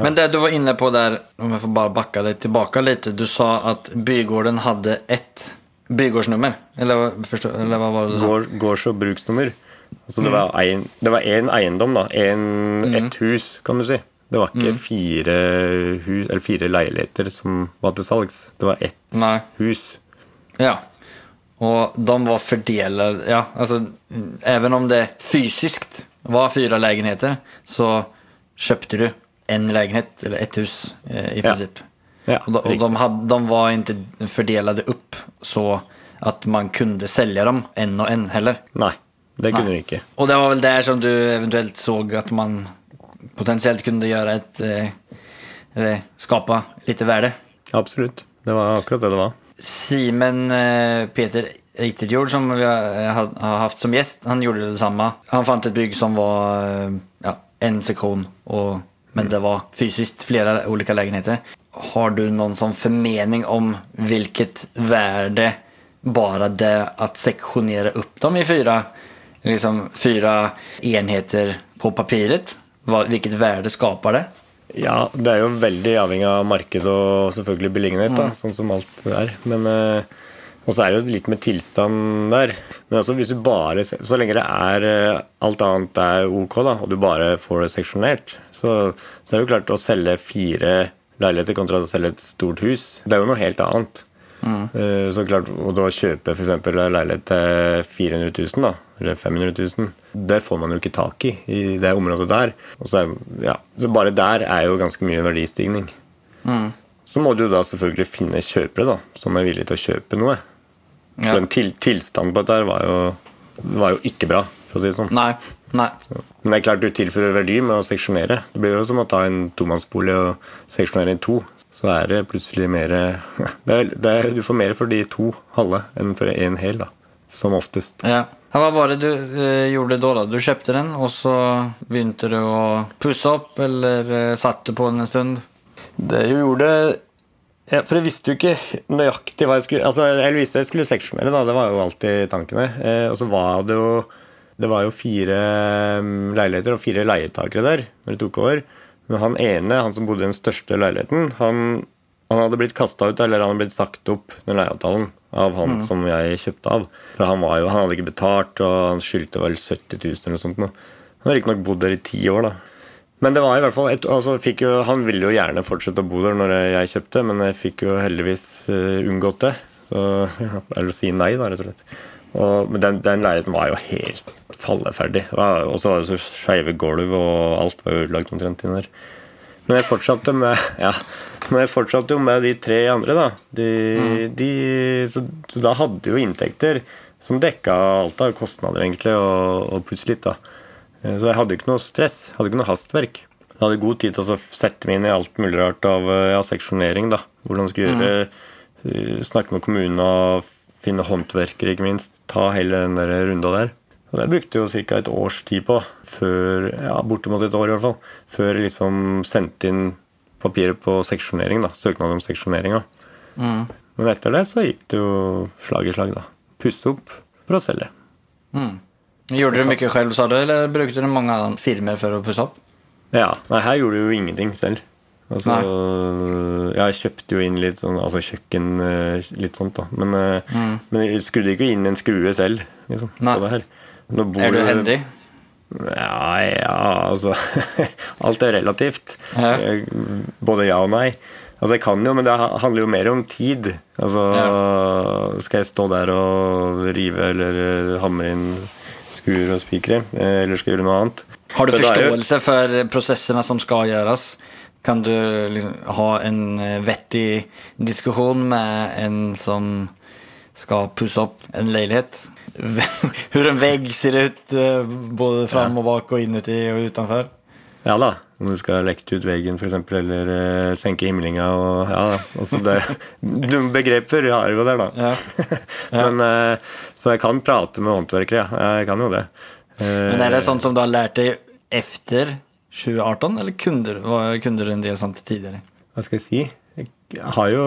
Men 0.00 0.14
det 0.16 0.30
du 0.32 0.38
var 0.40 0.54
inne 0.56 0.72
på 0.78 0.88
der, 0.94 1.18
om 1.42 1.50
jeg 1.52 1.60
får 1.66 1.72
bare 1.76 1.92
bakke 1.92 2.22
deg 2.24 2.38
tilbake 2.40 2.80
litt 2.80 3.10
Du 3.12 3.26
sa 3.28 3.58
at 3.74 3.90
bygården 3.92 4.62
hadde 4.64 5.00
ett 5.04 5.50
bygårdsnummer. 5.88 6.56
Eller, 6.76 7.12
eller 7.14 7.78
hva 7.78 7.90
var 7.94 8.06
det 8.06 8.16
du 8.16 8.18
sa? 8.20 8.26
Gård, 8.26 8.48
gårds- 8.62 8.86
og 8.90 8.98
bruksnummer. 9.00 9.52
Altså 10.06 10.22
det 10.24 10.32
var 10.34 10.50
en, 10.62 10.82
det 11.00 11.12
var 11.14 11.20
én 11.22 11.48
eiendom, 11.54 11.94
da. 11.94 12.06
En, 12.10 12.42
Mm. 12.86 12.94
Et 12.94 13.14
hus, 13.22 13.60
kan 13.64 13.78
du 13.78 13.84
si. 13.84 13.96
Det 14.30 14.38
var 14.38 14.50
ikke 14.54 14.74
fire, 14.78 15.34
hus, 16.04 16.26
eller 16.28 16.40
fire 16.42 16.68
leiligheter 16.68 17.30
som 17.30 17.68
var 17.82 17.92
til 17.94 18.04
salgs. 18.04 18.50
Det 18.58 18.66
var 18.66 18.76
ett 18.82 18.96
Nei. 19.14 19.40
hus. 19.58 19.98
Ja. 20.58 20.76
Og 21.62 21.94
de 21.96 22.16
var 22.26 22.38
fordelt 22.42 23.24
ja, 23.28 23.44
altså 23.56 23.78
Even 24.44 24.74
om 24.76 24.88
det 24.88 25.06
fysiskt 25.24 26.02
var 26.22 26.50
fire 26.52 26.76
leiligheter, 26.78 27.38
så 27.64 28.04
kjøpte 28.58 28.98
du 28.98 29.06
en 29.48 29.68
leilighet, 29.72 30.24
eller 30.26 30.42
ett 30.42 30.56
hus 30.58 30.92
i 31.08 31.38
i 31.38 31.42
Ja. 31.44 31.54
Ja, 32.28 32.38
Och, 32.46 32.52
de, 32.52 32.58
och 32.58 32.78
de, 32.78 32.96
hade, 32.96 33.26
de 33.26 33.48
var 33.48 33.70
inte 33.70 34.04
fördelade 34.26 34.82
upp 34.82 35.16
så 35.42 35.80
att 36.18 36.46
man 36.46 36.68
kunde 36.68 37.08
sälja 37.08 37.44
dem 37.44 37.62
en 37.74 38.00
och 38.00 38.10
en 38.10 38.30
heller. 38.30 38.54
Nei, 38.72 38.92
det 39.36 39.52
kunne 39.52 39.64
Nei. 39.64 39.72
du 39.72 39.78
ikke. 39.78 40.00
Och 40.14 40.28
det 40.28 40.34
var 40.36 40.48
väl 40.48 40.60
där 40.60 40.82
som 40.82 41.00
du 41.00 41.32
eventuellt 41.32 41.76
såg 41.76 42.14
att 42.14 42.30
man 42.30 42.68
potentiellt 43.36 43.82
kunde 43.82 44.06
göra 44.06 44.32
ett, 44.32 44.60
eh, 44.60 44.86
eller 45.74 46.00
skapa 46.16 46.62
lite 46.84 47.04
värde. 47.04 47.32
Absolutt. 47.72 48.24
Det 48.42 48.52
var 48.52 48.78
akkurat 48.78 49.00
det 49.00 49.10
det 49.10 49.16
var. 49.16 49.32
Simen 49.58 50.50
eh, 50.50 51.06
Peter 51.08 51.48
Eiterjord, 51.78 52.30
som 52.30 52.50
vi 52.50 52.64
har, 52.64 53.24
eh, 53.40 53.58
haft 53.58 53.78
som 53.78 53.94
gjest, 53.94 54.20
han 54.24 54.42
gjorde 54.42 54.70
det 54.70 54.78
samme. 54.78 55.10
Han 55.26 55.44
fant 55.44 55.66
et 55.66 55.74
bygg 55.74 55.96
som 55.96 56.14
var 56.14 56.62
ja, 57.24 57.36
en 57.60 57.82
sektion, 57.82 58.26
og, 58.44 58.80
men 59.12 59.28
det 59.28 59.38
var 59.38 59.60
fysisk 59.72 60.22
flere 60.24 60.66
olika 60.66 60.92
lägenheter. 60.94 61.38
Har 61.92 62.14
du 62.16 62.24
noen 62.32 62.56
sånn 62.56 62.74
formening 62.76 63.44
om 63.44 63.74
hvilket 63.92 64.66
värde 64.74 65.52
bare 66.06 66.48
det 66.48 66.90
att 66.96 67.16
sektionera 67.16 67.90
upp 67.90 68.20
dem 68.20 68.36
i 68.36 68.44
fyra, 68.44 68.82
liksom 69.42 69.88
fyra 69.92 70.50
enheter 70.82 71.56
på 71.78 71.90
papiret, 71.90 72.56
Hvilket 72.86 73.32
verde 73.32 73.56
värde 73.56 73.70
skapar 73.70 74.12
det? 74.12 74.24
Ja, 74.78 75.08
det 75.12 75.30
er 75.30 75.40
jo 75.42 75.48
veldig 75.58 75.94
avhengig 75.98 76.26
av 76.28 76.46
marked 76.46 76.86
og 76.90 77.32
selvfølgelig 77.34 77.72
beliggenhet, 77.74 78.14
da, 78.18 78.28
sånn 78.34 78.54
som 78.54 78.70
alt 78.74 79.06
er. 79.10 79.32
Men 79.48 79.66
eh, 79.70 80.16
Og 80.66 80.74
så 80.74 80.82
er 80.82 80.92
det 80.92 81.00
jo 81.00 81.14
litt 81.14 81.28
med 81.30 81.40
tilstand 81.42 82.32
der. 82.34 82.52
Men 82.88 82.98
altså 83.00 83.14
hvis 83.14 83.30
du 83.30 83.36
bare 83.38 83.84
Så 83.86 84.18
lenge 84.18 84.34
det 84.34 84.42
er 84.42 84.86
eh, 84.86 85.20
alt 85.46 85.62
annet 85.62 85.98
er 86.02 86.30
ok, 86.30 86.58
da, 86.66 86.76
og 86.82 86.90
du 86.90 86.96
bare 87.00 87.34
får 87.38 87.64
det 87.64 87.72
seksjonert, 87.74 88.36
så, 88.54 88.92
så 89.22 89.34
er 89.34 89.38
det 89.38 89.44
jo 89.44 89.52
klart 89.54 89.74
å 89.74 89.80
selge 89.80 90.16
fire 90.22 90.74
leiligheter 91.22 91.56
kontra 91.56 91.80
å 91.82 91.88
selge 91.88 92.14
et 92.14 92.22
stort 92.22 92.62
hus. 92.64 92.86
Det 93.04 93.16
er 93.16 93.22
jo 93.22 93.28
noe 93.30 93.40
helt 93.40 93.60
annet. 93.64 94.02
Mm. 94.46 94.66
Så 95.16 95.24
klart, 95.26 95.48
Og 95.48 95.72
da 95.74 95.86
kjøpe 95.90 96.34
f.eks. 96.36 96.50
en 96.52 96.92
leilighet 96.92 97.24
til 97.26 97.86
400 97.88 98.32
000, 98.36 98.66
da, 98.66 98.72
eller 99.00 99.16
500 99.18 99.54
000, 99.78 99.88
det 100.28 100.40
får 100.44 100.60
man 100.60 100.74
jo 100.74 100.80
ikke 100.80 100.92
tak 100.94 101.24
i 101.26 101.32
i 101.50 101.60
det 101.82 101.92
området 101.96 102.28
der. 102.30 102.52
Og 102.78 102.90
så, 102.92 103.06
ja, 103.42 103.56
så 103.80 103.90
bare 103.90 104.12
der 104.14 104.44
er 104.44 104.68
jo 104.68 104.76
ganske 104.80 105.08
mye 105.08 105.24
verdistigning. 105.24 105.88
Så 107.06 107.22
må 107.24 107.32
du 107.38 107.46
da 107.48 107.62
selvfølgelig 107.64 108.06
finne 108.10 108.44
kjøpere 108.44 108.86
da, 108.92 108.98
som 109.16 109.36
er 109.38 109.48
villige 109.48 109.70
til 109.70 109.78
å 109.78 109.84
kjøpe 109.86 110.20
noe. 110.20 110.36
Ja. 111.16 111.30
For 111.30 111.40
den 111.40 111.48
til, 111.50 111.72
tilstanden 111.80 112.34
på 112.36 112.44
dette 112.44 112.66
var 112.68 112.84
jo, 112.84 112.96
var 113.80 113.94
jo 113.96 114.02
ikke 114.04 114.28
bra, 114.30 114.42
for 114.68 114.78
å 114.78 114.82
si 114.84 114.90
det 114.90 114.98
sånn. 114.98 115.14
Nej, 115.16 115.32
nej. 115.72 115.90
Men 116.42 116.52
det 116.52 116.58
er 116.58 116.64
klart 116.68 116.84
du 116.84 116.88
tilfører 116.94 117.34
verdi 117.40 117.58
med 117.64 117.78
å 117.80 117.84
seksjonere. 117.86 118.40
Det 118.52 118.62
blir 118.62 118.76
jo 118.76 118.84
som 118.86 119.02
å 119.02 119.08
ta 119.10 119.24
en 119.26 119.48
tomannsbolig 119.58 120.14
og 120.14 120.50
seksjonere 120.72 121.16
i 121.16 121.20
to. 121.22 121.40
Så 121.76 121.90
er 121.92 122.08
det 122.12 122.22
plutselig 122.30 122.68
mer 122.72 122.92
det 123.66 123.74
er, 123.74 123.90
det 123.92 124.12
er, 124.12 124.30
Du 124.36 124.42
får 124.46 124.56
mer 124.56 124.76
for 124.78 124.88
de 124.90 125.02
to 125.12 125.32
halve 125.58 125.82
enn 125.98 126.14
for 126.16 126.30
en 126.32 126.60
hel, 126.60 126.80
da. 126.84 126.92
Som 127.26 127.56
oftest. 127.58 128.04
Ja. 128.06 128.24
Hva 128.56 128.70
var 128.72 128.92
det 128.92 129.00
du 129.02 129.10
eh, 129.10 129.66
gjorde 129.74 129.98
da, 130.00 130.12
da? 130.20 130.22
Du 130.30 130.38
kjøpte 130.40 130.72
den 130.76 130.92
og 130.94 131.10
så 131.12 131.34
begynte 131.90 132.30
du 132.32 132.38
å 132.38 132.86
pusse 133.02 133.28
opp, 133.28 133.58
eller 133.60 134.12
eh, 134.14 134.36
satte 134.38 134.72
på 134.76 134.86
den 134.88 135.02
en 135.02 135.10
stund? 135.10 135.42
Det 135.96 136.22
jeg 136.22 136.38
gjorde 136.38 136.68
ja, 137.66 137.80
For 137.82 137.98
jeg 137.98 138.04
visste 138.06 138.32
jo 138.32 138.36
ikke 138.36 138.54
nøyaktig 138.92 139.48
hva 139.48 139.56
jeg 139.58 139.64
skulle 139.66 139.88
Altså, 139.88 140.06
jeg 140.20 140.34
visste 140.36 140.60
jeg 140.60 140.68
skulle 140.68 140.86
seksjonere, 140.88 141.32
da. 141.34 141.42
Det 141.48 141.56
var 141.56 141.72
jo 141.72 141.82
alltid 141.82 142.30
tankene. 142.32 142.68
Eh, 142.80 143.06
og 143.10 143.18
så 143.20 143.28
var 143.30 143.66
det 143.66 143.76
jo 143.76 143.90
Det 144.56 144.70
var 144.70 144.86
jo 144.86 144.94
fire 144.94 145.36
mm, 146.04 146.32
leiligheter 146.38 146.76
og 146.76 146.80
fire 146.82 147.04
leietakere 147.04 147.64
der 147.66 147.84
når 148.04 148.14
det 148.14 148.20
tok 148.22 148.40
over. 148.40 148.62
Men 149.10 149.22
han 149.22 149.36
ene, 149.42 149.82
han 149.84 149.94
som 149.94 150.08
bodde 150.08 150.24
i 150.24 150.28
den 150.28 150.36
største 150.36 150.78
leiligheten, 150.80 151.30
han, 151.38 151.84
han 152.32 152.42
hadde 152.42 152.58
blitt 152.58 152.74
kasta 152.76 153.10
ut, 153.12 153.20
eller 153.22 153.42
han 153.42 153.52
hadde 153.52 153.62
blitt 153.64 153.76
sagt 153.76 154.10
opp 154.10 154.34
den 154.48 154.58
leieavtalen 154.58 155.10
av 155.36 155.58
han 155.58 155.82
som 155.86 156.02
jeg 156.08 156.40
kjøpte 156.42 156.72
av. 156.72 156.86
For 157.18 157.28
han 157.28 157.44
var 157.44 157.60
jo, 157.60 157.68
han 157.70 157.84
hadde 157.84 157.98
ikke 157.98 158.10
betalt, 158.10 158.62
og 158.64 158.76
han 158.94 159.02
skyldte 159.04 159.42
vel 159.42 159.58
70 159.58 160.00
000 160.00 160.16
eller 160.16 160.34
noe 160.34 160.42
sånt. 160.42 160.62
nå. 160.62 160.70
Han 161.22 161.30
har 161.30 161.38
riktignok 161.38 161.62
bodd 161.66 161.84
der 161.84 161.96
i 161.96 162.02
ti 162.08 162.22
år, 162.32 162.48
da. 162.48 162.54
Men 163.24 163.36
det 163.36 163.44
var 163.44 163.56
i 163.56 163.62
hvert 163.64 163.72
fall 163.72 163.88
et, 163.88 164.04
altså 164.12 164.34
jo, 164.36 164.72
Han 164.84 165.06
ville 165.06 165.24
jo 165.24 165.32
gjerne 165.32 165.64
fortsette 165.64 166.02
å 166.04 166.08
bo 166.08 166.20
der 166.24 166.34
når 166.36 166.52
jeg 166.52 166.90
kjøpte, 166.92 167.22
men 167.24 167.40
jeg 167.48 167.56
fikk 167.56 167.86
jo 167.86 167.96
heldigvis 167.96 168.44
uh, 168.68 169.00
unngått 169.08 169.46
det. 169.46 169.54
Så 169.88 170.02
ja, 170.44 170.60
Eller 170.76 170.92
å 170.92 170.96
si 170.96 171.12
nei, 171.14 171.32
da, 171.40 171.48
rett 171.52 171.62
og 171.64 171.70
slett. 171.70 171.86
Og, 172.36 172.70
men 172.72 172.82
den, 172.82 172.98
den 173.04 173.22
leiligheten 173.24 173.54
var 173.56 173.70
jo 173.70 173.78
helt 173.88 174.32
falleferdig. 174.52 175.22
Og 175.32 175.78
så 175.80 175.92
var 175.94 176.02
det 176.02 176.08
så 176.10 176.18
skeive 176.20 176.74
gulv, 176.76 177.14
og 177.16 177.62
alt 177.62 177.84
var 177.86 178.02
ødelagt 178.02 178.32
omtrent 178.34 178.64
inni 178.66 178.82
der. 178.82 178.90
Men 179.66 179.80
jeg 179.80 179.88
fortsatte 179.88 180.34
med 180.36 180.54
Ja, 180.84 180.92
men 181.50 181.62
jeg 181.64 181.72
fortsatte 181.72 182.14
jo 182.14 182.22
med 182.22 182.44
de 182.46 182.52
tre 182.62 182.80
andre, 182.92 183.16
da. 183.18 183.26
De, 183.56 183.70
de, 184.38 184.50
så, 185.10 185.24
så 185.50 185.62
da 185.64 185.72
hadde 185.78 186.12
jo 186.12 186.20
inntekter 186.20 186.82
som 187.22 187.40
dekka 187.42 187.74
alt 188.04 188.20
av 188.22 188.34
kostnader, 188.38 188.84
egentlig, 188.84 189.14
og, 189.18 189.64
og 189.74 189.86
plutselig 189.88 190.16
litt, 190.18 190.28
da. 190.28 190.36
Eh, 191.02 191.16
Så 191.18 191.30
jeg 191.30 191.38
hadde 191.40 191.56
ikke 191.56 191.70
noe 191.72 191.82
stress, 191.82 192.18
hadde 192.36 192.52
ikke 192.52 192.60
noe 192.60 192.68
hastverk. 192.68 193.22
Jeg 193.56 193.62
hadde 193.64 193.80
god 193.82 193.98
tid 194.02 194.14
til 194.18 194.28
å 194.34 194.36
sette 194.38 194.86
meg 194.86 195.00
inn 195.00 195.08
i 195.08 195.14
alt 195.14 195.40
mulig 195.42 195.58
rart 195.58 195.88
av 195.88 196.04
eh, 196.12 196.26
ja, 196.36 196.42
seksjonering. 196.46 197.08
da. 197.14 197.22
Hvordan 197.48 197.72
skulle 197.72 197.94
gjøre, 197.94 198.28
eh, 198.84 199.16
Snakke 199.26 199.56
med 199.56 199.64
kommunen 199.64 199.98
og 200.04 200.46
finne 200.86 201.04
håndverkere, 201.06 201.74
ikke 201.74 201.86
minst. 201.86 202.14
Ta 202.30 202.48
hele 202.54 202.84
den 202.86 202.96
der 202.98 203.12
runda 203.28 203.52
der. 203.54 203.72
Og 204.12 204.20
det 204.20 204.28
brukte 204.30 204.62
jo 204.62 204.68
ca. 204.70 205.00
et 205.00 205.08
års 205.10 205.40
tid 205.44 205.64
på, 205.66 205.80
før, 206.06 206.68
ja, 206.72 206.94
bortimot 207.02 207.42
et 207.42 207.54
år 207.58 207.68
i 207.68 207.74
hvert 207.74 207.84
fall, 207.84 207.96
før 208.30 208.52
jeg 208.54 208.68
liksom 208.68 209.24
sendte 209.26 209.68
inn 209.72 209.82
papiret 210.42 210.78
på 210.80 211.00
seksjonering. 211.04 211.64
da, 211.64 211.72
Søknad 211.74 212.14
om 212.14 212.22
seksjonering. 212.22 212.78
da. 212.78 212.84
Men 213.96 214.10
etter 214.12 214.32
det 214.32 214.44
så 214.46 214.62
gikk 214.64 214.86
det 214.92 215.00
jo 215.00 215.48
slag 215.58 215.88
i 215.90 215.94
slag. 215.96 216.14
da. 216.14 216.22
Pusse 216.62 216.92
opp 216.94 217.10
for 217.46 217.58
å 217.58 217.62
selge. 217.62 217.90
Gjorde 219.34 219.58
du 219.58 219.68
mye 219.68 219.90
selv, 219.90 220.14
sa 220.14 220.28
du, 220.30 220.36
eller 220.38 220.68
brukte 220.70 221.02
du 221.02 221.08
mange 221.10 221.34
firmaer 221.58 221.98
for 221.98 222.14
å 222.14 222.22
pusse 222.24 222.44
opp? 222.46 222.54
Ja, 223.14 223.32
nei, 223.50 223.60
her 223.64 223.80
gjorde 223.80 223.98
du 223.98 224.06
jo 224.06 224.14
ingenting 224.14 224.52
selv. 224.54 224.80
Altså, 225.26 225.56
jeg 226.76 226.96
kjøpte 227.00 227.34
jo 227.34 227.42
inn 227.42 227.56
litt 227.58 227.80
sånn 227.82 227.96
altså 227.98 228.20
kjøkken, 228.22 228.66
eh, 228.86 229.30
litt 229.42 229.58
sånt, 229.58 229.74
da. 229.80 229.88
Men, 229.90 230.14
mm. 230.46 230.76
men 230.94 231.06
jeg 231.08 231.24
skrudde 231.26 231.56
ikke 231.56 231.70
inn 231.74 231.88
en 231.90 231.98
skrue 231.98 232.34
selv, 232.36 232.62
liksom. 232.92 233.10
Nei. 233.18 233.34
På 233.34 233.46
det 233.46 233.54
her. 233.56 233.64
Nå 234.14 234.28
bor 234.30 234.46
Er 234.46 234.54
du 234.54 234.60
hendig? 234.62 235.00
Ja, 235.74 236.36
ja, 236.46 236.76
altså 237.08 237.32
Alt 238.24 238.44
er 238.46 238.54
relativt. 238.60 239.16
Ja. 239.34 239.56
Både 240.38 240.68
ja 240.68 240.78
og 240.84 240.92
nei. 240.94 241.08
Altså, 241.56 241.72
jeg 241.74 241.82
kan 241.82 242.04
jo, 242.04 242.12
men 242.14 242.26
det 242.26 242.34
handler 242.36 242.84
jo 242.84 242.90
mer 242.92 243.08
om 243.10 243.22
tid. 243.26 243.70
Altså, 243.98 244.28
Skal 245.42 245.62
jeg 245.64 245.70
stå 245.72 245.88
der 245.90 246.12
og 246.12 246.84
rive 246.96 247.30
eller 247.32 247.62
eh, 247.62 247.94
hamre 248.02 248.34
inn 248.34 248.50
skruer 249.16 249.54
og 249.56 249.62
spikere? 249.62 250.02
eh, 250.14 250.42
Eller 250.44 250.60
skal 250.60 250.74
jeg 250.74 250.78
gjøre 250.78 250.86
noe 250.86 250.98
annet? 251.00 251.24
Har 251.56 251.66
du 251.66 251.72
jo- 251.72 251.80
forståelse 251.80 252.40
for 252.44 252.76
prosessene 252.92 253.42
som 253.46 253.58
skal 253.62 253.88
gjøres? 253.88 254.36
Kan 254.86 255.02
du 255.02 255.48
liksom 255.50 255.72
ha 255.98 256.10
en 256.22 256.58
eh, 256.62 256.80
vettig 256.80 257.48
diskusjon 257.76 258.44
med 258.48 258.92
en 259.02 259.16
som 259.34 259.88
skal 260.54 260.92
pusse 260.94 261.18
opp 261.20 261.42
en 261.58 261.72
leilighet? 261.74 262.20
Hvor 263.32 263.48
en 263.50 263.58
vegg 263.58 263.88
ser 263.90 264.20
ut 264.28 264.54
eh, 264.54 264.86
både 264.86 265.48
fram 265.50 265.80
og 265.82 265.88
bak 265.88 266.14
og 266.14 266.22
innuti 266.22 266.60
og 266.70 266.86
utenfor? 266.86 267.26
Ja 267.86 267.98
da. 267.98 268.12
Om 268.38 268.52
du 268.52 268.56
skal 268.60 268.86
lekte 268.86 269.16
ut 269.16 269.26
veggen, 269.26 269.56
f.eks., 269.56 269.74
eller 269.96 270.30
uh, 270.30 270.72
senke 270.76 271.06
himlinga 271.08 271.46
og 271.56 271.90
ja. 271.90 272.00
Også 272.42 272.58
det, 272.60 272.74
Dumme 273.50 273.70
begreper 273.72 274.28
har 274.28 274.50
jo 274.52 274.66
der, 274.66 274.82
da. 274.82 274.88
Ja. 274.92 275.12
Men, 275.96 276.20
uh, 276.20 276.74
så 276.94 277.14
jeg 277.14 277.22
kan 277.22 277.40
prate 277.42 277.80
med 277.80 277.94
håndverkere, 277.94 278.44
ja. 278.44 278.72
Jeg 278.80 278.90
kan 278.90 279.02
jo 279.02 279.08
det. 279.14 279.24
Uh, 279.80 279.86
Men 280.12 280.26
er 280.26 280.36
det 280.36 280.44
sånn 280.44 280.60
som 280.60 280.76
du 280.76 280.82
har 280.82 280.92
lært 280.92 281.16
deg 281.18 281.40
efter 281.72 282.36
2018 282.76 283.38
eller 283.40 283.56
kunder, 283.56 284.00
var, 284.04 284.36
kunder 284.44 284.68
en 284.74 284.84
del 284.84 284.98
sånt 285.00 285.22
tidligere? 285.24 285.62
Hva 285.96 286.04
skal 286.04 286.18
jeg 286.20 286.26
si? 286.26 286.44
Jeg 287.16 287.22
har 287.36 287.48
jo 287.54 287.64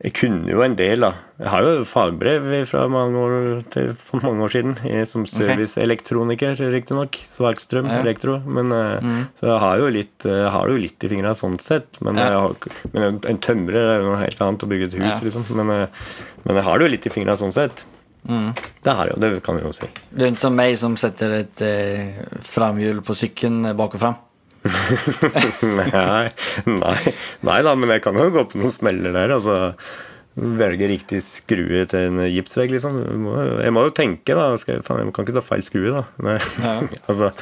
Jeg 0.00 0.14
kunne 0.16 0.48
jo 0.48 0.62
en 0.64 0.74
del, 0.78 1.02
da. 1.04 1.10
Jeg 1.42 1.50
har 1.52 1.60
jo 1.66 1.82
fagbrev 1.84 2.46
fra 2.68 2.86
mange 2.88 3.20
år 3.20 3.34
til 3.68 3.90
for 3.98 4.22
mange 4.24 4.46
år 4.46 4.52
siden 4.54 4.72
jeg, 4.88 5.04
som 5.10 5.26
serviceelektroniker, 5.28 6.56
riktignok. 6.72 7.18
Svakstrøm 7.28 7.84
Ja. 7.90 7.98
elektro. 8.00 8.38
Men, 8.46 8.72
mm. 8.72 9.26
Så 9.36 9.44
jeg 9.50 9.60
har 9.60 9.76
jo 9.82 9.90
litt, 9.92 10.24
jeg 10.24 10.50
har 10.56 10.68
jo 10.72 10.78
litt 10.80 11.04
i 11.04 11.08
fingra 11.12 11.34
sånn 11.36 11.60
sett. 11.60 12.00
Men, 12.00 12.16
Ja. 12.16 12.30
har, 12.40 12.56
men 12.94 13.02
en, 13.20 13.38
tømrer 13.44 13.76
er 13.76 14.00
jo 14.00 14.08
noe 14.08 14.24
helt 14.24 14.40
annet 14.40 14.64
å 14.64 14.68
bygge 14.72 14.88
et 14.88 14.96
hus, 15.00 15.20
Ja. 15.20 15.28
liksom. 15.28 15.44
Men, 15.54 15.68
eh, 15.82 15.86
men 16.46 16.56
jeg 16.56 16.64
har 16.64 16.78
det 16.78 16.86
jo 16.88 16.92
litt 16.96 17.06
i 17.06 17.10
fingra 17.10 17.36
sånn 17.36 17.52
sett. 17.52 17.84
Det 18.24 18.96
har 18.96 19.12
jo, 19.12 19.16
det 19.20 19.30
kan 19.44 19.56
vi 19.56 19.64
jo 19.64 19.72
si. 19.74 19.88
Du 20.10 20.24
er 20.24 20.32
ikke 20.32 20.42
som 20.42 20.58
meg 20.58 20.74
som 20.80 20.96
setter 21.00 21.38
et 21.40 21.62
eh, 21.64 22.20
framhjul 22.44 23.00
på 23.06 23.16
cykeln 23.16 23.70
eh, 23.70 23.76
bak 23.78 23.96
og 23.96 24.02
fram. 24.02 24.18
nei, 25.80 26.28
nei, 26.68 26.96
nei 27.48 27.58
da, 27.64 27.72
men 27.72 27.94
jeg 27.94 28.04
kan 28.04 28.18
jo 28.20 28.28
gå 28.34 28.44
på 28.50 28.60
noen 28.60 28.74
smeller 28.74 29.16
der. 29.16 29.34
Altså, 29.38 29.72
velge 30.36 30.90
riktig 30.90 31.22
skrue 31.26 31.86
til 31.90 32.10
en 32.10 32.26
gipsvegg, 32.28 32.76
liksom. 32.76 33.00
Jeg 33.06 33.22
må, 33.24 33.34
jeg 33.64 33.74
må 33.76 33.86
jo 33.88 33.96
tenke, 33.96 34.36
da. 34.36 34.50
Jeg, 34.54 34.84
faen, 34.86 35.02
jeg 35.06 35.16
kan 35.16 35.26
ikke 35.26 35.38
ta 35.40 35.46
feil 35.46 35.64
skrue, 35.66 35.96
da. 35.96 36.04
Nei. 36.26 36.38
altså, 37.10 37.32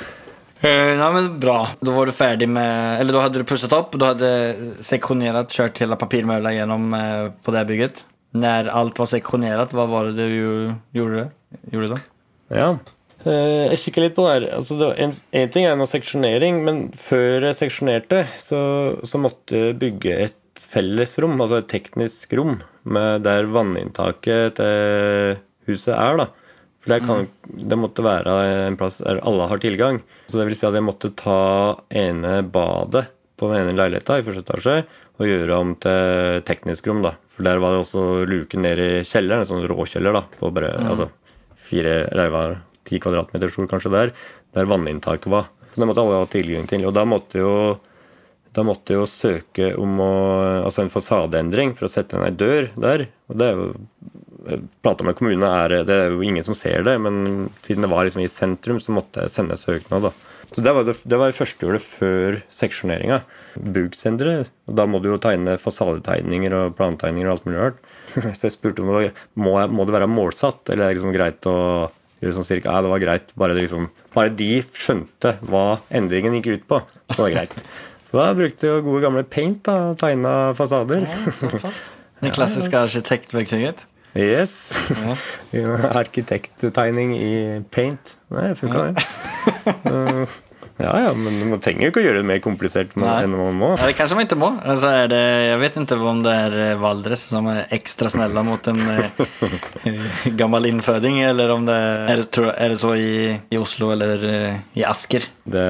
Nei, 0.58 0.70
ja, 0.98 1.08
men 1.14 1.28
bra. 1.38 1.60
Da 1.78 1.92
var 1.94 2.08
du 2.08 2.14
ferdig 2.14 2.48
med, 2.50 3.00
eller 3.00 3.14
da 3.14 3.26
hadde 3.26 3.42
du 3.42 3.46
pusset 3.46 3.74
opp. 3.76 3.94
du 3.94 4.02
hadde 4.02 4.30
sektionerat, 4.82 5.54
kjørt 5.54 5.78
hele 5.84 5.98
papirmöbler 6.00 6.56
gjennom 6.56 6.94
eh, 6.98 7.26
på 7.44 7.54
det 7.54 7.66
bygget. 7.68 8.02
När 8.30 8.66
allt 8.68 8.98
var 8.98 9.06
sektionerat, 9.06 9.72
vad 9.72 9.88
var 9.88 10.04
det 10.04 10.12
du 10.28 10.74
gjorde, 10.92 11.28
gjorde 11.72 11.86
da? 11.94 11.98
ja. 12.52 12.70
Eh, 13.24 13.66
Jeg 13.72 13.78
kikker 13.82 14.04
litt 14.04 14.14
på 14.14 14.26
det 14.26 14.34
her. 14.34 14.44
Altså, 14.60 14.76
det 14.78 14.88
en, 15.02 15.12
en 15.40 15.48
ting 15.54 15.64
er 15.66 15.74
noe 15.76 15.88
seksjonering, 15.90 16.60
men 16.64 16.82
før 16.94 17.48
jeg 17.48 17.56
seksjonerte, 17.58 18.20
så, 18.38 18.60
så 19.02 19.18
måtte 19.18 19.56
jeg 19.58 19.78
bygge 19.80 20.12
et 20.28 20.66
fellesrom, 20.70 21.34
altså 21.40 21.58
et 21.62 21.68
teknisk 21.72 22.36
rom, 22.38 22.60
med 22.88 23.24
der 23.26 23.48
vanninntaket 23.50 24.54
til 24.60 25.40
huset 25.68 25.94
er. 25.96 26.20
da. 26.22 26.28
For 26.78 26.94
det, 26.94 27.00
kan, 27.08 27.26
det 27.48 27.78
måtte 27.80 28.04
være 28.06 28.36
en 28.68 28.78
plass 28.78 29.00
der 29.02 29.18
alle 29.26 29.48
har 29.50 29.60
tilgang. 29.64 29.98
Så 30.30 30.38
det 30.38 30.46
vil 30.48 30.56
si 30.60 30.66
at 30.68 30.78
jeg 30.78 30.86
måtte 30.86 31.10
ta 31.18 31.40
ene 31.90 32.38
badet 32.46 33.08
på 33.38 33.50
den 33.50 33.64
ene 33.66 33.74
leiligheta 33.78 34.16
i 34.18 34.24
første 34.26 34.44
etasje 34.46 34.78
og 35.18 35.26
gjøre 35.26 35.58
om 35.58 35.74
til 35.82 36.42
teknisk 36.46 36.86
rom. 36.88 37.02
da. 37.02 37.16
For 37.32 37.46
der 37.46 37.60
var 37.62 37.74
det 37.74 37.82
også 37.82 38.04
luke 38.30 38.58
ned 38.60 38.82
i 38.82 38.90
kjelleren, 39.06 39.42
en 39.42 39.50
sånn 39.50 39.66
råkjeller 39.70 40.14
da, 40.14 40.24
på 40.38 40.50
bare 40.54 40.72
altså, 40.78 41.08
fire, 41.68 42.04
eller 42.12 42.34
var 42.34 42.56
ti 42.88 43.00
kvadratmeter 43.02 43.52
stor 43.52 43.68
kanskje 43.70 43.92
der, 43.94 44.14
der 44.56 44.70
vanninntaket 44.70 45.30
var. 45.32 45.50
Så 45.74 45.82
det 45.82 45.90
måtte 45.90 46.04
alle 46.04 46.22
ha 46.22 46.30
tilgang 46.30 46.66
til. 46.70 46.86
Og 46.88 46.94
da 46.96 47.04
måtte 47.08 47.42
jo 47.42 47.52
da 48.56 48.64
måtte 48.66 48.94
jeg 48.94 49.02
jo 49.02 49.08
søke 49.10 49.66
om 49.78 49.98
å, 50.02 50.12
altså 50.64 50.82
en 50.82 50.90
fasadeendring 50.92 51.74
for 51.76 51.86
å 51.86 51.92
sette 51.92 52.16
inn 52.16 52.24
ei 52.26 52.32
dør 52.34 52.70
der. 52.80 53.04
Og 53.30 53.38
det 53.38 53.50
er 53.50 53.60
jo 53.60 53.68
Prata 54.80 55.04
med 55.04 55.16
kommunen, 55.18 55.42
er, 55.44 55.82
det 55.84 55.92
er 55.92 56.12
jo 56.14 56.22
ingen 56.24 56.44
som 56.46 56.54
ser 56.56 56.80
det, 56.86 56.94
men 57.04 57.48
siden 57.60 57.84
det 57.84 57.90
var 57.90 58.06
liksom 58.06 58.22
i 58.22 58.30
sentrum, 58.32 58.78
så 58.80 58.94
måtte 58.96 59.26
jeg 59.26 59.32
sende 59.34 59.58
søknad. 59.60 60.06
da. 60.06 60.37
Så 60.48 60.62
Det 60.64 60.72
var 60.72 60.86
det, 60.88 60.94
det 61.04 61.18
var 61.20 61.28
det 61.28 61.36
første 61.36 61.66
gjorde 61.66 61.80
før 61.82 62.38
seksjoneringa. 62.52 63.20
Bruksendre. 63.76 64.34
Da 64.64 64.86
må 64.88 65.00
du 65.04 65.10
jo 65.10 65.18
tegne 65.20 65.58
fasadetegninger 65.60 66.54
og 66.56 66.76
plantegninger 66.78 67.28
og 67.28 67.34
alt 67.36 67.48
mulig 67.48 67.60
rart. 67.60 67.82
Så 68.38 68.48
jeg 68.48 68.56
spurte 68.56 68.82
om 68.82 68.88
det 68.88 68.96
var, 68.96 69.26
må, 69.36 69.58
jeg, 69.60 69.72
må 69.76 69.84
det 69.84 69.96
være 69.98 70.08
målsatt, 70.10 70.62
eller 70.72 70.86
er 70.86 70.94
det 70.94 71.00
liksom 71.00 71.16
greit 71.16 71.50
å 71.50 71.58
gjøre 72.22 72.38
sånn 72.38 72.48
cirka? 72.48 72.72
Ja, 72.72 72.84
det 72.86 72.94
var 72.94 73.04
greit. 73.04 73.34
Bare, 73.38 73.58
det 73.58 73.66
liksom, 73.66 73.90
bare 74.16 74.32
de 74.40 74.50
skjønte 74.64 75.36
hva 75.50 75.66
endringen 76.00 76.38
gikk 76.38 76.50
ut 76.54 76.66
på, 76.72 76.80
så 77.12 77.20
var 77.20 77.28
det 77.28 77.36
greit. 77.36 77.62
Så 78.08 78.16
da 78.16 78.30
brukte 78.32 78.70
jeg 78.70 78.86
gode 78.86 79.04
gamle 79.04 79.24
paint 79.28 79.60
da, 79.68 79.90
og 79.92 80.00
tegna 80.00 80.34
fasader. 80.56 81.04
Ja, 81.04 81.72
Den 82.24 82.32
klassiske 82.34 82.80
arkitektverktøyet. 82.88 83.84
Yes. 84.16 84.70
Arkitekttegning 86.00 87.16
i 87.16 87.62
paint. 87.70 88.16
Nei, 88.30 88.54
funka 88.54 88.88
det. 88.88 90.28
Ja, 90.78 90.92
ja, 91.02 91.10
men 91.14 91.40
man 91.50 91.58
trenger 91.62 91.88
jo 91.88 91.90
ikke 91.90 92.02
å 92.02 92.04
gjøre 92.04 92.20
det 92.22 92.28
mer 92.28 92.38
komplisert 92.42 92.92
Nej. 92.94 93.24
enn 93.26 93.34
man 93.34 93.56
må. 93.58 93.72
Ja, 93.80 93.88
det 93.88 93.96
kanskje 93.98 94.14
man 94.14 94.28
ikke 94.28 94.38
må. 94.38 94.50
Altså 94.62 94.92
är 94.94 95.08
det, 95.10 95.22
jeg 95.48 95.60
vet 95.62 95.78
ikke 95.82 95.98
om 96.06 96.20
det 96.22 96.34
är 96.44 96.58
eh, 96.62 96.74
Valdres 96.78 97.24
som 97.32 97.48
er 97.50 97.64
ekstra 97.74 98.10
snille 98.12 98.44
mot 98.46 98.68
en 98.70 98.78
eh, 98.92 99.08
innføding, 99.88 100.68
inföding 100.70 101.18
eller 101.26 101.50
om 101.50 101.66
det 101.66 101.78
er, 102.14 102.22
er 102.22 102.70
det 102.70 102.78
så 102.78 102.92
i, 102.94 103.34
i 103.50 103.58
Oslo 103.58 103.90
eller 103.94 104.22
eh, 104.28 104.60
i 104.78 104.84
Asker. 104.86 105.26
Det, 105.48 105.64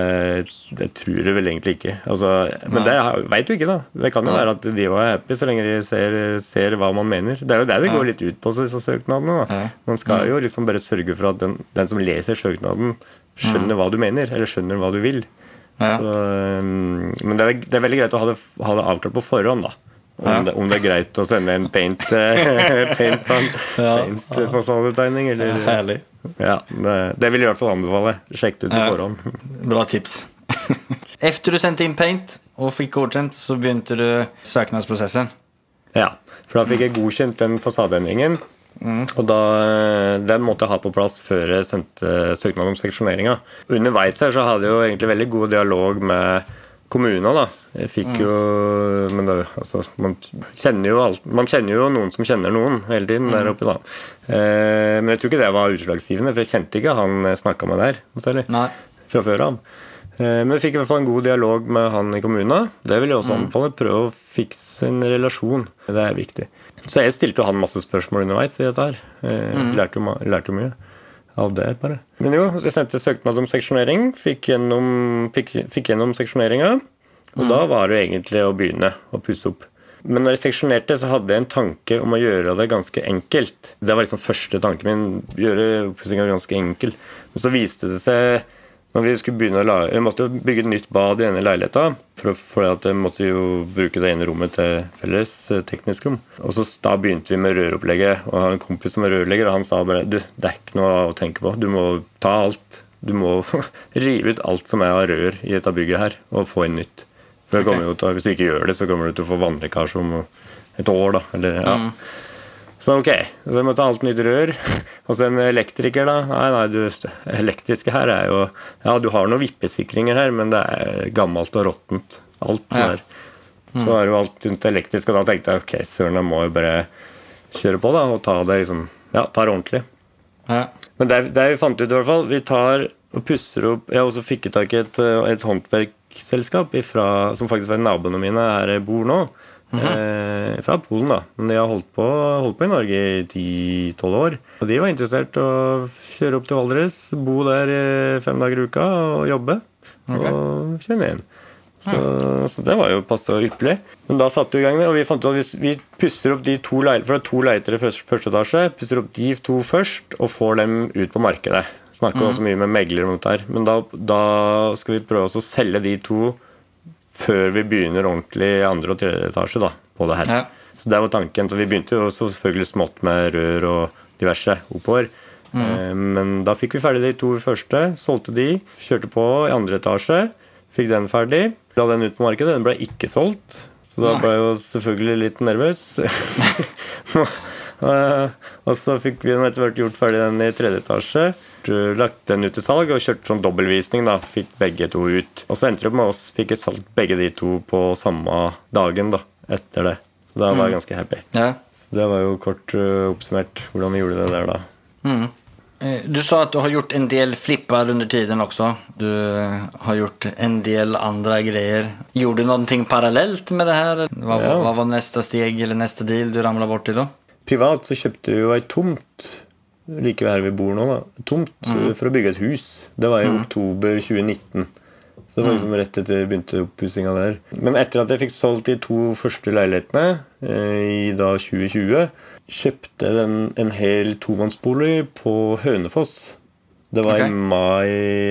det 0.76 0.90
tror 1.00 1.22
jeg 1.22 1.36
vel 1.38 1.52
egentlig 1.54 1.78
ikke. 1.78 1.94
Altså, 2.04 2.34
men 2.68 2.84
det 2.84 2.98
veit 3.32 3.48
du 3.48 3.54
ikke, 3.56 3.70
da. 3.70 3.78
Det 4.04 4.12
kan 4.12 4.28
jo 4.28 4.34
være 4.36 4.56
at 4.58 4.68
de 4.76 4.88
var 4.92 5.12
happy 5.14 5.38
så 5.38 5.48
lenge 5.48 5.64
de 5.64 5.78
ser, 5.86 6.18
ser 6.44 6.76
hva 6.76 6.90
man 6.96 7.08
mener. 7.08 7.40
Det 7.40 7.56
er 7.56 7.64
jo 7.64 7.70
det 7.70 7.80
det 7.86 7.94
går 7.94 8.10
litt 8.10 8.26
ut 8.26 8.42
på, 8.44 8.52
disse 8.58 8.82
søknadene. 8.82 9.46
da. 9.48 9.62
Man 9.88 10.00
skal 10.00 10.28
jo 10.28 10.40
liksom 10.42 10.68
bare 10.68 10.82
sørge 10.82 11.16
for 11.16 11.30
at 11.32 11.40
den, 11.40 11.56
den 11.78 11.88
som 11.88 12.02
leser 12.02 12.36
søknaden, 12.36 12.98
skjønner 13.38 13.78
hva 13.78 13.88
du 13.94 13.98
mener, 14.02 14.30
eller 14.34 14.46
skjønner 14.50 14.80
hva 14.80 14.90
du 14.94 15.00
vil. 15.04 15.22
Ja. 15.78 15.92
Så, 15.98 16.14
um, 16.58 17.12
men 17.22 17.36
det 17.38 17.44
er, 17.46 17.60
det 17.62 17.78
er 17.78 17.84
veldig 17.84 17.98
greit 18.02 18.14
å 18.18 18.22
ha 18.22 18.26
det, 18.32 18.38
ha 18.66 18.74
det 18.80 18.86
avklart 18.92 19.14
på 19.14 19.22
forhånd, 19.22 19.62
da. 19.68 19.74
Om, 20.18 20.26
Ja. 20.26 20.38
det, 20.42 20.52
om 20.58 20.66
det 20.68 20.80
er 20.80 20.82
greit 20.82 21.18
å 21.22 21.24
sende 21.28 21.54
en 21.54 21.68
paint, 21.70 22.02
paint, 22.98 23.28
Ja. 23.78 23.92
fasadetegning, 24.50 25.28
eller 25.30 25.52
Härlig. 25.66 26.00
Ja, 26.42 26.56
det, 26.68 26.96
det 27.22 27.30
vil 27.30 27.44
jeg 27.44 27.46
i 27.46 27.50
hvert 27.52 27.60
fall 27.60 27.76
anbefale. 27.76 28.16
Sjekk 28.34 28.58
det 28.58 28.66
ut 28.66 28.74
på 28.74 28.80
Ja. 28.82 28.88
forhånd. 28.90 29.38
Bra 29.70 29.84
tips. 29.86 30.24
Efter 31.30 31.54
du 31.54 31.58
sendte 31.62 31.84
inn 31.86 31.94
paint 31.94 32.38
og 32.58 32.72
fikk 32.74 32.96
godkjent, 32.98 33.36
så 33.38 33.54
begynte 33.60 33.94
du 33.96 34.08
søknadsprosessen. 34.42 35.30
Ja, 35.94 36.10
for 36.48 36.58
da 36.60 36.64
fikk 36.68 36.80
jeg 36.88 36.94
godkjent 36.98 37.38
den 37.38 37.58
fasadeendringen. 37.62 38.38
Og 38.80 39.26
da, 39.26 39.40
Den 40.22 40.44
måtte 40.46 40.66
jeg 40.66 40.74
ha 40.74 40.78
på 40.82 40.94
plass 40.94 41.18
før 41.24 41.56
jeg 41.56 41.66
sendte 41.66 42.36
søknad 42.38 42.70
om 42.70 42.78
seksjoneringa. 42.78 43.38
Underveis 43.74 44.20
her 44.22 44.34
så 44.34 44.46
hadde 44.46 44.68
jeg 44.68 44.74
jo 44.74 44.86
egentlig 44.86 45.12
veldig 45.14 45.28
god 45.34 45.54
dialog 45.56 46.02
med 46.12 46.54
kommunene. 46.88 47.32
da. 47.36 47.46
Jeg 47.78 47.90
fikk 47.92 48.14
jo 48.22 48.34
Men 49.12 49.28
det, 49.28 49.36
altså, 49.60 49.82
man, 50.00 50.16
kjenner 50.56 50.92
jo 50.92 51.02
alt, 51.04 51.26
man 51.26 51.50
kjenner 51.50 51.74
jo 51.74 51.88
noen 51.92 52.12
som 52.14 52.24
kjenner 52.24 52.54
noen 52.54 52.82
hele 52.88 53.10
tiden 53.10 53.32
der 53.34 53.50
oppe. 53.52 53.68
da. 53.68 53.78
Eh, 54.28 54.98
men 55.02 55.14
jeg 55.14 55.22
tror 55.22 55.32
ikke 55.32 55.42
det 55.44 55.54
var 55.58 55.74
utslagsgivende, 55.74 56.34
for 56.34 56.44
jeg 56.44 56.52
kjente 56.54 56.80
ikke 56.80 56.96
han 56.98 57.32
jeg 57.32 57.42
snakka 57.44 57.70
med 57.70 57.82
der. 57.82 58.04
Nei 58.52 58.68
fra 59.08 59.24
før 59.24 59.44
av. 59.46 59.58
Eh, 60.18 60.42
Men 60.44 60.56
jeg 60.56 60.64
fikk 60.66 60.74
i 60.76 60.80
hvert 60.80 60.90
fall 60.90 61.00
en 61.02 61.08
god 61.08 61.26
dialog 61.28 61.68
med 61.78 61.90
han 61.94 62.14
i 62.16 62.20
kommunen. 62.24 62.70
Det 62.82 62.98
vil 63.02 63.12
jeg 63.12 63.20
også 63.20 63.36
anbefale. 63.36 63.70
Prøve 63.78 64.08
å 64.08 64.12
fikse 64.12 64.88
en 64.90 65.00
relasjon. 65.06 65.66
Det 65.86 66.04
er 66.04 66.16
viktig. 66.18 66.48
Så 66.88 67.04
jeg 67.04 67.14
stilte 67.14 67.42
jo 67.42 67.48
han 67.48 67.58
masse 67.60 67.80
spørsmål 67.84 68.26
underveis 68.26 68.58
i 68.60 68.66
dette 68.66 68.88
her. 68.90 69.00
Eh, 69.22 69.72
Lærte, 69.78 70.00
jo, 70.02 70.16
lærte 70.26 70.50
jo 70.52 70.58
mye 70.58 70.72
av 71.38 71.52
det, 71.54 71.68
bare. 71.78 72.00
Men 72.18 72.34
jo, 72.34 72.48
så 72.58 72.66
jeg 72.66 72.74
sendte 72.74 72.98
søknad 72.98 73.38
om 73.38 73.46
seksjonering. 73.46 74.08
Fikk 74.18 74.50
gjennom, 74.50 75.28
fikk, 75.36 75.54
fikk 75.70 75.92
gjennom 75.92 76.14
seksjoneringa. 76.18 76.76
Og 77.38 77.44
da 77.46 77.60
var 77.70 77.86
det 77.86 77.98
jo 77.98 78.04
egentlig 78.08 78.42
å 78.42 78.54
begynne 78.56 78.90
å 79.14 79.20
pusse 79.22 79.52
opp. 79.52 79.66
Men 80.08 80.24
når 80.24 80.34
jeg 80.34 80.40
seksjonerte, 80.48 80.96
så 80.98 81.10
hadde 81.12 81.34
jeg 81.34 81.42
en 81.44 81.50
tanke 81.52 81.98
om 82.02 82.14
å 82.14 82.18
gjøre 82.18 82.54
det 82.58 82.68
ganske 82.70 83.02
enkelt. 83.06 83.72
Det 83.78 83.94
var 83.94 84.02
liksom 84.06 84.18
første 84.22 84.58
tanken 84.62 84.88
min. 84.88 85.22
Gjøre 85.38 85.66
oppussinga 85.92 86.26
ganske 86.30 86.54
enkel. 86.58 86.94
Men 87.34 87.44
så 87.44 87.52
viste 87.54 87.90
det 87.92 87.98
seg 88.02 88.46
når 88.96 89.04
vi 89.04 89.14
skulle 89.20 89.38
begynne 89.40 89.60
å 89.60 89.68
lage, 89.68 89.90
vi 89.92 90.00
måtte 90.00 90.24
jo 90.26 90.40
bygge 90.48 90.62
et 90.64 90.70
nytt 90.72 90.86
bad 90.94 91.20
i 91.20 91.26
denne 91.26 91.42
leiligheta. 91.44 91.90
For, 92.18 92.34
for 92.34 92.66
at 92.70 92.86
jeg 92.88 92.96
måtte 92.98 93.26
jo 93.28 93.42
bruke 93.76 94.00
det 94.00 94.14
ene 94.14 94.26
rommet 94.26 94.54
til 94.56 94.80
felles 94.96 95.34
eh, 95.54 95.62
teknisk 95.68 96.08
rom. 96.08 96.16
Og 96.40 96.56
så 96.56 96.64
Da 96.82 96.96
begynte 96.98 97.34
vi 97.34 97.40
med 97.42 97.58
røropplegget. 97.58 98.24
Og 98.26 98.32
jeg 98.32 98.46
har 98.46 98.56
en 98.56 98.62
kompis 98.62 98.96
som 98.96 99.04
er 99.06 99.14
rørlegger, 99.14 99.50
og 99.50 99.58
han 99.58 99.66
sa 99.68 99.82
bare 99.86 100.06
du, 100.08 100.16
det 100.18 100.50
er 100.50 100.56
ikke 100.56 100.80
noe 100.80 100.94
å 101.10 101.16
tenke 101.16 101.44
på. 101.44 101.52
Du 101.60 101.68
må 101.72 101.84
ta 102.24 102.32
alt. 102.46 102.80
Du 103.04 103.12
må 103.14 103.36
rive 104.06 104.34
ut 104.34 104.42
alt 104.48 104.72
som 104.72 104.82
er 104.82 104.96
av 104.96 105.04
rør 105.12 105.36
i 105.44 105.52
dette 105.54 105.74
bygget 105.76 106.02
her, 106.02 106.18
og 106.32 106.48
få 106.48 106.64
inn 106.66 106.80
nytt. 106.80 107.04
For 107.48 107.60
okay. 107.62 107.84
jo 107.84 107.94
til, 107.96 108.16
Hvis 108.16 108.24
du 108.24 108.32
ikke 108.32 108.48
gjør 108.48 108.66
det, 108.68 108.78
så 108.80 108.88
kommer 108.88 109.08
du 109.08 109.18
til 109.18 109.28
å 109.28 109.30
få 109.34 109.38
vannlekkasje 109.44 110.00
om 110.00 110.16
et 110.80 110.88
år. 110.88 111.20
da, 111.20 111.22
eller 111.36 111.60
ja. 111.60 111.76
Så 112.78 112.94
ok, 113.00 113.08
så 113.42 113.56
jeg 113.58 113.66
måtte 113.66 113.82
ha 113.82 113.90
alt 113.90 114.04
nytt 114.06 114.20
rør. 114.22 114.52
Og 115.08 115.16
så 115.18 115.26
en 115.26 115.38
elektriker, 115.42 116.06
da. 116.06 116.20
Nei, 116.30 116.46
nei, 116.54 116.64
du, 116.70 117.10
elektriske 117.34 117.94
her 117.94 118.12
er 118.14 118.30
jo 118.30 118.40
Ja, 118.84 118.98
du 119.02 119.10
har 119.14 119.26
noen 119.30 119.42
vippesikringer 119.42 120.18
her, 120.18 120.30
men 120.34 120.52
det 120.54 120.60
er 120.62 121.10
gammelt 121.16 121.56
og 121.58 121.66
råttent. 121.72 122.20
Alt 122.46 122.78
Ja. 122.78 122.92
er. 122.94 123.02
Så 123.78 123.92
er 123.98 124.08
jo 124.08 124.14
alt 124.16 124.46
rundt 124.46 124.64
elektrisk, 124.64 125.10
og 125.10 125.18
da 125.18 125.24
tenkte 125.28 125.52
jeg 125.52 125.62
ok, 125.62 125.72
søren, 125.84 126.16
jeg 126.16 126.24
må 126.24 126.38
jo 126.46 126.52
bare 126.54 126.86
kjøre 127.58 127.80
på, 127.82 127.90
da, 127.92 128.04
og 128.14 128.22
ta 128.24 128.38
det 128.48 128.62
liksom 128.62 128.86
Ja, 129.12 129.26
ta 129.26 129.44
det 129.44 129.52
ordentlig. 129.52 129.82
Ja. 130.48 130.62
Men 130.98 131.10
det, 131.10 131.18
det 131.36 131.44
vi 131.52 131.58
fant 131.60 131.80
ut, 131.80 131.84
i 131.90 131.94
hvert 131.94 132.08
fall 132.08 132.24
Vi 132.30 132.40
tar 132.48 132.86
og 132.88 133.24
pusser 133.28 133.66
opp 133.68 133.90
Jeg 133.92 134.00
har 134.00 134.08
også 134.08 134.22
fikk 134.24 134.48
tak 134.54 134.72
i 134.72 134.80
et, 134.80 134.98
et 135.28 135.44
håndverksselskap 135.44 136.72
ifra, 136.80 137.04
som 137.36 137.50
faktisk 137.50 137.70
var 137.74 137.82
naboene 137.82 138.20
mine 138.22 138.40
her 138.40 138.72
bor 138.84 139.04
nå. 139.08 139.18
Eh, 139.76 140.58
fra 140.64 140.78
Polen, 140.82 141.10
da. 141.12 141.20
Men 141.36 141.52
de 141.52 141.58
har 141.58 141.68
holdt 141.70 141.88
på, 141.96 142.06
holdt 142.06 142.58
på 142.58 142.68
i 142.68 142.72
Norge 142.72 143.00
i 143.20 143.24
10-12 143.94 144.20
år. 144.22 144.38
Og 144.62 144.70
de 144.70 144.78
var 144.82 144.92
interessert 144.92 145.36
i 145.36 145.42
å 145.44 145.88
kjøre 145.88 146.40
opp 146.40 146.48
til 146.48 146.60
Valdres, 146.60 147.00
bo 147.12 147.42
der 147.48 147.74
eh, 147.74 148.22
fem 148.24 148.40
dager 148.40 148.62
i 148.62 148.68
uka 148.70 148.88
og 149.18 149.28
jobbe. 149.32 149.60
Og 150.08 150.78
kjenne 150.84 151.10
igjen. 151.10 151.26
Så, 151.78 151.94
så 152.50 152.62
det 152.66 152.74
var 152.74 152.90
jo 152.90 153.04
passe 153.06 153.36
ypperlig. 153.46 153.76
Men 154.08 154.18
da 154.18 154.26
satte 154.32 154.58
vi 154.58 154.64
i 154.64 154.66
gang 154.66 154.80
det, 154.80 154.88
og 154.90 154.96
vi 154.96 155.04
fant 155.06 155.22
ut 155.22 155.30
at 155.30 155.36
hvis 155.38 155.52
vi 155.62 155.76
pusser 156.00 156.34
opp 156.34 156.42
de 156.46 156.56
to 156.64 156.80
leiligheter 156.82 157.06
For 157.06 157.14
det 157.14 157.22
er 157.22 157.28
to 157.28 157.42
leiligheter 157.44 157.76
i 157.76 157.82
første, 157.82 158.06
første 158.08 158.32
etasje. 158.32 158.64
Pusser 158.80 159.02
opp 159.02 159.12
de 159.18 159.28
to 159.48 159.60
først 159.66 160.18
og 160.18 160.32
får 160.32 160.58
dem 160.62 160.74
ut 160.96 161.14
på 161.14 161.22
markedet. 161.22 161.62
Snakker 161.98 162.28
også 162.28 162.44
mye 162.46 162.58
med 162.58 162.72
megler 162.74 163.06
om 163.06 163.14
dette 163.14 163.36
her. 163.36 163.46
Men 163.50 163.66
da, 163.68 163.78
da 163.92 164.22
skal 164.78 164.98
vi 164.98 165.06
prøve 165.06 165.30
å 165.30 165.44
selge 165.44 165.82
de 165.86 165.94
to 166.02 166.32
før 167.18 167.52
vi 167.54 167.64
begynner 167.66 168.06
ordentlig 168.06 168.50
i 168.60 168.66
andre 168.66 168.94
og 168.94 169.00
tredje 169.00 169.30
etasje 169.30 169.62
da, 169.62 169.72
på 169.98 170.08
det 170.10 170.18
her. 170.20 170.34
Ja. 170.38 170.72
Så 170.78 170.90
det 170.92 171.00
var 171.02 171.10
tanken. 171.12 171.48
Så 171.50 171.58
vi 171.58 171.66
begynte 171.66 171.98
jo 171.98 172.10
selvfølgelig 172.14 172.68
smått 172.70 173.00
med 173.06 173.32
rør 173.34 173.66
og 173.72 174.04
diverse 174.20 174.58
oppover. 174.74 175.08
Mm. 175.52 176.02
Men 176.14 176.34
da 176.44 176.54
fikk 176.58 176.76
vi 176.76 176.82
ferdig 176.84 177.02
de 177.02 177.14
to 177.18 177.32
første, 177.40 177.80
solgte 177.98 178.34
de, 178.36 178.58
kjørte 178.82 179.10
på 179.10 179.24
i 179.48 179.54
andre 179.54 179.78
etasje, 179.80 180.26
fikk 180.74 180.90
den 180.92 181.08
ferdig, 181.10 181.42
la 181.78 181.86
den 181.88 182.04
ut 182.04 182.16
på 182.18 182.26
markedet. 182.26 182.54
Den 182.58 182.66
ble 182.66 182.76
ikke 182.84 183.08
solgt, 183.10 183.62
så 183.88 184.04
da 184.04 184.16
ble 184.20 184.34
jeg 184.34 184.42
jo 184.42 184.50
selvfølgelig 184.62 185.16
litt 185.22 185.40
nervøs. 185.48 185.84
Eh, 186.04 186.18
og 188.68 188.74
så 188.78 188.98
fikk 189.02 189.24
vi 189.24 189.34
etter 189.36 189.64
hvert 189.64 189.80
gjort 189.80 189.98
ferdig 189.98 190.20
den 190.20 190.44
i 190.44 190.52
tredje 190.56 190.82
etasje. 190.84 191.30
Lagt 191.98 192.26
den 192.30 192.44
ut 192.44 192.54
til 192.54 192.62
salg 192.62 192.90
og 192.94 193.00
kjørt 193.02 193.26
sånn 193.26 193.42
dobbeltvisning. 193.42 194.04
da, 194.06 194.18
Fikk 194.22 194.54
begge 194.60 194.88
to 194.92 195.06
ut. 195.08 195.44
Og 195.48 195.56
så 195.58 195.66
endte 195.68 195.82
det 195.82 195.90
opp 195.90 195.98
med 195.98 196.06
oss 196.12 196.30
fikk 196.36 196.52
et 196.52 196.60
salg 196.62 196.84
begge 196.94 197.16
de 197.18 197.30
to 197.30 197.58
på 197.66 197.96
samme 197.98 198.52
dagen 198.70 199.10
da, 199.10 199.18
etter 199.48 199.82
det. 199.82 199.96
Så 200.28 200.38
da 200.38 200.52
var 200.54 200.68
jeg 200.68 200.76
ganske 200.78 200.94
happy. 200.96 201.16
Ja. 201.32 201.54
Så 201.72 201.96
det 201.96 202.06
var 202.06 202.20
jo 202.22 202.36
kort 202.38 202.74
eh, 202.76 203.08
oppsummert 203.10 203.64
hvordan 203.72 203.92
vi 203.92 203.98
gjorde 204.04 204.22
det 204.22 204.30
der 204.36 204.46
da. 204.46 204.58
Mm. 205.08 205.28
Eh, 205.80 206.02
Du 206.10 206.20
sa 206.22 206.42
at 206.42 206.52
du 206.52 206.58
har 206.60 206.68
gjort 206.68 206.92
en 206.94 207.08
del 207.08 207.34
flipper 207.34 207.90
under 207.90 208.06
tiden 208.06 208.40
også. 208.44 208.74
Du 208.98 209.06
eh, 209.08 209.62
har 209.86 209.94
gjort 209.96 210.26
en 210.36 210.60
del 210.62 210.96
andre 210.96 211.42
greier. 211.46 211.88
Gjorde 212.12 212.44
du 212.44 212.50
noe 212.50 212.84
parallelt 212.84 213.50
med 213.50 213.66
det 213.66 213.74
her? 213.74 214.04
Hva, 214.12 214.40
Ja. 214.42 214.54
hva 214.62 214.74
var 214.76 214.84
neste 214.90 215.22
steg 215.22 215.60
eller 215.60 215.74
neste 215.74 216.04
deal 216.04 216.30
du 216.30 216.42
ramla 216.42 216.66
bort 216.66 216.88
i 216.88 216.92
då? 216.92 217.06
Privat 217.48 217.84
så 217.88 217.94
kjøpte 217.96 218.34
vi 218.34 218.40
jo 218.42 218.52
ei 218.52 218.60
tomt 218.68 219.28
like 219.88 220.24
ved 220.24 220.32
her 220.34 220.44
vi 220.44 220.52
bor 220.54 220.74
nå. 220.76 220.84
da 220.86 221.24
Tomt 221.24 221.52
Mm. 221.66 221.94
for 221.94 222.08
å 222.08 222.12
bygge 222.12 222.34
et 222.34 222.42
hus. 222.42 222.80
Det 222.98 223.08
var 223.08 223.22
i 223.24 223.28
oktober 223.40 223.98
2019. 224.00 224.66
Så 225.28 225.40
det 225.40 225.44
var 225.44 225.52
liksom 225.56 225.74
rett 225.76 225.98
etter 225.98 226.26
begynte 226.26 226.62
oppussinga 226.64 227.12
der. 227.14 227.38
Men 227.60 227.76
etter 227.76 228.00
at 228.00 228.08
jeg 228.08 228.20
fikk 228.22 228.32
solgt 228.32 228.64
de 228.70 228.76
to 228.76 229.12
første 229.14 229.52
leilighetene 229.52 230.20
eh, 230.42 231.08
i 231.08 231.12
da 231.12 231.34
2020, 231.36 232.10
kjøpte 232.48 233.04
jeg 233.04 233.16
den, 233.18 233.52
en 233.60 233.70
hel 233.76 234.14
tomannsbolig 234.16 235.08
på 235.18 235.58
Hønefoss. 235.60 236.36
Det 236.94 237.04
var 237.04 237.18
okay. 237.20 237.28
i 237.28 237.34
mai 237.52 237.88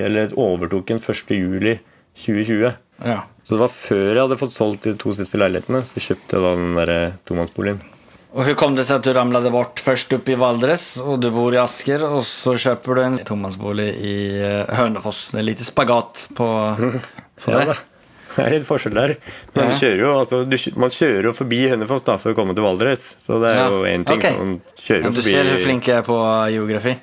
Eller 0.08 0.32
overtok 0.34 0.88
den 0.90 0.98
1. 0.98 1.36
juli 1.38 1.76
2020. 2.18 2.74
Ja. 3.06 3.20
Så 3.44 3.54
det 3.54 3.60
var 3.62 3.70
før 3.70 4.08
jeg 4.08 4.24
hadde 4.24 4.40
fått 4.42 4.56
solgt 4.56 4.88
de 4.90 4.96
to 4.98 5.14
siste 5.14 5.38
leilighetene, 5.38 5.84
så 5.86 6.02
kjøpte 6.02 6.34
jeg 6.40 6.44
da 6.48 6.56
den 6.58 6.74
der 6.80 7.14
tomannsboligen. 7.30 7.84
Och 8.32 8.44
Hvordan 8.44 8.56
kom 8.60 8.76
det 8.76 8.84
seg 8.86 9.00
at 9.00 9.04
du 9.08 9.14
ramlade 9.16 9.50
bort 9.54 9.80
først 9.82 10.12
opp 10.14 10.28
i 10.30 10.36
Valdres 10.38 10.98
og 11.00 11.22
du 11.24 11.30
bor 11.32 11.54
i 11.56 11.60
Asker 11.62 12.04
og 12.06 12.20
så 12.28 12.54
kjøper 12.60 12.96
du 13.00 13.02
en 13.06 13.16
tomannsbolig 13.26 13.88
i 14.04 14.16
Hønefoss, 14.78 15.30
en 15.34 15.38
Det 15.38 15.42
är 15.42 15.44
lite 15.44 15.64
spagat 15.64 16.30
på, 16.36 16.48
på 17.46 17.52
Ja, 17.52 17.58
det. 17.60 17.66
da. 17.66 17.74
Det 18.36 18.44
er 18.46 18.52
litt 18.54 18.68
forskjell 18.68 18.94
der. 18.94 19.16
Men 19.54 19.64
Ja. 19.64 19.70
du 19.72 19.78
kjører 19.80 20.00
jo, 20.04 20.12
altså, 20.20 20.44
du, 20.46 20.58
man 20.78 20.90
kjører 20.94 21.24
jo 21.24 21.34
forbi 21.34 21.62
Hønefoss 21.72 22.04
da, 22.06 22.18
for 22.22 22.34
å 22.34 22.36
komme 22.38 22.54
til 22.54 22.64
Valdres. 22.68 23.16
Så 23.18 23.40
det 23.42 23.50
er 23.56 23.64
Ja. 23.64 23.70
jo 23.70 23.80
én 23.90 24.06
ting. 24.06 24.18
okay. 24.20 24.36
som 24.36 24.62
kjører 24.78 25.02
forbi. 25.02 25.16
du 25.16 25.22
forbi 25.22 25.32
ser 25.32 25.44
hvor 25.50 25.64
flink 25.64 25.88
jeg 25.88 25.98
er 25.98 26.04
på 26.06 26.18
geografi. 26.52 26.94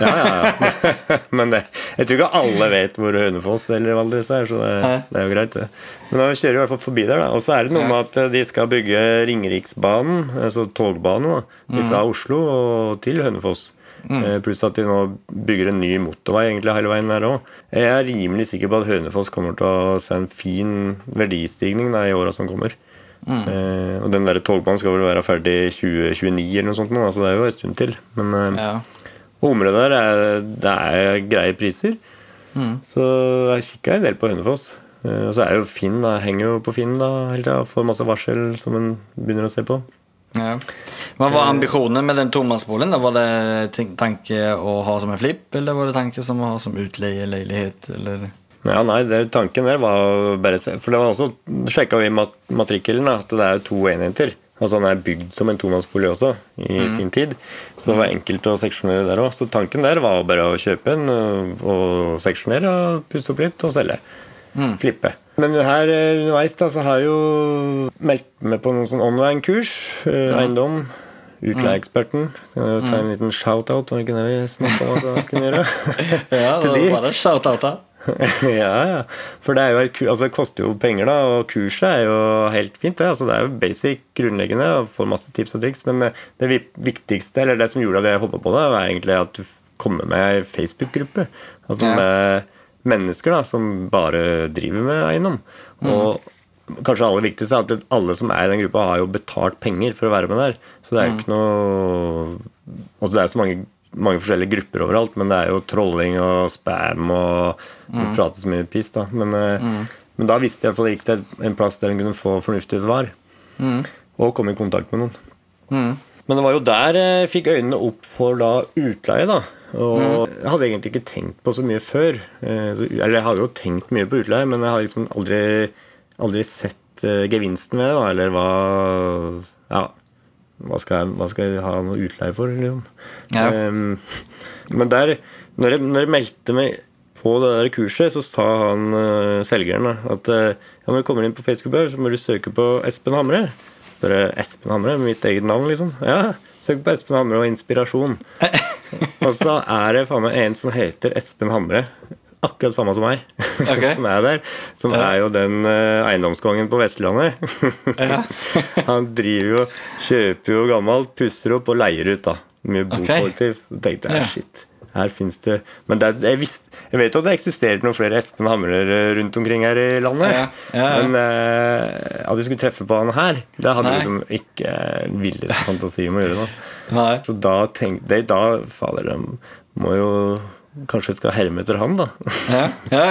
Ja, 0.00 0.10
ja, 0.16 0.30
ja. 0.40 1.18
Men 1.38 1.52
det, 1.52 1.60
jeg 1.98 2.06
tror 2.08 2.16
ikke 2.18 2.30
alle 2.40 2.68
vet 2.72 2.96
hvor 2.98 3.14
Hønefoss 3.20 3.68
eller 3.76 3.94
Valdres 3.98 4.30
er, 4.34 4.48
så 4.50 4.58
det, 4.62 4.72
det 5.12 5.20
er 5.20 5.28
jo 5.28 5.32
greit, 5.34 5.54
det. 5.58 5.68
Men 6.10 6.20
da 6.22 6.26
kjører 6.32 6.50
vi 6.50 6.56
i 6.56 6.62
hvert 6.62 6.72
fall 6.74 6.82
forbi 6.86 7.04
der, 7.08 7.22
da. 7.22 7.28
Og 7.36 7.44
så 7.44 7.54
er 7.58 7.68
det 7.68 7.76
noe 7.76 7.86
med 7.90 8.00
at 8.00 8.32
de 8.34 8.42
skal 8.48 8.70
bygge 8.72 9.04
Ringeriksbanen, 9.30 10.26
altså 10.48 10.66
togbanen, 10.74 11.30
da, 11.38 11.60
Mm. 11.74 11.88
fra 11.88 12.02
Oslo 12.06 12.38
og 12.44 13.00
til 13.04 13.22
Hønefoss. 13.24 13.70
Mm. 14.04 14.24
Pluss 14.44 14.60
at 14.66 14.76
de 14.76 14.82
nå 14.84 14.96
bygger 15.32 15.70
en 15.70 15.78
ny 15.80 15.94
motorvei 16.02 16.50
egentlig 16.50 16.74
hele 16.76 16.90
veien 16.92 17.08
der 17.08 17.24
òg. 17.24 17.46
Jeg 17.72 17.86
er 17.88 18.04
rimelig 18.04 18.44
sikker 18.50 18.68
på 18.68 18.82
at 18.82 18.90
Hønefoss 18.90 19.30
kommer 19.32 19.56
til 19.56 19.64
å 19.64 19.94
se 20.04 20.12
en 20.18 20.26
fin 20.28 20.74
verdistigning 21.08 21.88
da, 21.94 22.02
i 22.04 22.12
åra 22.12 22.32
som 22.36 22.46
kommer. 22.50 22.74
Mm. 23.24 23.46
Eh, 23.48 23.94
og 24.04 24.10
den 24.12 24.26
der 24.28 24.42
togbanen 24.44 24.76
skal 24.82 24.92
vel 24.98 25.06
være 25.08 25.22
ferdig 25.24 25.54
i 25.70 25.72
2029 25.72 26.58
eller 26.58 26.68
noe 26.68 26.76
sånt, 26.76 26.92
nå, 26.92 27.06
altså 27.08 27.24
det 27.24 27.30
er 27.30 27.38
jo 27.40 27.46
en 27.48 27.54
stund 27.56 27.78
til. 27.80 27.94
Men 28.20 28.34
eh, 28.42 28.60
Ja. 28.60 28.74
Området 29.50 29.74
der 29.76 29.96
er, 29.98 30.40
det 30.64 30.72
er 30.72 31.20
greie 31.30 31.56
priser. 31.58 31.98
Mm. 32.54 32.78
Så 32.86 33.02
jeg 33.56 33.66
kikka 33.68 33.98
en 33.98 34.06
del 34.08 34.16
på 34.20 34.30
Hønefoss. 34.30 34.68
Eh, 35.04 35.26
Og 35.28 35.34
så 35.36 35.44
er 35.46 35.58
jo 35.58 35.66
Finn, 35.68 36.00
da. 36.04 36.16
Henger 36.22 36.46
jo 36.46 36.60
på 36.64 36.74
Finn 36.76 36.96
da 37.00 37.10
hele 37.32 37.42
tida. 37.42 37.64
Får 37.68 37.88
masse 37.90 38.06
varsel 38.08 38.54
som 38.60 38.76
en 38.78 38.92
begynner 39.18 39.48
å 39.48 39.52
se 39.52 39.66
på. 39.66 39.80
Ja. 40.34 40.54
Hva 41.18 41.28
var 41.30 41.50
ambisjonene 41.52 42.02
med 42.02 42.16
den 42.18 42.30
tomannsboligen? 42.34 42.94
Var 43.02 43.12
det 43.14 43.84
tanke 44.00 44.38
å 44.58 44.80
ha 44.86 44.96
som 45.02 45.12
en 45.14 45.20
flipp 45.20 45.54
eller 45.54 45.76
var 45.78 45.86
det 45.90 45.94
tanke 45.94 46.24
som 46.26 46.40
å 46.42 46.54
ha 46.54 46.62
som 46.62 46.74
utleieleilighet? 46.74 47.90
Eller? 47.94 48.24
Ja, 48.64 48.80
nei, 48.86 49.02
det, 49.06 49.28
Tanken 49.34 49.66
der 49.68 49.78
var 49.78 50.00
å 50.00 50.36
bare 50.40 50.58
For 50.58 50.90
det 50.94 51.00
var 51.02 51.12
også 51.12 51.28
sjekka 51.70 52.00
vi 52.00 52.08
mat 52.10 52.32
matrikkelen, 52.48 53.06
at 53.12 53.28
det 53.30 53.44
er 53.46 53.62
to 53.62 53.82
enheter. 53.90 54.32
Altså 54.62 54.78
Han 54.78 54.86
er 54.86 55.00
bygd 55.02 55.32
som 55.34 55.50
en 55.50 55.58
tomannsbolig 55.58 56.12
også 56.12 56.34
i 56.62 56.84
sin 56.92 57.10
tid. 57.14 57.34
Så 57.76 57.90
det 57.90 57.96
var 57.98 58.12
enkelt 58.12 58.46
å 58.46 58.54
seksjonere 58.60 59.06
der 59.08 59.22
òg. 59.24 59.32
Så 59.34 59.48
tanken 59.50 59.82
der 59.82 59.98
var 60.04 60.22
bare 60.28 60.46
å 60.52 60.60
kjøpe 60.60 60.94
en 60.94 61.10
og, 61.10 61.64
og 61.66 62.20
seksjonere 62.22 62.70
og 62.70 63.08
pusse 63.10 63.34
opp 63.34 63.42
litt 63.42 63.66
og 63.66 63.74
selge. 63.74 63.98
Flippe. 64.78 65.10
Men 65.42 65.56
her 65.66 65.90
eh, 65.90 66.20
underveis 66.20 66.54
da, 66.54 66.68
så 66.70 66.84
har 66.86 67.00
jeg 67.02 67.08
jo 67.08 67.88
meldt 67.98 68.28
meg 68.46 68.60
på 68.62 68.70
noen 68.76 68.86
sånn 68.86 69.02
online-kurs. 69.02 69.72
Ja. 70.06 70.36
Eiendom. 70.44 70.84
Utleieeksperten. 71.44 72.28
Kan 72.52 72.62
jeg 72.62 72.76
jo 72.78 72.84
ta 72.86 73.00
en 73.00 73.10
liten 73.10 73.34
shout-out, 73.34 73.90
var 73.90 73.98
det 74.00 74.04
ikke 74.06 74.14
det 74.16 74.28
vi 74.30 74.36
snakka 74.48 74.86
om 74.86 74.94
at 74.94 75.08
jeg 75.08 75.26
kunne 75.32 75.42
gjøre? 75.48 75.64
Ja, 76.44 76.54
det 76.62 76.70
var 76.70 76.94
bare 76.94 77.10
shout-outa. 77.18 77.72
ja, 78.60 78.72
ja. 78.90 79.00
For 79.44 79.56
det, 79.56 79.64
er 79.64 79.74
jo 79.74 80.10
altså, 80.12 80.26
det 80.26 80.34
koster 80.36 80.66
jo 80.66 80.74
penger, 80.80 81.08
da, 81.08 81.16
og 81.38 81.46
kurset 81.52 81.86
er 81.88 82.04
jo 82.06 82.16
helt 82.54 82.78
fint. 82.80 82.98
Det, 83.00 83.08
altså, 83.12 83.28
det 83.28 83.36
er 83.36 83.46
jo 83.46 83.54
basic, 83.62 84.02
grunnleggende, 84.18 84.70
og 84.80 84.90
får 84.92 85.10
masse 85.10 85.32
tips 85.36 85.56
og 85.58 85.64
triks. 85.64 85.84
Men 85.88 86.08
eh, 86.08 86.24
det 86.42 86.50
viktigste, 86.84 87.42
eller 87.44 87.60
det 87.60 87.70
som 87.72 87.82
gjorde 87.84 88.02
at 88.04 88.10
jeg 88.12 88.22
hoppa 88.24 88.40
på 88.44 88.54
det, 88.54 88.66
var 88.74 88.88
egentlig 88.88 89.16
at 89.18 89.40
du 89.40 89.42
kommer 89.80 90.06
med 90.08 90.20
i 90.20 90.38
ei 90.38 90.44
Facebook-gruppe. 90.46 91.26
Altså 91.68 91.88
Ja. 91.88 91.96
med 91.98 92.52
mennesker 92.84 93.32
da, 93.32 93.42
som 93.48 93.88
bare 93.92 94.48
driver 94.52 94.84
med 94.84 95.02
eiendom. 95.08 95.38
Og 95.88 96.20
kanskje 96.84 97.06
aller 97.08 97.24
viktigste 97.26 97.56
er 97.56 97.64
at 97.76 97.86
alle 97.92 98.14
som 98.16 98.30
er 98.32 98.44
i 98.46 98.50
den 98.52 98.62
gruppa, 98.64 98.84
har 98.90 99.00
jo 99.02 99.08
betalt 99.12 99.58
penger 99.64 99.96
for 99.96 100.08
å 100.08 100.12
være 100.14 100.28
med 100.30 100.40
der. 100.40 100.58
Så 100.84 100.94
det 100.96 101.02
er 101.02 101.08
jo 101.10 101.16
ikke 101.18 101.32
noe 101.32 102.38
Og 103.00 103.12
det 103.12 103.20
er 103.20 103.32
så 103.32 103.40
mange 103.40 103.64
mange 103.96 104.22
forskjellige 104.22 104.52
grupper 104.54 104.86
overalt, 104.86 105.18
men 105.20 105.30
det 105.30 105.40
er 105.40 105.52
jo 105.52 105.60
trolling 105.70 106.16
og 106.22 106.50
spam 106.52 107.12
og 107.14 107.60
det 107.90 108.08
prates 108.16 108.46
mye 108.50 108.66
piss, 108.70 108.90
da. 108.94 109.06
Men, 109.12 109.34
mm. 109.34 109.82
men 110.20 110.30
da 110.30 110.38
visste 110.42 110.66
jeg 110.66 110.68
i 110.68 110.72
hvert 110.72 110.80
fall 110.80 110.90
gikk 110.92 111.04
til 111.08 111.46
en 111.50 111.58
plass 111.58 111.78
der 111.82 111.92
en 111.92 112.00
kunne 112.02 112.16
få 112.18 112.38
fornuftige 112.44 112.82
svar. 112.84 113.10
Og 114.18 114.34
komme 114.34 114.54
i 114.54 114.58
kontakt 114.58 114.92
med 114.92 115.04
noen. 115.04 115.14
Men 116.24 116.38
det 116.38 116.44
var 116.46 116.54
jo 116.56 116.62
der 116.64 116.96
jeg 116.96 117.30
fikk 117.32 117.50
øynene 117.52 117.78
opp 117.88 118.06
for 118.08 118.38
da 118.40 118.52
utleie, 118.80 119.26
da. 119.28 119.42
Og 119.74 120.30
jeg 120.30 120.50
hadde 120.52 120.68
egentlig 120.68 120.92
ikke 120.92 121.08
tenkt 121.08 121.40
på 121.44 121.52
så 121.56 121.64
mye 121.66 121.82
før. 121.82 122.20
Eh, 122.46 122.70
Eller 122.94 123.18
jeg 123.18 123.26
hadde 123.26 123.42
jo 123.42 123.50
tenkt 123.58 123.90
mye 123.94 124.08
på 124.08 124.22
utleie, 124.22 124.46
men 124.48 124.62
jeg 124.62 124.72
har 124.72 124.84
liksom 124.86 125.08
aldri, 125.16 125.42
aldri 126.22 126.44
sett 126.46 127.04
eh, 127.04 127.26
gevinsten 127.32 127.82
ved 127.82 127.90
det, 127.90 127.98
da. 127.98 128.06
Eller 128.14 128.34
hva 128.34 128.48
Ja. 129.74 129.84
Hva 130.62 130.78
skal, 130.78 131.02
jeg, 131.02 131.16
hva 131.18 131.26
skal 131.30 131.50
jeg 131.50 131.62
ha 131.64 131.76
noe 131.82 132.00
utleie 132.06 132.34
for? 132.36 132.50
Liksom? 132.50 132.82
Ja. 133.34 133.48
Um, 133.68 133.96
men 134.70 134.92
der, 134.92 135.16
når 135.60 135.74
jeg, 135.74 135.82
når 135.82 136.04
jeg 136.04 136.12
meldte 136.14 136.56
meg 136.56 136.78
på 137.18 137.34
det 137.42 137.52
der 137.56 137.70
kurset, 137.74 138.14
så 138.14 138.22
sa 138.22 138.46
han 138.68 138.94
uh, 138.94 139.42
selgeren 139.48 139.90
at 139.90 140.30
uh, 140.30 140.52
ja, 140.54 140.88
når 140.88 141.02
du 141.02 141.06
kommer 141.08 141.26
inn 141.26 141.36
på 141.36 141.44
Facebook, 141.44 141.76
så 141.90 142.00
må 142.00 142.12
du 142.12 142.18
søke 142.20 142.52
på 142.54 142.68
Espen 142.86 143.16
Hamre. 143.18 143.46
Så 143.94 144.10
jeg 144.12 144.32
Espen 144.40 144.74
Hamre, 144.74 144.98
mitt 145.00 145.24
eget 145.24 145.46
navn, 145.46 145.66
liksom. 145.70 145.94
Ja, 146.04 146.34
søk 146.62 146.84
på 146.84 146.92
Espen 146.94 147.18
Hamre 147.18 147.40
og 147.40 147.48
inspirasjon. 147.48 148.18
og 149.24 149.32
så 149.34 149.58
er 149.62 149.98
det 149.98 150.06
faen 150.10 150.26
meg 150.26 150.38
en 150.42 150.58
som 150.58 150.72
heter 150.74 151.16
Espen 151.18 151.52
Hamre. 151.52 151.86
Akkurat 152.44 152.74
samme 152.76 152.92
som 152.96 153.04
meg, 153.06 153.22
okay. 153.72 153.88
som 153.94 154.04
er 154.10 154.20
der. 154.26 154.42
Som 154.78 154.92
er 154.98 155.20
jo 155.22 155.30
den 155.32 155.64
eh, 155.68 156.02
eiendomskongen 156.10 156.68
på 156.72 156.80
Vestlandet. 156.82 157.40
Han 158.88 159.08
driver 159.16 159.50
jo, 159.58 159.64
kjøper 160.08 160.56
jo 160.58 160.66
gammelt, 160.70 161.14
pusser 161.18 161.56
opp 161.56 161.72
og 161.72 161.80
leier 161.80 162.12
ut, 162.14 162.22
da. 162.26 162.36
Mye 162.68 162.86
bokollektiv. 162.88 163.58
Så 163.68 163.80
tenkte 163.84 164.08
jeg 164.12 164.22
Ja. 164.22 164.28
shit, 164.28 164.62
her 164.94 165.10
fins 165.10 165.40
det 165.42 165.56
Men 165.90 165.98
det, 165.98 166.08
jeg, 166.22 166.38
visst, 166.38 166.68
jeg 166.92 167.00
vet 167.00 167.16
jo 167.16 167.20
at 167.20 167.26
det 167.26 167.32
eksisterer 167.34 167.82
noen 167.82 167.96
flere 167.98 168.16
Espen 168.20 168.46
Hamrer 168.48 168.92
eh, 168.94 169.10
rundt 169.18 169.36
omkring 169.40 169.64
her 169.66 169.76
i 169.80 169.88
landet. 170.04 170.30
Ja, 170.32 170.44
ja, 170.72 170.84
ja. 170.84 171.02
Men 171.02 171.18
eh, 171.18 172.22
at 172.24 172.38
vi 172.38 172.46
skulle 172.46 172.62
treffe 172.62 172.86
på 172.88 173.00
han 173.02 173.10
her, 173.16 173.40
det 173.58 173.74
hadde 173.74 173.90
Nei. 173.90 173.96
liksom 173.98 174.20
ikke 174.38 174.70
eh, 174.70 175.16
villeste 175.24 175.66
fantasi 175.66 176.06
om 176.12 176.20
å 176.20 176.24
gjøre. 176.24 176.44
da 176.44 177.00
Nei. 177.00 177.12
Så 177.26 177.34
da 177.48 177.56
tenkte 177.74 178.20
jeg 178.20 178.28
da 178.30 178.40
Fader, 178.70 179.12
de 179.12 179.82
må 179.82 179.96
jo 179.98 180.10
Kanskje 180.90 181.12
vi 181.12 181.18
skal 181.20 181.34
herme 181.36 181.62
etter 181.62 181.76
han, 181.78 181.92
da. 182.00 182.08
Ja, 182.50 182.62
ja, 182.90 183.04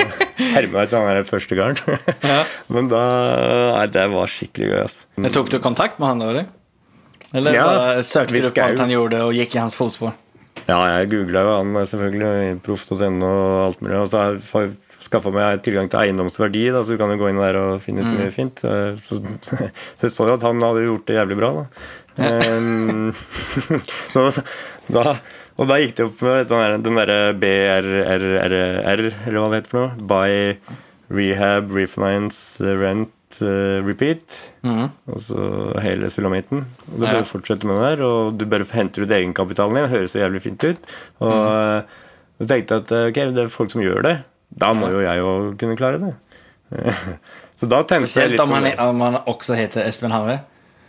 herme 0.56 0.80
etter 0.82 0.98
han 0.98 1.06
her 1.12 1.22
første 1.28 1.54
karen. 1.54 1.78
Ja. 2.32 2.40
Men 2.74 2.88
da 2.90 3.02
Nei, 3.76 3.86
det 3.94 4.08
var 4.10 4.26
skikkelig 4.32 4.70
gøy, 4.72 4.80
ass. 4.82 4.96
Men 5.20 5.30
tok 5.34 5.52
du 5.52 5.60
kontakt 5.62 6.00
med 6.02 6.08
han 6.10 6.24
da? 6.24 6.32
eller? 6.32 6.50
Eller 7.34 7.54
Ja, 7.54 7.68
sökte 8.06 8.34
du 8.34 8.50
på 8.50 8.64
alt 8.66 8.82
han 8.82 8.90
gjorde 8.94 9.22
og 9.28 9.34
gikk 9.38 9.54
i 9.54 9.62
hans 9.62 9.76
fotspår? 9.78 10.12
Ja, 10.68 10.78
jeg 10.96 11.10
googla 11.12 11.40
jo 11.44 11.54
han 11.58 11.74
selvfølgelig, 11.86 12.58
proff.no 12.64 13.28
og 13.28 13.56
alt 13.68 13.80
mulig. 13.84 13.96
Og 14.00 14.06
så 14.08 14.20
har 14.22 14.36
jeg 14.64 14.74
skaffa 15.04 15.30
meg 15.34 15.58
tilgang 15.66 15.90
til 15.92 16.00
eiendomsverdi, 16.00 16.62
da, 16.72 16.80
så 16.86 16.94
du 16.94 17.00
kan 17.02 17.10
jo 17.12 17.18
gå 17.20 17.28
inn 17.30 17.40
der 17.42 17.58
og 17.60 17.82
finne 17.84 18.00
ut 18.00 18.08
Mm. 18.08 18.20
mye 18.22 18.32
fint. 18.32 18.62
Eh, 18.64 18.94
Så, 18.96 19.18
så 19.98 20.06
jeg 20.08 20.14
så 20.14 20.26
jo 20.30 20.34
at 20.38 20.46
han 20.46 20.62
hadde 20.64 20.86
gjort 20.86 21.06
det 21.10 21.18
jævlig 21.20 21.36
bra, 21.42 21.50
da. 21.58 21.64
Så 24.14 24.42
da 24.94 25.14
og 25.58 25.68
da 25.70 25.76
gikk 25.78 25.94
det 25.98 26.06
opp 26.08 26.22
med 26.22 26.48
der- 26.48 26.78
den 26.82 26.96
derre 26.98 27.18
BRRR, 27.38 28.54
eller 29.26 29.38
hva 29.38 29.50
det 29.50 29.60
heter 29.60 29.70
for 29.70 29.80
noe. 29.84 30.06
Buy, 30.10 30.56
rehab, 31.14 31.70
refinance, 31.74 32.60
rent, 32.60 33.38
uh, 33.40 33.78
repeat. 33.86 34.38
Og 34.64 35.20
så 35.20 35.80
hele 35.84 36.10
sulamitten. 36.10 36.64
Og 36.92 37.00
du 37.00 37.06
Ja. 37.06 37.12
bør 37.18 37.26
fortsette 37.28 37.66
med 37.66 37.76
det 37.76 37.98
der, 37.98 38.04
og 38.04 38.38
du 38.38 38.46
bare 38.46 38.64
henter 38.72 39.02
ut 39.02 39.10
egenkapitalen 39.10 39.74
din. 39.76 39.88
Høres 39.88 40.12
så 40.12 40.22
jævlig 40.22 40.42
fint 40.42 40.64
ut. 40.64 40.94
Og 41.20 41.32
mm. 41.32 41.84
du 42.40 42.46
tenkte 42.46 42.74
at 42.80 42.92
eh, 42.92 43.08
ok, 43.08 43.14
det 43.34 43.44
er 43.44 43.48
folk 43.48 43.70
som 43.70 43.82
gjør 43.82 44.02
det. 44.02 44.24
Da 44.58 44.72
må 44.72 44.88
jo 44.90 45.00
jeg 45.00 45.18
jo 45.18 45.54
kunne 45.58 45.76
klare 45.76 46.00
det. 46.00 46.14
så 47.58 47.68
da 47.68 47.82
tente 47.82 48.06
jeg 48.06 48.08
Speciellt 48.08 48.30
litt 48.32 48.40
om 48.40 48.50
han, 48.54 48.68
om 48.78 49.00
han 49.00 49.16
også 49.26 49.54
heter 49.54 49.86
Espen 49.86 50.10
Hamre. 50.10 50.40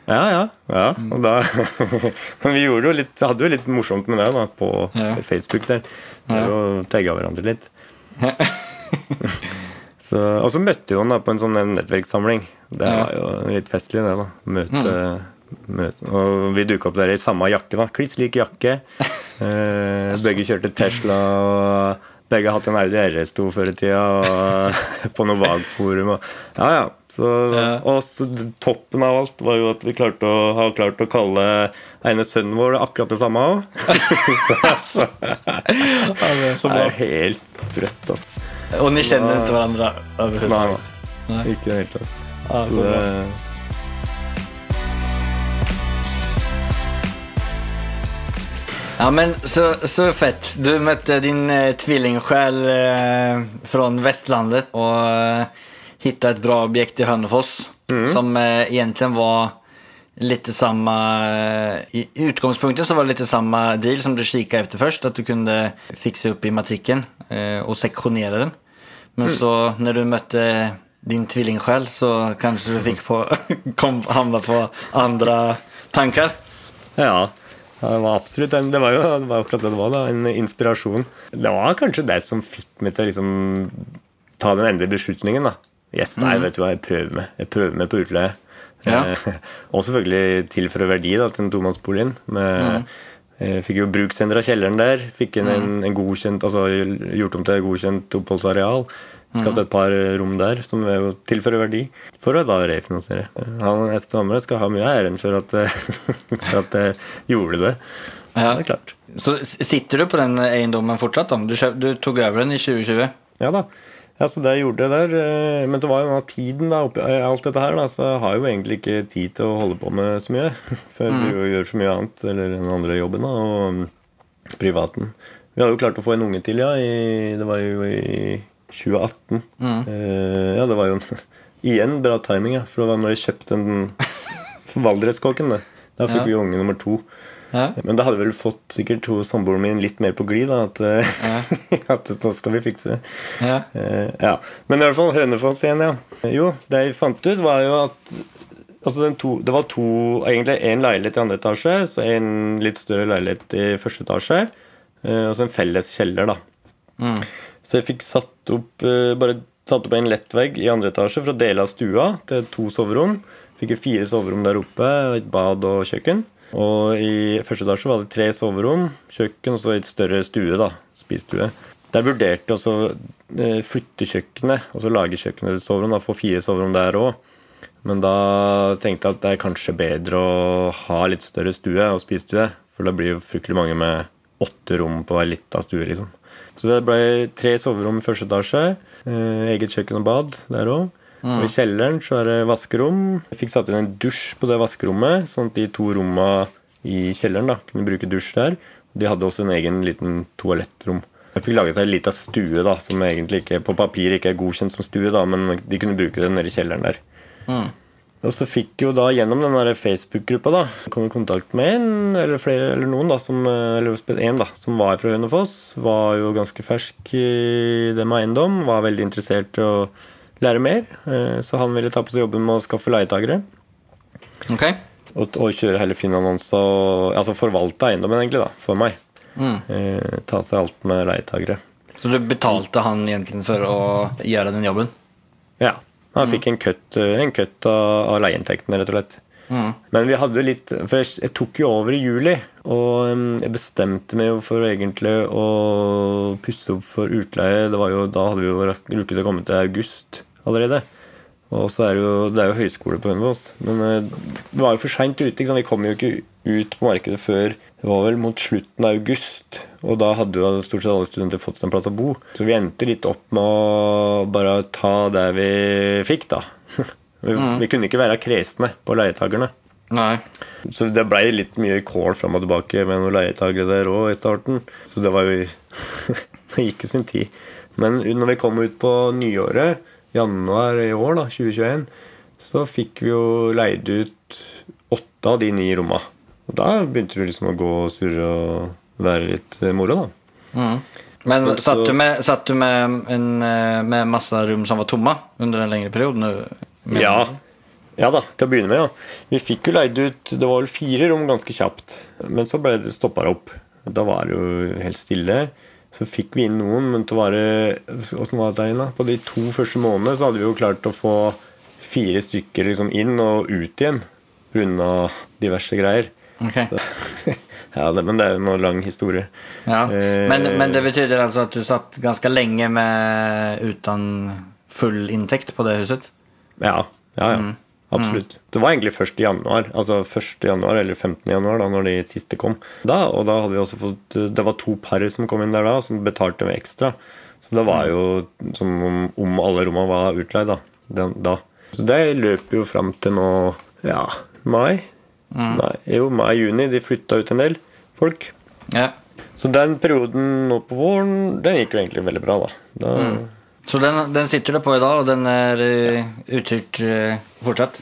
Ja, 0.06 0.22
ja. 0.30 0.41
ja. 0.70 0.88
Da, 1.22 1.36
men 2.44 2.54
vi 2.54 2.65
jo 2.68 2.78
litt, 2.94 3.13
hadde 3.26 3.46
jo 3.48 3.50
litt 3.52 3.65
morsomt 3.72 4.10
med 4.12 4.22
det 4.22 4.28
da, 4.36 4.46
på 4.60 4.70
Ja. 4.94 5.15
Facebook. 5.26 5.65
der 5.70 5.82
Og 6.30 6.86
tagga 6.94 7.15
hverandre 7.18 7.46
litt. 7.46 7.70
Så, 10.06 10.20
og 10.46 10.52
så 10.54 10.60
møtte 10.62 10.94
vi 10.94 11.00
henne 11.02 11.18
på 11.26 11.34
en 11.34 11.39
sånn 11.41 11.56
nettverkssamling. 11.74 12.44
Det 12.70 12.86
var 12.86 13.13
jo 13.15 13.30
litt 13.56 13.70
festlig, 13.72 14.04
det. 14.06 14.12
da 14.20 14.28
Møte, 14.54 14.91
møte. 15.65 16.06
Og 16.12 16.52
vi 16.54 16.65
dukka 16.70 16.91
opp 16.91 17.00
der 17.00 17.13
i 17.15 17.18
samme 17.18 17.50
jakke. 17.50 17.80
da 17.80 17.88
Kliss 17.89 18.18
lik 18.22 18.38
jakke. 18.41 18.80
Eh, 19.36 20.13
begge 20.24 20.46
kjørte 20.48 20.70
Tesla. 20.72 21.15
Og 21.44 22.14
begge 22.32 22.50
har 22.50 22.58
hatt 22.58 22.68
en 22.72 22.78
Audi 22.80 22.98
RS2 22.98 23.48
før 23.54 23.72
i 23.72 23.76
tida. 23.78 24.02
Og 24.02 25.12
på 25.18 25.26
noe 25.28 25.40
VAG-forum. 25.42 26.16
Og, 26.16 26.30
ja, 26.58 26.70
ja. 26.80 26.86
Så, 27.16 27.28
Ja. 27.56 27.68
Og 27.88 28.02
så 28.04 28.26
toppen 28.60 29.04
av 29.08 29.22
alt 29.22 29.40
var 29.46 29.56
jo 29.56 29.70
at 29.72 29.86
vi 29.88 29.94
klarte 29.96 30.28
å, 30.28 30.50
har 30.58 30.74
klart 30.76 31.00
å 31.00 31.08
kalle 31.08 31.46
ene 32.06 32.26
sønnen 32.28 32.58
vår 32.60 32.76
akkurat 32.82 33.14
det 33.14 33.20
samme 33.22 33.40
òg. 33.54 33.80
så, 34.50 34.58
så, 34.84 35.08
så 36.60 36.74
det 36.74 36.82
er 36.82 36.98
helt 37.00 37.56
sprøtt, 37.56 38.12
altså. 38.12 38.44
Og 38.82 38.92
ni 38.92 39.06
kjenner 39.06 39.40
ikke 39.40 39.56
hverandre? 39.56 39.94
Nei, 40.20 40.50
nei. 40.52 40.78
nei. 41.30 41.42
Ikke 41.54 41.70
i 41.70 41.72
det 41.72 41.80
hele 41.80 41.92
tatt. 41.94 42.22
Ja, 42.50 42.62
Så 42.66 42.76
så 42.76 42.84
bra. 42.84 43.00
det, 43.00 43.55
Ja 48.97 49.12
men 49.12 49.34
så, 49.43 49.73
så 49.84 50.13
fett. 50.13 50.53
Du 50.55 50.77
møtte 50.79 51.17
din 51.19 51.49
eh, 51.51 51.73
tvillingsjel 51.75 52.62
eh, 52.71 53.41
från 53.67 53.99
Vestlandet 54.03 54.71
og 54.71 54.95
eh, 55.03 55.65
et 56.05 56.23
ett 56.23 56.39
bra 56.39 56.62
objekt 56.63 56.99
i 56.99 57.03
Hörnefors. 57.03 57.69
Som 58.08 58.38
eh, 58.38 58.71
egentlig 58.71 59.10
var 59.17 59.49
lite 60.15 60.53
samma, 60.53 60.95
eh, 61.27 61.79
i 61.91 62.08
utgangspunktet 62.29 62.88
så 62.88 62.95
var 62.95 63.03
det 63.03 63.08
lite 63.08 63.25
samma 63.25 63.75
deal 63.75 64.01
som 64.01 64.15
du 64.15 64.23
kikket 64.23 64.62
efter 64.62 64.77
først. 64.77 65.05
Att 65.05 65.15
du 65.15 65.23
kunne 65.23 65.71
fikse 65.93 66.31
opp 66.31 66.45
i 66.45 66.51
matriken 66.51 67.05
eh, 67.29 67.60
og 67.67 67.75
seksjonere 67.77 68.45
den. 68.45 68.51
Men 69.15 69.27
så 69.29 69.73
når 69.77 69.93
du 69.93 70.05
møtte 70.05 70.43
din 70.99 71.27
tvillingsjel, 71.27 71.88
så 71.88 72.36
kanskje 72.39 72.77
du 72.77 72.84
fikk 72.84 73.03
på, 73.03 73.25
kom, 73.81 74.03
havna 74.08 74.39
på 74.39 74.67
andre 74.93 75.55
tanker. 75.91 76.31
ja. 76.95 77.27
Ja, 77.82 77.90
Det 77.92 78.02
var 78.06 78.16
absolutt 78.22 78.54
en, 78.56 78.72
det 78.72 78.80
var 78.82 78.96
jo 78.96 79.02
det 79.04 79.30
var 79.30 79.44
akkurat 79.44 79.66
det 79.66 79.72
det 79.74 79.80
var, 79.80 79.92
da, 79.94 80.04
en 80.12 80.28
inspirasjon. 80.32 81.06
Det 81.32 81.52
var 81.52 81.76
kanskje 81.80 82.06
det 82.08 82.22
som 82.24 82.42
fikk 82.46 82.70
meg 82.86 82.96
til 82.96 83.06
å 83.06 83.10
liksom 83.12 83.30
ta 84.40 84.54
den 84.56 84.70
endelige 84.72 84.96
beslutningen. 84.96 85.44
da. 85.50 85.56
Yes, 85.96 86.18
nei, 86.20 86.38
vet 86.44 86.56
du 86.58 86.62
hva, 86.64 86.74
jeg 86.74 86.82
prøver 86.84 87.12
med 87.16 87.40
Jeg 87.40 87.50
prøver 87.54 87.78
med 87.80 87.92
på 87.92 88.02
utleie. 88.04 88.34
Ja. 88.86 89.02
Eh, 89.16 89.28
og 89.74 89.84
selvfølgelig 89.88 90.48
tilføre 90.54 90.88
verdi 90.92 91.16
da, 91.20 91.30
til 91.32 91.46
den 91.46 91.52
tomannsboligen. 91.54 92.16
Med, 92.36 92.86
eh, 93.40 93.60
Fikk 93.66 93.80
jo 93.82 93.88
bruksendra 93.92 94.44
kjelleren 94.46 94.78
der. 94.80 95.02
Fikk 95.16 95.40
en, 95.42 95.50
en, 95.52 95.70
en 95.88 95.96
godkjent, 95.98 96.44
altså 96.48 96.68
gjort 96.70 97.40
om 97.40 97.46
til 97.48 97.64
godkjent 97.66 98.18
oppholdsareal. 98.20 98.86
Skapt 99.36 99.62
et 99.62 99.71
par 99.71 99.93
rom 100.19 100.36
der 100.39 100.62
som 100.65 100.84
er 100.89 101.10
tilfører 101.30 101.65
verdi, 101.65 101.86
for 102.21 102.38
å 102.38 102.45
da 102.48 102.62
refinansiere. 102.69 103.30
Han 103.62 103.89
Espen 103.95 104.21
Hamre 104.21 104.41
skal 104.43 104.62
ha 104.62 104.69
mye 104.71 104.86
av 104.86 105.02
æren 105.02 105.19
for 105.21 105.39
at, 105.39 105.56
eh, 105.60 105.80
for 106.50 106.62
at 106.62 106.78
jeg 106.80 106.95
gjorde 107.36 107.62
det. 107.65 107.74
Ja. 108.36 108.54
Det 108.56 108.65
er 108.65 108.69
klart. 108.74 108.95
Så 109.21 109.38
sitter 109.43 110.04
du 110.04 110.10
på 110.12 110.19
den 110.19 110.39
eiendommen 110.43 111.00
fortsatt? 111.00 111.32
da? 111.32 111.39
Du, 111.48 111.56
du 111.80 111.89
tok 112.04 112.19
over 112.19 112.43
den 112.43 112.56
i 112.56 112.60
2020? 112.60 113.13
Ja 113.43 113.52
da. 113.52 113.65
Ja, 114.15 114.30
så 114.32 114.39
det 114.39 114.54
jeg 114.56 114.63
gjorde 114.63 114.88
der 114.88 115.12
eh, 115.12 115.65
Men 115.67 115.82
det 115.84 115.89
var 115.91 116.06
jo 116.06 116.13
av 116.15 116.28
tiden 116.30 116.69
da, 116.71 116.86
oppi 116.88 117.04
i 117.04 117.19
alt 117.19 117.43
dette 117.43 117.60
her, 117.60 117.76
da, 117.76 117.84
så 117.91 118.06
jeg 118.13 118.21
har 118.24 118.38
jo 118.38 118.48
egentlig 118.48 118.78
ikke 118.80 119.00
tid 119.12 119.34
til 119.36 119.50
å 119.52 119.58
holde 119.60 119.80
på 119.82 119.91
med 119.91 120.24
så 120.24 120.36
mye. 120.36 120.52
For 120.93 121.08
jeg 121.08 121.17
driver 121.19 121.41
og 121.43 121.52
gjør 121.52 121.69
så 121.71 121.80
mye 121.82 121.95
annet, 121.95 122.24
eller 122.32 122.54
den 122.56 122.69
andre 122.78 123.00
jobben, 123.00 123.28
da, 123.28 123.34
og 123.43 123.80
mm, 123.80 124.54
privaten. 124.62 125.12
Vi 125.56 125.63
hadde 125.63 125.76
jo 125.76 125.82
klart 125.84 126.00
å 126.00 126.06
få 126.06 126.15
en 126.15 126.24
unge 126.30 126.41
til, 126.48 126.63
ja. 126.63 126.71
I, 126.80 127.36
det 127.39 127.48
var 127.48 127.60
jo 127.63 127.84
i 127.88 128.39
2018. 128.71 129.41
Eh, 129.62 130.56
ja, 130.58 130.65
det 130.69 130.75
var 130.78 130.89
jo 130.89 130.97
en, 130.99 131.21
igjen 131.73 131.99
bra 132.06 132.17
timing, 132.23 132.58
ja. 132.60 132.65
For 132.69 132.84
det 132.84 132.89
var 132.93 133.01
når 133.04 133.15
jeg 133.15 133.23
kjøpte 133.28 133.56
den 133.56 133.91
Valdreskåken. 134.86 135.49
det. 135.56 135.62
Da 135.97 136.08
fikk 136.12 136.23
Ja. 136.25 136.28
vi 136.28 136.34
unge 136.36 136.58
nummer 136.60 136.75
to. 136.80 136.99
Ja. 137.56 137.69
Men 137.86 137.95
det 137.95 138.04
hadde 138.04 138.19
vel 138.19 138.34
fått 138.36 138.73
sikkert 138.75 139.04
to 139.06 139.21
samboeren 139.23 139.62
min 139.63 139.80
litt 139.80 140.01
mer 140.04 140.12
på 140.17 140.25
glid. 140.28 140.49
At, 140.51 140.82
eh, 140.84 141.06
at 141.93 142.10
nå 142.23 142.34
skal 142.36 142.51
vi 142.58 142.63
fikse. 142.65 142.97
Ja. 143.39 143.62
Eh, 143.73 144.10
ja. 144.19 144.34
Men 144.67 144.82
i 144.82 144.88
hvert 144.89 144.97
fall 144.97 145.13
Hønefoss 145.15 145.63
igjen, 145.63 145.80
ja. 145.86 145.93
Jo, 146.34 146.49
det 146.67 146.82
jeg 146.89 146.97
fant 146.97 147.21
ut, 147.23 147.39
var 147.45 147.62
jo 147.63 147.78
at 147.86 148.15
altså 148.86 149.01
den 149.06 149.15
to, 149.17 149.39
Det 149.41 149.54
var 149.56 149.63
to, 149.71 149.86
egentlig 150.30 150.60
én 150.67 150.84
leilighet 150.84 151.15
i 151.17 151.21
andre 151.23 151.39
etasje, 151.39 151.78
så 151.89 152.04
en 152.06 152.60
litt 152.62 152.78
større 152.78 153.08
leilighet 153.10 153.56
i 153.58 153.63
første 153.82 154.04
etasje. 154.06 154.41
eh, 155.06 155.23
og 155.30 155.34
så 155.38 155.47
en 155.47 155.54
felles 155.56 155.93
kjeller, 155.95 156.28
da. 156.34 156.36
Så 157.65 157.80
jeg 157.80 157.88
fikk 157.89 158.06
satt 158.06 158.54
opp 158.54 158.86
eh, 158.86 159.15
bare 159.17 159.39
satt 159.65 159.88
opp 159.88 159.95
en 159.97 160.10
lettvegg 160.10 160.60
i 160.62 160.69
andre 160.69 160.91
etasje 160.93 161.23
for 161.23 161.34
å 161.34 161.39
dele 161.39 161.63
av 161.63 161.69
stua 161.71 162.12
til 162.30 162.45
to 162.54 162.67
soverom. 162.73 163.17
Fikk 163.58 163.73
jeg 163.73 163.82
fire 163.82 164.08
soverom 164.10 164.45
der 164.45 164.60
oppe, 164.60 164.89
et 165.17 165.30
bad 165.34 165.65
og 165.65 165.86
kjøkken. 165.89 166.21
Og 166.56 167.01
i 167.01 167.41
første 167.43 167.65
etasje 167.65 167.89
var 167.89 168.04
det 168.04 168.12
tre 168.13 168.30
soverom, 168.36 168.89
kjøkken 169.12 169.58
og 169.58 169.62
så 169.62 169.73
et 169.73 169.89
større 169.89 170.21
stue. 170.28 170.60
da, 170.62 170.69
spisestue. 170.95 171.49
Der 171.95 172.06
vurderte 172.06 172.54
også 172.54 172.75
eh, 172.91 173.62
flytte 173.65 174.06
kjøkkenet, 174.08 174.69
altså 174.75 174.91
lage 174.91 175.19
kjøkkenet 175.19 175.58
til 175.58 175.63
soverom. 175.63 175.95
da, 175.95 176.04
Få 176.04 176.13
fire 176.17 176.43
soverom 176.45 176.75
der 176.75 176.99
òg. 176.99 177.15
Men 177.86 178.01
da 178.01 178.75
tenkte 178.82 179.10
jeg 179.10 179.17
at 179.17 179.23
det 179.23 179.32
er 179.34 179.41
kanskje 179.41 179.78
bedre 179.78 180.19
å 180.19 180.71
ha 180.86 180.99
litt 181.10 181.25
større 181.25 181.54
stue 181.54 181.89
og 181.89 182.01
spisestue. 182.01 182.47
For 182.75 182.86
da 182.86 182.93
blir 182.93 183.15
jo 183.15 183.23
fryktelig 183.23 183.58
mange 183.58 183.78
med 183.78 184.12
åtte 184.43 184.78
rom 184.82 185.04
på 185.08 185.17
hver 185.17 185.30
lita 185.30 185.62
stue. 185.63 185.86
liksom. 185.86 186.10
Så 186.56 186.69
det 186.69 186.84
ble 186.88 187.00
tre 187.36 187.56
soverom 187.62 188.00
i 188.00 188.04
første 188.06 188.28
etasje. 188.28 188.62
Eh, 189.06 189.50
eget 189.56 189.74
kjøkken 189.76 190.00
og 190.00 190.06
bad 190.08 190.38
der 190.52 190.71
òg. 190.71 190.93
Og 191.26 191.41
i 191.41 191.50
kjelleren 191.50 191.98
så 192.06 192.19
er 192.19 192.28
det 192.30 192.38
vaskerom. 192.45 193.00
Jeg 193.32 193.39
fikk 193.39 193.52
satt 193.56 193.71
inn 193.71 193.80
en 193.80 193.91
dusj 194.02 194.36
på 194.38 194.50
det 194.50 194.60
vaskerommet, 194.62 195.26
sånn 195.32 195.50
at 195.50 195.58
de 195.58 195.65
to 195.74 195.88
romma 195.98 196.45
i 196.86 197.15
kjelleren 197.17 197.50
da, 197.50 197.56
kunne 197.65 197.88
bruke 197.88 198.10
dusj 198.10 198.36
der. 198.38 198.58
De 198.93 199.10
hadde 199.10 199.26
også 199.26 199.41
en 199.41 199.54
egen 199.56 199.82
liten 199.88 200.19
toalettrom. 200.39 201.02
Jeg 201.34 201.43
fikk 201.48 201.58
laget 201.58 201.80
ei 201.82 201.88
lita 201.89 202.13
stue 202.15 202.62
da, 202.63 202.78
som 202.80 203.02
egentlig 203.04 203.41
ikke 203.41 203.60
på 203.65 203.76
papir 203.76 204.13
ikke 204.15 204.32
er 204.32 204.38
godkjent 204.39 204.71
som 204.71 204.86
stue, 204.86 205.10
da, 205.12 205.26
men 205.28 205.58
de 205.58 205.80
kunne 205.82 205.98
bruke 205.98 206.21
den 206.21 206.38
nede 206.38 206.52
i 206.52 206.54
kjelleren 206.54 206.86
der. 206.86 207.02
Og 208.26 208.34
så 208.34 208.46
fikk 208.50 208.82
jo 208.84 208.92
da 208.96 209.08
gjennom 209.14 209.42
den 209.44 209.76
Facebook-gruppa 209.78 210.52
da 210.54 210.64
kom 210.94 211.06
i 211.08 211.12
kontakt 211.14 211.54
med 211.58 211.76
en 211.78 212.16
eller 212.18 212.42
flere 212.42 212.72
eller 212.74 212.90
noen 212.90 213.12
da 213.12 213.18
som, 213.22 213.44
eh, 213.48 213.78
eller 213.80 214.20
en 214.26 214.42
da, 214.42 214.48
som 214.58 214.78
var 214.82 214.98
fra 215.02 215.14
Hønefoss. 215.14 215.76
Var 215.78 216.18
jo 216.22 216.34
ganske 216.36 216.66
fersk 216.66 217.14
i 217.14 217.94
det 217.96 218.06
med 218.08 218.24
eiendom. 218.24 218.64
Var 218.66 218.82
veldig 218.88 219.06
interessert 219.08 219.60
i 219.62 219.66
å 219.66 219.88
lære 220.42 220.60
mer. 220.62 220.84
Eh, 221.06 221.40
Så 221.46 221.58
han 221.62 221.74
ville 221.74 221.92
ta 221.94 222.02
på 222.04 222.12
seg 222.16 222.26
jobben 222.26 222.44
med 222.46 222.58
å 222.58 222.64
skaffe 222.66 222.90
leietagere. 222.92 223.44
Ok. 224.52 224.66
Og, 225.16 225.38
og 225.40 225.54
kjøre 225.56 225.80
hele 225.80 225.96
Finn-annonser 225.96 226.58
og 226.60 227.16
altså 227.16 227.36
forvalte 227.38 227.88
eiendommen 227.94 228.20
egentlig 228.20 228.42
da, 228.44 228.50
for 228.60 228.76
meg. 228.76 228.98
Eh, 229.40 230.20
ta 230.28 230.42
seg 230.44 230.60
alt 230.64 230.84
med 230.88 231.06
leietagere. 231.08 231.60
Så 231.96 232.10
du 232.12 232.18
betalte 232.20 232.82
han 232.84 233.06
egentlig 233.08 233.46
for 233.48 233.64
å 233.64 233.78
gjøre 234.20 234.52
den 234.52 234.66
jobben? 234.68 234.90
Ja. 235.64 235.76
Han 236.15 236.32
fikk 236.32 236.49
en 236.49 236.58
kutt, 236.62 236.97
en 236.97 237.32
kutt 237.36 237.67
av, 237.67 238.15
av 238.15 238.19
leieinntektene, 238.23 238.80
rett 238.80 238.91
og 238.91 238.97
slett. 238.97 239.17
Men 239.93 240.08
vi 240.08 240.17
hadde 240.17 240.41
litt 240.41 240.71
For 240.73 240.97
jeg, 240.97 241.10
jeg 241.21 241.34
tok 241.38 241.60
jo 241.62 241.67
over 241.69 241.93
i 241.93 241.99
juli, 242.01 242.34
og 242.65 243.12
jeg 243.43 243.51
bestemte 243.54 244.17
meg 244.17 244.32
jo 244.32 244.39
for 244.41 244.65
egentlig 244.65 245.13
å 245.30 245.45
pusse 246.41 246.73
opp 246.73 246.86
for 246.88 247.13
utleie. 247.13 247.67
Det 247.69 247.82
var 247.82 247.93
jo, 247.93 248.08
da 248.10 248.30
hadde 248.32 248.41
vi 248.41 248.49
jo 248.49 248.65
rukket 248.65 249.21
å 249.21 249.28
komme 249.28 249.45
til 249.45 249.60
august 249.60 250.23
allerede. 250.49 250.82
Og 251.54 251.69
så 251.69 251.86
er 251.86 251.97
det 251.97 252.01
jo, 252.01 252.13
det 252.34 252.41
er 252.41 252.49
jo 252.49 252.58
høyskole 252.58 252.97
på 253.01 253.12
Hønefoss. 253.12 253.43
Men 253.63 253.84
eh, 253.86 254.08
det 254.49 254.63
var 254.63 254.73
jo 254.73 254.82
for 254.82 254.91
seint 254.91 255.19
ute. 255.21 255.36
Liksom. 255.38 255.60
Vi 255.60 255.67
kom 255.67 255.86
jo 255.86 255.93
ikke 255.93 256.15
ut 256.45 256.78
på 256.80 256.88
markedet 256.89 257.21
før 257.21 257.54
det 257.86 257.91
var 257.91 258.08
vel 258.08 258.15
mot 258.17 258.39
slutten 258.41 258.86
av 258.88 258.95
august. 258.95 259.60
Og 259.86 260.00
da 260.02 260.08
hadde 260.17 260.39
jo 260.41 260.48
stort 260.65 260.82
sett 260.82 260.89
alle 260.89 261.06
studenter 261.06 261.38
fått 261.38 261.60
seg 261.60 261.67
en 261.67 261.74
plass 261.76 261.86
å 261.86 261.91
bo. 261.93 262.15
Så 262.34 262.48
vi 262.48 262.56
endte 262.56 262.88
litt 262.89 263.06
opp 263.06 263.21
med 263.30 263.45
å 263.45 264.24
bare 264.34 264.56
ta 264.74 264.93
det 265.13 265.26
vi 265.38 265.50
fikk, 266.08 266.26
da. 266.34 266.41
Vi, 267.26 267.34
vi 267.34 267.65
kunne 267.65 267.88
ikke 267.88 267.98
være 267.98 268.19
kresne 268.21 268.67
på 268.86 268.94
leietagerne. 268.94 269.48
Nei. 269.98 270.19
Så 270.69 270.92
det 270.94 271.08
blei 271.10 271.31
litt 271.33 271.56
mye 271.58 271.79
kål 271.86 272.13
fram 272.17 272.38
og 272.38 272.44
tilbake 272.44 272.83
med 272.86 273.02
noen 273.02 273.15
leietakere 273.15 273.65
der 273.65 273.90
òg 273.90 274.12
i 274.12 274.17
starten. 274.17 274.60
Så 274.86 275.02
det 275.02 275.10
var 275.13 275.25
jo 275.25 275.40
Det 276.54 276.67
gikk 276.67 276.86
jo 276.86 276.92
sin 276.92 277.08
tid. 277.10 277.33
Men 277.81 278.02
når 278.02 278.33
vi 278.33 278.38
kom 278.44 278.62
ut 278.62 278.77
på 278.81 278.92
nyåret, 279.17 279.81
januar 280.13 280.77
i 280.83 280.92
år, 280.94 281.17
da, 281.17 281.25
2021, 281.33 281.88
så 282.46 282.65
fikk 282.69 283.02
vi 283.06 283.10
jo 283.10 283.23
leid 283.58 283.90
ut 283.90 284.44
åtte 284.94 285.33
av 285.33 285.42
de 285.42 285.50
ni 285.54 285.71
romma. 285.77 285.98
Og 286.50 286.56
da 286.60 286.67
begynte 286.85 287.17
det 287.19 287.29
liksom 287.31 287.50
å 287.52 287.56
gå 287.58 287.69
og 287.85 287.91
surre 287.93 288.25
og 288.27 289.02
være 289.06 289.31
litt 289.33 289.58
eh, 289.63 289.73
moro, 289.75 290.06
da. 290.56 290.67
Men 291.25 291.48
så- 291.56 291.62
satt 291.71 291.85
du, 291.87 291.93
med, 291.98 292.21
satt 292.23 292.46
du 292.46 292.54
med, 292.54 293.00
en, 293.10 293.27
eh, 293.43 293.81
med 293.83 294.08
masse 294.08 294.31
rum 294.48 294.65
som 294.69 294.77
var 294.77 294.85
tomme 294.85 295.15
under 295.41 295.62
en 295.63 295.69
lengre 295.73 295.89
periode? 295.91 296.48
Ja. 296.93 297.27
Ja 297.98 298.10
da, 298.12 298.19
til 298.35 298.46
å 298.48 298.52
begynne 298.52 298.67
med, 298.69 298.77
ja. 298.77 298.87
Vi 299.31 299.39
fikk 299.39 299.69
jo 299.69 299.73
leid 299.77 299.98
ut 299.98 300.23
Det 300.35 300.43
var 300.43 300.60
vel 300.60 300.67
fire 300.67 301.08
rom 301.10 301.25
ganske 301.29 301.54
kjapt. 301.56 302.02
Men 302.27 302.46
så 302.46 302.60
ble 302.62 302.77
det 302.83 302.91
stoppa 302.93 303.23
opp. 303.29 303.50
Da 303.87 304.04
var 304.04 304.25
det 304.27 304.35
jo 304.35 304.79
helt 304.83 304.98
stille. 305.00 305.50
Så 305.96 306.04
fikk 306.06 306.35
vi 306.35 306.43
inn 306.50 306.58
noen, 306.60 306.91
men 306.91 307.06
til 307.08 307.15
å 307.17 307.21
være 307.23 307.79
Åssen 308.19 308.37
var 308.37 308.52
det 308.58 308.67
inne? 308.73 308.89
På 308.98 309.06
de 309.08 309.15
to 309.23 309.46
første 309.56 309.79
månedene 309.79 310.17
så 310.19 310.27
hadde 310.27 310.41
vi 310.41 310.46
jo 310.46 310.54
klart 310.60 310.83
å 310.89 310.93
få 310.93 311.33
fire 311.79 312.19
stykker 312.21 312.67
liksom 312.67 312.91
inn 312.91 313.15
og 313.23 313.48
ut 313.50 313.79
igjen 313.79 314.02
pga. 314.54 315.10
diverse 315.39 315.77
greier. 315.79 316.12
Ok. 316.40 316.62
Ja, 317.75 317.90
det, 317.92 318.06
Men 318.08 318.15
det 318.15 318.23
er 318.23 318.38
jo 318.38 318.44
noe 318.46 318.60
lang 318.62 318.77
historie. 318.86 319.25
Ja. 319.67 319.81
Eh, 319.92 320.29
Men, 320.31 320.46
men 320.56 320.71
det 320.71 320.79
betyr 320.86 321.12
altså 321.19 321.44
at 321.44 321.58
du 321.58 321.60
satt 321.67 321.98
ganske 322.00 322.29
lenge 322.31 322.69
med 322.71 323.60
uten 323.67 324.06
full 324.71 325.10
inntekt 325.12 325.52
på 325.58 325.65
det 325.67 325.73
huset? 325.81 326.08
Ja, 326.63 326.86
ja, 327.19 327.27
ja. 327.33 327.54
Absolutt. 327.96 328.38
Det 328.52 328.60
var 328.60 328.73
egentlig 328.73 328.94
først 328.96 329.19
i 329.19 329.25
januar, 329.27 329.67
altså 329.77 330.00
1. 330.04 330.48
januar 330.48 330.79
eller 330.79 330.96
15. 330.96 331.19
januar, 331.31 331.60
da 331.62 331.67
når 331.71 331.86
de 331.88 331.94
siste 332.10 332.40
kom. 332.40 332.58
Da, 332.88 333.06
og 333.12 333.27
da 333.29 333.38
hadde 333.44 333.54
vi 333.54 333.62
også 333.62 333.77
fått 333.79 334.17
Det 334.36 334.44
var 334.48 334.58
to 334.60 334.75
par 334.81 335.06
som 335.12 335.27
kom 335.31 335.44
inn 335.46 335.54
der 335.56 335.67
da, 335.67 335.77
som 335.86 336.02
betalte 336.04 336.48
med 336.48 336.58
ekstra. 336.58 336.94
Så 337.44 337.60
det 337.60 337.67
var 337.67 337.86
jo 337.92 338.02
som 338.58 338.71
om, 338.83 339.04
om 339.21 339.40
alle 339.44 339.67
rommene 339.67 339.92
var 339.92 340.17
utleid 340.19 340.50
da. 340.50 340.58
Den, 340.88 341.13
da. 341.23 341.38
Så 341.75 341.86
det 341.88 342.02
løper 342.17 342.62
jo 342.62 342.65
fram 342.67 342.92
til 343.04 343.15
nå 343.19 343.29
ja, 343.86 344.02
mai. 344.50 344.81
Nei, 345.36 345.73
jo, 345.98 346.10
mai-juni. 346.13 346.69
De 346.71 346.81
flytta 346.83 347.19
ut 347.19 347.33
en 347.33 347.42
del 347.44 347.58
folk. 347.98 348.29
Ja. 348.75 348.92
Så 349.36 349.52
den 349.52 349.77
perioden 349.83 350.48
nå 350.50 350.62
på 350.67 350.77
våren, 350.79 351.42
den 351.44 351.60
gikk 351.60 351.75
jo 351.75 351.81
egentlig 351.81 352.06
veldig 352.08 352.23
bra, 352.23 352.38
da. 352.46 352.50
da 352.86 352.94
Så 353.67 353.81
den, 353.83 354.00
den 354.15 354.31
sitter 354.31 354.56
du 354.56 354.62
på 354.63 354.77
i 354.77 354.81
dag, 354.83 355.02
og 355.02 355.10
den 355.10 355.27
er 355.27 355.62
ja. 355.62 356.08
uthyrt 356.40 356.79
eh, 356.83 357.19
fortsatt? 357.44 357.81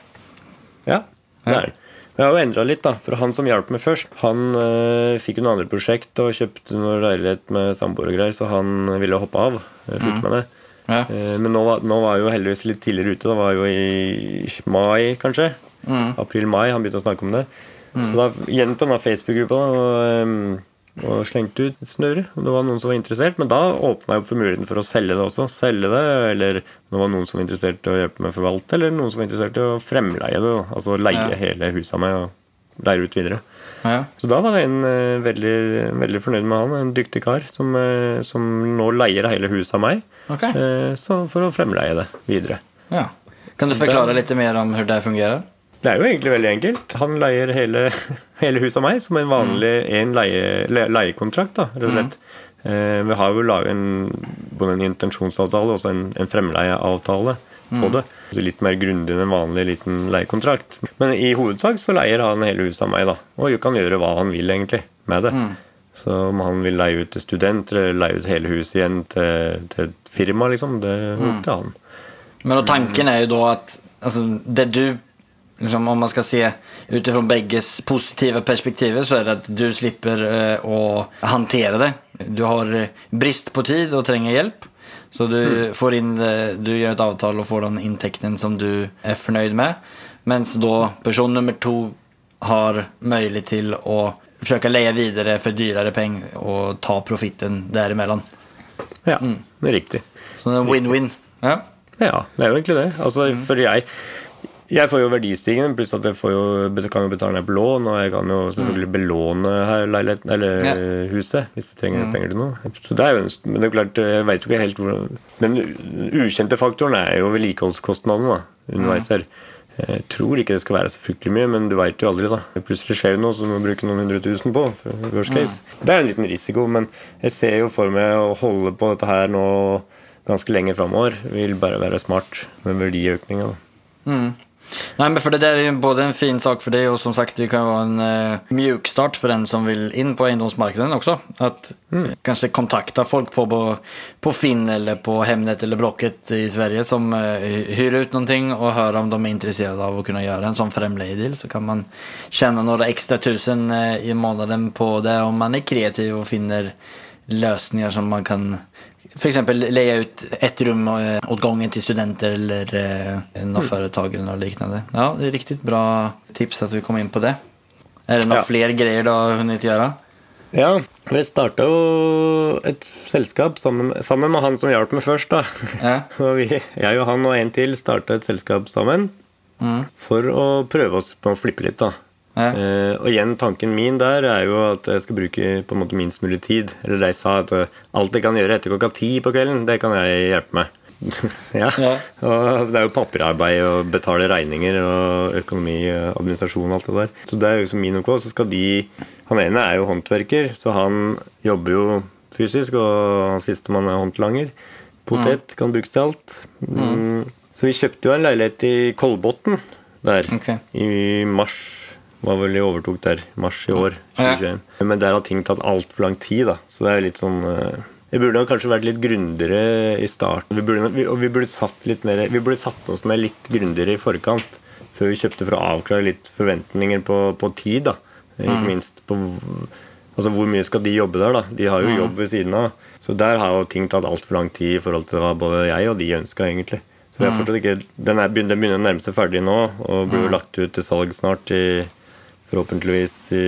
Ja, 0.90 1.04
det 1.46 1.56
er 1.56 1.70
den. 1.70 1.80
Jeg 2.14 2.28
har 2.28 2.36
jo 2.36 2.42
endra 2.44 2.64
litt, 2.66 2.84
da. 2.86 2.94
For 3.02 3.18
han 3.18 3.32
som 3.34 3.48
hjalp 3.50 3.72
meg 3.74 3.82
først, 3.82 4.12
han 4.22 4.54
øh, 4.54 5.22
fikk 5.22 5.40
jo 5.40 5.46
noen 5.48 5.56
andre 5.56 5.70
prosjekt 5.72 6.20
og 6.22 6.36
kjøpte 6.38 6.78
noe 6.78 7.00
leilighet 7.02 7.50
med 7.54 7.74
samboer 7.78 8.12
og 8.12 8.18
greier, 8.20 8.36
så 8.38 8.50
han 8.52 8.92
ville 9.02 9.18
hoppe 9.18 9.48
av. 9.48 9.58
Slutte 9.88 10.22
med 10.22 10.36
det. 10.38 10.44
Ja. 10.84 11.02
Uh, 11.08 11.36
Men 11.42 11.56
nå 11.56 11.64
var, 11.66 11.84
nå 11.86 11.98
var 12.04 12.18
jeg 12.18 12.26
jo 12.26 12.34
heldigvis 12.36 12.66
litt 12.70 12.82
tidligere 12.86 13.16
ute. 13.16 13.32
Det 13.32 13.38
var 13.40 13.58
jo 13.58 13.66
i 13.66 14.46
mai, 14.70 15.16
kanskje. 15.22 15.50
April-mai. 15.88 16.72
Han 16.72 16.84
begynte 16.84 17.02
å 17.02 17.06
snakke 17.06 17.24
om 17.28 17.32
det. 17.36 17.46
Så 17.94 18.14
da 18.18 18.30
igjen 18.50 18.76
på 18.76 18.88
denne 18.88 18.98
Facebook-gruppa 19.02 19.58
og, 19.70 19.90
ehm, 20.10 20.62
og 21.04 21.26
slengte 21.26 21.68
ut 21.70 21.78
snøre. 21.86 22.24
Det 22.34 22.52
var 22.54 22.64
noen 22.66 22.80
som 22.82 22.90
var 22.90 22.98
interessert, 22.98 23.38
men 23.38 23.48
da 23.50 23.60
åpna 23.74 24.16
jeg 24.16 24.24
opp 24.24 24.28
for 24.30 24.36
muligheten 24.42 24.68
for 24.70 24.82
å 24.82 24.86
selge 24.86 25.14
det 25.18 25.22
også. 25.26 25.46
Selge 25.50 25.90
det, 25.90 26.32
Eller 26.32 26.54
det 26.62 26.98
var 27.02 27.10
noen 27.10 27.28
som 27.30 27.38
var 27.40 27.46
interessert 27.48 27.86
i 27.86 27.90
å 27.94 27.98
hjelpe 28.02 28.20
med 28.26 28.32
å 28.32 28.38
forvalte, 28.38 28.74
eller 28.78 28.92
noen 28.92 29.12
som 29.12 29.20
var 29.22 29.28
interessert 29.28 29.58
i 29.58 29.66
å 29.68 29.82
fremleie 29.82 30.42
det. 30.42 30.56
Altså 30.74 30.98
leie 30.98 31.30
Ja. 31.30 31.36
hele 31.38 31.72
huset 31.74 31.94
av 31.94 32.00
meg 32.00 32.14
og 32.16 32.32
leie 32.84 33.04
ut 33.06 33.14
videre. 33.14 33.40
Ja. 33.86 34.06
Så 34.18 34.28
da 34.28 34.42
var 34.42 34.52
det 34.54 34.64
en 34.66 34.84
eh, 34.84 35.20
veldig, 35.22 35.94
veldig 36.00 36.22
fornøyd 36.24 36.44
med 36.50 36.58
han, 36.58 36.74
en 36.82 36.94
dyktig 36.94 37.22
kar, 37.22 37.42
som, 37.46 37.76
eh, 37.76 38.22
som 38.26 38.42
nå 38.78 38.90
leier 38.98 39.28
hele 39.30 39.50
huset 39.50 39.76
av 39.76 39.82
meg. 39.82 40.02
Ok. 40.30 40.44
eh, 40.44 40.96
Så 40.98 41.28
for 41.30 41.42
å 41.46 41.52
fremleie 41.54 41.94
det 41.94 42.08
videre. 42.28 42.60
Ja. 42.90 43.10
Kan 43.58 43.70
du 43.70 43.76
forklare 43.76 44.16
litt 44.16 44.30
mer 44.36 44.56
om 44.58 44.74
hvordan 44.74 44.88
det 44.88 45.04
fungerer? 45.04 45.44
Det 45.84 45.92
er 45.92 46.00
jo 46.00 46.08
egentlig 46.08 46.32
veldig 46.32 46.52
enkelt. 46.54 46.96
Han 47.02 47.18
leier 47.20 47.52
hele, 47.56 47.88
hele 48.44 48.64
huset 48.64 48.80
av 48.80 48.88
meg 48.88 49.02
som 49.04 49.20
en 49.20 49.32
vanlig 49.32 49.74
en 50.00 50.14
leie, 50.16 50.44
le, 50.72 50.88
leiekontrakt. 50.92 51.58
da, 51.60 51.70
rett 51.76 51.90
og 51.90 51.96
slett. 51.98 52.20
Eh, 52.64 53.02
vi 53.04 53.18
har 53.20 53.34
jo 53.36 53.44
laget 53.44 53.74
en, 53.74 54.12
både 54.56 54.78
en 54.78 54.86
intensjonsavtale 54.88 55.76
og 55.76 55.90
en, 55.90 56.06
en 56.16 56.32
fremleieavtale 56.32 57.36
på 57.74 57.90
det. 57.90 58.04
Så 58.32 58.42
litt 58.46 58.62
mer 58.66 58.78
grundig 58.80 59.14
enn 59.16 59.26
en 59.26 59.34
vanlig 59.34 59.66
liten 59.72 60.08
leiekontrakt. 60.14 60.80
Men 61.02 61.14
i 61.18 61.34
hovedsak 61.38 61.80
så 61.82 61.96
leier 61.98 62.24
han 62.24 62.46
hele 62.46 62.68
huset 62.68 62.86
av 62.86 62.92
meg, 62.94 63.08
da. 63.10 63.18
Og 63.42 63.60
kan 63.62 63.78
gjøre 63.78 64.00
hva 64.02 64.16
han 64.20 64.34
vil 64.34 64.54
egentlig 64.54 64.84
med 65.12 65.28
det. 65.28 65.34
Så 65.98 66.14
om 66.32 66.42
han 66.42 66.64
vil 66.66 66.78
leie 66.80 67.04
ut 67.04 67.12
til 67.14 67.22
studenter 67.22 67.80
eller 67.84 68.00
leie 68.02 68.20
ut 68.20 68.30
hele 68.30 68.50
huset 68.56 68.80
igjen 68.80 69.02
til, 69.14 69.66
til 69.74 69.92
et 69.92 70.14
firma, 70.14 70.50
liksom, 70.54 70.80
det 70.84 70.94
er 70.94 71.22
opp 71.22 71.42
til 71.46 71.60
han. 71.60 71.74
Men 72.44 72.64
tanken 72.68 73.12
er 73.12 73.24
jo 73.24 73.34
da 73.36 73.42
at 73.52 73.76
altså, 74.02 74.26
det 74.44 74.68
du, 74.74 74.84
liksom, 75.64 75.88
om 75.88 76.00
man 76.00 76.10
skal 76.10 76.24
se 76.24 76.52
utifrån 76.88 77.28
begges 77.28 77.82
positiva 77.82 78.42
perspektiver 78.42 79.04
så 79.04 79.16
är 79.16 79.26
det 79.26 79.32
att 79.32 79.58
du 79.58 79.74
slipper 79.74 80.24
eh, 80.34 80.66
å 80.66 81.06
hantera 81.20 81.78
det. 81.78 81.94
Du 82.12 82.44
har 82.44 82.76
eh, 82.76 82.88
brist 83.10 83.54
på 83.54 83.64
tid 83.64 83.94
og 83.96 84.06
trenger 84.06 84.32
hjelp. 84.32 84.68
Så 85.14 85.28
du 85.30 85.74
får 85.78 85.94
in, 85.94 86.16
du 86.58 86.72
gjør 86.74 86.96
et 86.96 87.02
avtal 87.04 87.38
og 87.40 87.46
får 87.46 87.68
den 87.68 87.76
inntekten 87.86 88.34
som 88.38 88.56
du 88.58 88.90
er 89.06 89.18
fornøyd 89.18 89.54
med. 89.54 89.78
Mens 90.26 90.56
da 90.58 90.88
person 91.06 91.34
nummer 91.34 91.54
to 91.62 91.94
har 92.44 92.80
möjlighet 93.00 93.78
å 93.86 94.00
forsøke 94.42 94.72
å 94.72 94.74
leie 94.74 94.94
videre 94.98 95.38
for 95.40 95.56
dyrare 95.56 95.94
peng 95.96 96.18
og 96.42 96.82
ta 96.84 96.98
profitten 97.06 97.68
derimellom. 97.74 98.24
Ja, 99.06 99.20
det 99.22 99.70
er 99.70 99.78
riktig. 99.78 100.02
Så 100.36 100.52
det 100.52 100.66
win-win. 100.68 101.12
Ja. 101.44 101.60
Ja, 102.02 102.26
det 102.36 102.44
er 102.44 102.50
jo 102.50 102.58
egentlig 102.58 102.78
det. 102.80 102.88
Altså, 103.06 103.28
For 103.46 103.60
jeg 103.62 103.86
jeg 104.72 104.90
får 104.90 105.02
jo 105.04 105.10
verdistigende, 105.12 105.76
pluss 105.78 105.94
at 105.94 106.04
jeg 106.08 106.16
får 106.16 106.32
jo, 106.32 106.44
kan 106.90 107.04
jo 107.06 107.10
betale 107.12 107.34
ned 107.38 107.46
på 107.48 107.56
lån, 107.58 107.88
og 107.92 107.98
jeg 108.04 108.12
kan 108.14 108.28
jo 108.32 108.40
selvfølgelig 108.56 108.92
belåne 108.92 109.54
her 109.68 109.86
leiligheten, 109.88 110.32
eller 110.32 110.64
Ja. 110.66 110.74
huset 111.12 111.48
hvis 111.56 111.72
jeg 111.74 111.78
trenger 111.82 112.12
penger 112.14 112.30
til 112.30 112.38
noe. 112.38 112.58
Så 112.82 112.96
det 112.96 113.06
er 113.06 113.12
jo 113.18 113.24
en, 113.24 113.30
Men 113.52 113.62
det 113.62 113.68
er 113.68 113.76
klart, 113.76 113.94
jeg 113.98 114.26
vet 114.26 114.42
jo 114.46 114.50
ikke 114.52 114.62
helt 114.64 114.78
hvor 114.78 115.10
Den 115.42 115.58
ukjente 116.24 116.58
faktoren 116.58 116.96
er 116.96 117.18
jo 117.20 117.30
vedlikeholdskostnadene 117.34 118.30
da, 118.38 118.42
underveis 118.74 119.08
her. 119.10 119.24
Jeg 119.74 120.04
tror 120.08 120.38
ikke 120.38 120.54
det 120.54 120.62
skal 120.62 120.76
være 120.78 120.90
så 120.94 121.00
fryktelig 121.02 121.32
mye, 121.34 121.48
men 121.50 121.68
du 121.70 121.76
veit 121.76 121.98
jo 121.98 122.10
aldri. 122.12 122.30
da 122.30 122.62
Plutselig 122.62 122.94
skjer 123.00 123.16
det 123.16 123.22
noe 123.24 123.34
som 123.34 123.48
du 123.50 123.56
må 123.58 123.64
bruke 123.66 123.84
noen 123.90 124.04
hundre 124.06 124.20
tusen 124.22 124.54
på. 124.54 124.68
Worst 125.12 125.34
case. 125.34 125.62
Det 125.82 125.90
er 125.90 126.00
en 126.04 126.08
liten 126.08 126.30
risiko, 126.30 126.68
men 126.68 126.88
jeg 127.24 127.32
ser 127.32 127.58
jo 127.58 127.70
for 127.70 127.90
meg 127.90 128.14
å 128.14 128.36
holde 128.38 128.72
på 128.78 128.92
dette 128.94 129.08
her 129.10 129.28
nå 129.28 129.82
ganske 130.30 130.54
lenge 130.54 130.76
framover. 130.78 131.14
Vil 131.34 131.56
bare 131.56 131.80
være 131.82 131.98
smart 132.00 132.46
med 132.64 132.78
verdiøkninga. 132.78 133.50
Nej, 134.96 135.10
men 135.10 135.22
för 135.22 135.32
det 135.32 135.38
där 135.38 135.54
är 135.54 135.64
ju 135.64 135.72
både 135.72 136.04
en 136.04 136.14
fin 136.14 136.40
sak 136.40 136.62
för 136.62 136.72
dig 136.72 136.90
och 136.90 137.00
som 137.00 137.14
sagt 137.14 137.36
det 137.36 137.48
kan 137.48 137.66
vara 137.66 137.82
en 137.82 138.00
eh, 138.00 138.40
mjukstart 138.48 139.16
för 139.16 139.28
den 139.28 139.48
som 139.48 139.66
vill 139.66 139.92
in 139.92 140.16
på 140.16 140.26
eiendomsmarkedet 140.28 140.92
också. 140.92 141.20
Att 141.38 141.72
mm. 141.92 142.12
kanske 142.22 142.48
kontakta 142.48 143.04
folk 143.04 143.32
på, 143.32 143.78
på, 144.22 144.32
Finn 144.32 144.70
eller 144.70 144.96
på 144.96 145.24
Hemnet 145.24 145.64
eller 145.64 145.78
Blocket 145.78 146.32
i 146.32 146.50
Sverige 146.50 146.84
som 146.84 147.14
eh, 147.14 147.20
hyr 147.50 147.94
ut 147.94 148.14
någonting 148.14 148.54
och 148.54 148.72
höra 148.72 149.00
om 149.00 149.10
de 149.10 149.26
är 149.26 149.30
intresserade 149.30 149.84
av 149.84 150.00
att 150.00 150.06
kunna 150.06 150.24
göra 150.24 150.48
en 150.48 150.54
sån 150.54 150.72
fremleiedeal 150.72 151.36
så 151.36 151.48
kan 151.48 151.66
man 151.66 151.86
tjäna 152.30 152.64
några 152.64 152.88
extra 152.88 153.18
tusen 153.18 153.72
eh, 153.72 153.98
i 153.98 154.14
månaden 154.14 154.72
på 154.72 155.00
det 155.00 155.22
om 155.22 155.38
man 155.38 155.56
är 155.56 155.60
kreativ 155.60 156.18
och 156.18 156.28
finner 156.28 156.74
lösningar 157.26 157.90
som 157.90 158.08
man 158.08 158.24
kan 158.24 158.58
för 159.16 159.54
leie 159.54 159.96
ut 160.02 160.26
ett 160.40 160.62
rom 160.62 160.88
eh, 160.88 161.20
åt 161.28 161.42
gangen 161.42 161.70
til 161.70 161.82
studenter 161.82 162.32
eller 162.32 163.22
en 163.34 163.54
något 163.54 163.66
företag 163.70 164.14
eller 164.16 164.26
noe 164.26 164.38
liknande. 164.42 164.82
Ja, 164.94 165.16
det 165.20 165.28
er 165.28 165.32
riktig 165.36 165.60
bra 165.62 166.12
tips 166.34 166.64
at 166.64 166.74
vi 166.74 166.82
kom 166.82 166.98
inn 166.98 167.10
på 167.14 167.22
det. 167.22 167.36
Er 168.08 168.20
det 168.20 168.28
noen 168.28 168.42
Ja. 168.42 168.44
flere 168.48 168.74
greier 168.74 169.04
du 169.04 169.10
har 169.12 169.38
hunnit 169.38 169.62
gjøre? 169.64 169.94
Ja, 170.54 170.80
vi 171.10 171.24
starta 171.26 171.64
jo 171.66 172.60
et 172.64 172.84
selskap 172.84 173.58
sammen, 173.58 173.94
sammen 174.04 174.30
med 174.32 174.42
han 174.42 174.58
som 174.58 174.70
hjalp 174.70 174.92
meg 174.94 175.02
først. 175.04 175.30
da 175.30 175.44
Ja. 175.82 176.02
Vi, 176.38 176.46
Jeg 176.78 177.00
og 177.00 177.06
han 177.08 177.26
og 177.26 177.36
en 177.38 177.50
til 177.52 177.74
starta 177.76 178.14
et 178.20 178.24
selskap 178.26 178.68
sammen 178.70 179.10
for 179.96 180.22
å 180.28 180.68
prøve 180.68 180.98
oss 181.00 181.14
på 181.16 181.32
å 181.32 181.38
flippe 181.40 181.64
litt. 181.64 181.78
da 181.80 181.92
Ja. 182.34 182.50
Eh, 182.50 182.94
og 182.98 183.10
igjen, 183.12 183.36
tanken 183.38 183.76
min 183.78 184.00
der 184.02 184.26
er 184.26 184.46
jo 184.48 184.56
at 184.72 184.88
jeg 184.90 185.04
skal 185.06 185.18
bruke 185.18 185.50
på 185.68 185.76
en 185.76 185.82
måte 185.84 185.98
minst 185.98 186.24
mulig 186.26 186.42
tid. 186.46 186.74
Eller 186.86 187.08
de 187.08 187.12
sa 187.18 187.40
at 187.44 187.54
eh, 187.54 187.82
alt 187.94 188.16
jeg 188.16 188.26
kan 188.26 188.38
gjøre 188.40 188.58
etter 188.58 188.74
klokka 188.74 188.90
ti 188.98 189.12
på 189.24 189.34
kvelden, 189.36 189.68
det 189.70 189.80
kan 189.84 189.94
jeg 190.00 190.32
hjelpe 190.32 190.60
med. 190.62 190.80
ja. 191.62 191.70
Ja. 191.82 191.94
Og 192.24 192.72
det 192.72 192.80
er 192.80 192.88
jo 192.88 192.94
papirarbeid 192.96 193.60
og 193.68 193.92
betale 193.92 194.30
regninger 194.32 194.80
og 194.82 195.38
økonomi 195.42 195.78
og 195.92 196.22
administrasjon 196.22 196.72
og 196.72 196.78
alt 196.78 196.90
det 196.90 196.98
der. 197.00 197.14
Så 197.30 197.40
det 197.42 197.50
er 197.50 197.62
jo 197.62 197.70
som 197.74 197.84
min 197.84 198.00
OK. 198.00 198.12
Så 198.24 198.34
skal 198.34 198.50
de 198.52 198.66
Han 199.30 199.40
ene 199.40 199.62
er 199.64 199.78
jo 199.80 199.88
håndverker, 199.88 200.52
så 200.58 200.74
han 200.76 201.16
jobber 201.46 201.72
jo 201.72 201.86
fysisk, 202.36 202.76
og 202.76 203.32
han 203.32 203.44
sistemann 203.44 203.88
er 203.88 204.02
håndlanger. 204.02 204.52
Potet 205.08 205.56
kan 205.60 205.72
brukes 205.74 205.94
til 205.94 206.08
alt. 206.08 206.36
Mm. 206.60 207.24
Så 207.54 207.68
vi 207.70 207.76
kjøpte 207.78 208.10
jo 208.10 208.14
en 208.16 208.26
leilighet 208.26 208.66
i 208.68 208.76
Kolbotn 208.98 209.58
der 210.04 210.28
okay. 210.36 210.60
i 210.76 211.24
mars. 211.26 211.56
Var 212.24 212.38
vel 212.40 212.56
i 212.56 212.62
overtok 212.64 213.02
der 213.04 213.24
mars 213.36 213.64
i 213.68 213.74
år. 213.76 213.98
Ja. 214.16 214.34
2021. 214.38 214.62
Men 214.90 215.02
der 215.02 215.16
har 215.18 215.24
ting 215.28 215.42
tatt 215.44 215.64
altfor 215.64 216.06
lang 216.08 216.16
tid, 216.24 216.48
da. 216.54 216.58
Så 216.72 216.88
det 216.88 216.94
er 216.94 217.06
litt 217.08 217.20
sånn 217.20 217.42
eh, 217.50 217.82
Vi 218.14 218.22
burde 218.22 218.46
kanskje 218.48 218.72
vært 218.72 218.88
litt 218.88 219.02
grundigere 219.04 219.98
i 220.00 220.08
starten. 220.08 220.56
Vi 220.56 220.64
burde, 220.66 220.92
vi, 220.96 221.08
og 221.10 221.20
vi 221.20 221.32
burde 221.34 221.50
satt 221.52 221.88
litt 221.90 222.06
mer 222.08 222.26
Vi 222.32 222.40
burde 222.40 222.60
satt 222.62 222.92
oss 222.94 223.04
ned 223.10 223.24
litt 223.26 223.50
grundigere 223.52 223.98
i 223.98 224.02
forkant 224.02 224.60
før 224.94 225.10
vi 225.10 225.18
kjøpte, 225.18 225.48
for 225.48 225.58
å 225.58 225.64
avklare 225.74 226.06
litt 226.06 226.30
forventninger 226.30 227.02
på, 227.08 227.18
på 227.42 227.50
tid. 227.58 227.90
da 227.90 227.98
Ikke 228.38 228.62
minst 228.68 229.04
på 229.10 229.18
Altså 230.14 230.30
Hvor 230.30 230.46
mye 230.46 230.62
skal 230.62 230.84
de 230.86 230.92
jobbe 230.94 231.18
der? 231.18 231.34
da 231.34 231.42
De 231.58 231.68
har 231.74 231.82
jo 231.82 231.96
jobb 232.04 232.20
ved 232.22 232.30
siden 232.30 232.54
av. 232.54 232.76
Så 233.02 233.16
der 233.18 233.40
har 233.42 233.56
jo 233.58 233.64
ting 233.66 233.88
tatt 233.90 234.06
altfor 234.06 234.38
lang 234.38 234.52
tid 234.54 234.76
i 234.78 234.82
forhold 234.84 235.08
til 235.10 235.24
hva 235.24 235.34
både 235.34 235.64
jeg 235.72 235.90
og 235.90 235.98
de 235.98 236.12
ønska, 236.20 236.46
egentlig. 236.46 236.84
Så 237.14 237.24
jeg 237.24 237.30
er 237.30 237.36
fortsatt 237.38 237.58
ikke, 237.60 237.74
den, 237.98 238.22
er, 238.22 238.30
den 238.30 238.54
begynner 238.54 238.80
å 238.80 238.84
nærme 238.84 239.02
seg 239.02 239.14
ferdig 239.18 239.42
nå, 239.46 239.58
og 239.86 240.08
blir 240.10 240.28
jo 240.28 240.32
lagt 240.34 240.58
ut 240.58 240.72
til 240.74 240.86
salg 240.86 241.14
snart. 241.14 241.50
i 241.54 241.82
Forhåpentligvis 242.54 243.16
i 243.34 243.46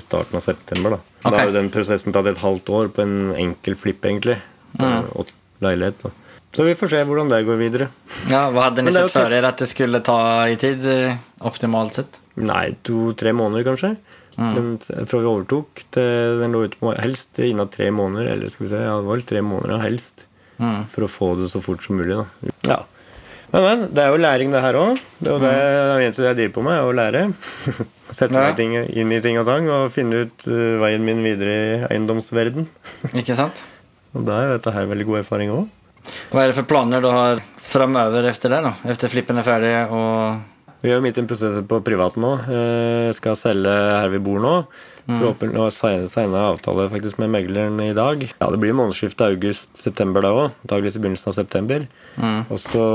starten 0.00 0.38
av 0.38 0.40
september. 0.40 0.96
Da 1.22 1.30
Da 1.30 1.36
har 1.42 1.50
jo 1.50 1.56
den 1.58 1.68
prosessen 1.74 2.14
tatt 2.16 2.26
et 2.30 2.40
halvt 2.40 2.70
år 2.72 2.88
på 2.88 3.02
en 3.04 3.34
enkel 3.36 3.76
flipp, 3.76 4.04
egentlig. 4.08 4.38
Og 4.80 5.28
leilighet. 5.60 6.06
Da. 6.06 6.10
Så 6.56 6.64
vi 6.64 6.72
får 6.78 6.88
se 6.88 7.02
hvordan 7.04 7.28
det 7.28 7.42
går 7.44 7.58
videre. 7.60 7.88
Ja, 8.30 8.46
Hva 8.50 8.70
hadde 8.70 8.86
är 8.86 8.94
sett 8.96 9.12
før 9.12 9.28
dere 9.28 9.50
at 9.52 9.60
det 9.60 9.68
skulle 9.68 10.00
ta 10.00 10.48
i 10.48 10.56
tid 10.56 10.86
eh, 10.88 11.18
optimalt 11.44 11.98
sett? 11.98 12.20
Nei, 12.40 12.70
to-tre 12.82 13.34
måneder, 13.36 13.66
kanskje. 13.66 13.96
Den, 14.36 14.74
fra 14.80 15.20
vi 15.20 15.28
overtok 15.28 15.82
til 15.96 16.40
den 16.42 16.52
lå 16.52 16.66
ute 16.66 16.80
på 16.80 16.92
helst 16.96 17.38
innen 17.40 17.68
tre 17.72 17.90
måneder. 17.92 18.32
Eller 18.32 18.52
skal 18.52 18.66
vi 18.66 18.72
se, 18.72 18.80
ja, 18.80 18.96
det 18.96 19.04
var 19.08 19.18
vel 19.18 19.28
tre 19.28 19.42
måneder, 19.44 19.80
helst. 19.84 20.24
helst. 20.56 20.84
For 20.92 21.04
å 21.04 21.10
få 21.12 21.30
det 21.40 21.50
så 21.52 21.60
fort 21.64 21.84
som 21.84 22.00
mulig. 22.00 22.16
Da. 22.16 22.52
Ja. 22.68 22.78
Men, 23.56 23.64
men, 23.64 23.84
det 23.96 24.02
er 24.04 24.12
jo 24.12 24.18
læring, 24.20 24.50
det 24.52 24.60
her 24.60 24.76
òg. 24.76 24.98
Det 25.16 25.30
er 25.30 25.32
jo 25.32 25.40
det 25.40 25.52
det 25.56 26.04
eneste 26.04 26.24
jeg 26.26 26.36
driver 26.36 26.54
på 26.58 26.64
med, 26.66 26.76
er 26.76 26.88
å 26.90 26.96
lære. 26.96 27.22
Sette 28.18 28.36
Ja. 28.36 28.42
meg 28.44 28.58
ting, 28.58 28.74
inn 28.76 29.14
i 29.16 29.20
ting 29.24 29.38
og 29.40 29.46
tang 29.48 29.64
og 29.72 29.86
finne 29.94 30.26
ut 30.26 30.44
uh, 30.50 30.76
veien 30.82 31.04
min 31.06 31.22
videre 31.24 31.54
i 31.56 31.78
eiendomsverden. 31.88 32.68
Ikke 33.22 33.36
sant? 33.38 33.64
Og 34.12 34.26
da 34.28 34.36
er 34.42 34.50
jo 34.50 34.58
dette 34.58 34.74
her 34.76 34.90
veldig 34.92 35.06
god 35.08 35.22
erfaring 35.24 35.54
òg. 35.54 35.64
Hva 36.30 36.44
er 36.44 36.52
det 36.52 36.58
for 36.58 36.68
planer 36.68 37.00
du 37.02 37.08
har 37.10 37.40
framover 37.66 38.28
efter 38.28 38.52
det 38.52 38.60
da? 38.68 38.74
Efter 38.92 39.10
flippen 39.10 39.40
er 39.40 39.46
ferdig 39.48 39.72
og 39.90 40.44
Vi 40.84 40.92
er 40.92 41.00
jo 41.00 41.02
midt 41.02 41.16
i 41.18 41.22
en 41.24 41.26
prosess 41.26 41.56
på 41.66 41.80
privat 41.82 42.14
nå. 42.20 42.34
Jeg 42.46 43.16
skal 43.16 43.34
selge 43.40 43.72
her 43.72 44.12
vi 44.12 44.20
bor 44.22 44.38
nå. 44.44 44.52
Forhåpentlig 45.08 45.62
å 45.64 45.70
signa 45.72 46.44
avtale 46.52 46.86
faktisk 46.92 47.18
med 47.22 47.32
megleren 47.32 47.80
i 47.82 47.94
dag. 47.96 48.22
Ja, 48.28 48.50
Det 48.52 48.60
blir 48.62 48.76
månedsskiftet 48.76 49.24
august-september 49.32 50.22
da 50.22 50.30
òg. 50.36 50.54
Antakeligvis 50.66 51.00
i 51.00 51.02
begynnelsen 51.02 51.32
av 51.32 51.36
september. 51.40 51.88
Og 52.52 52.58
så 52.62 52.86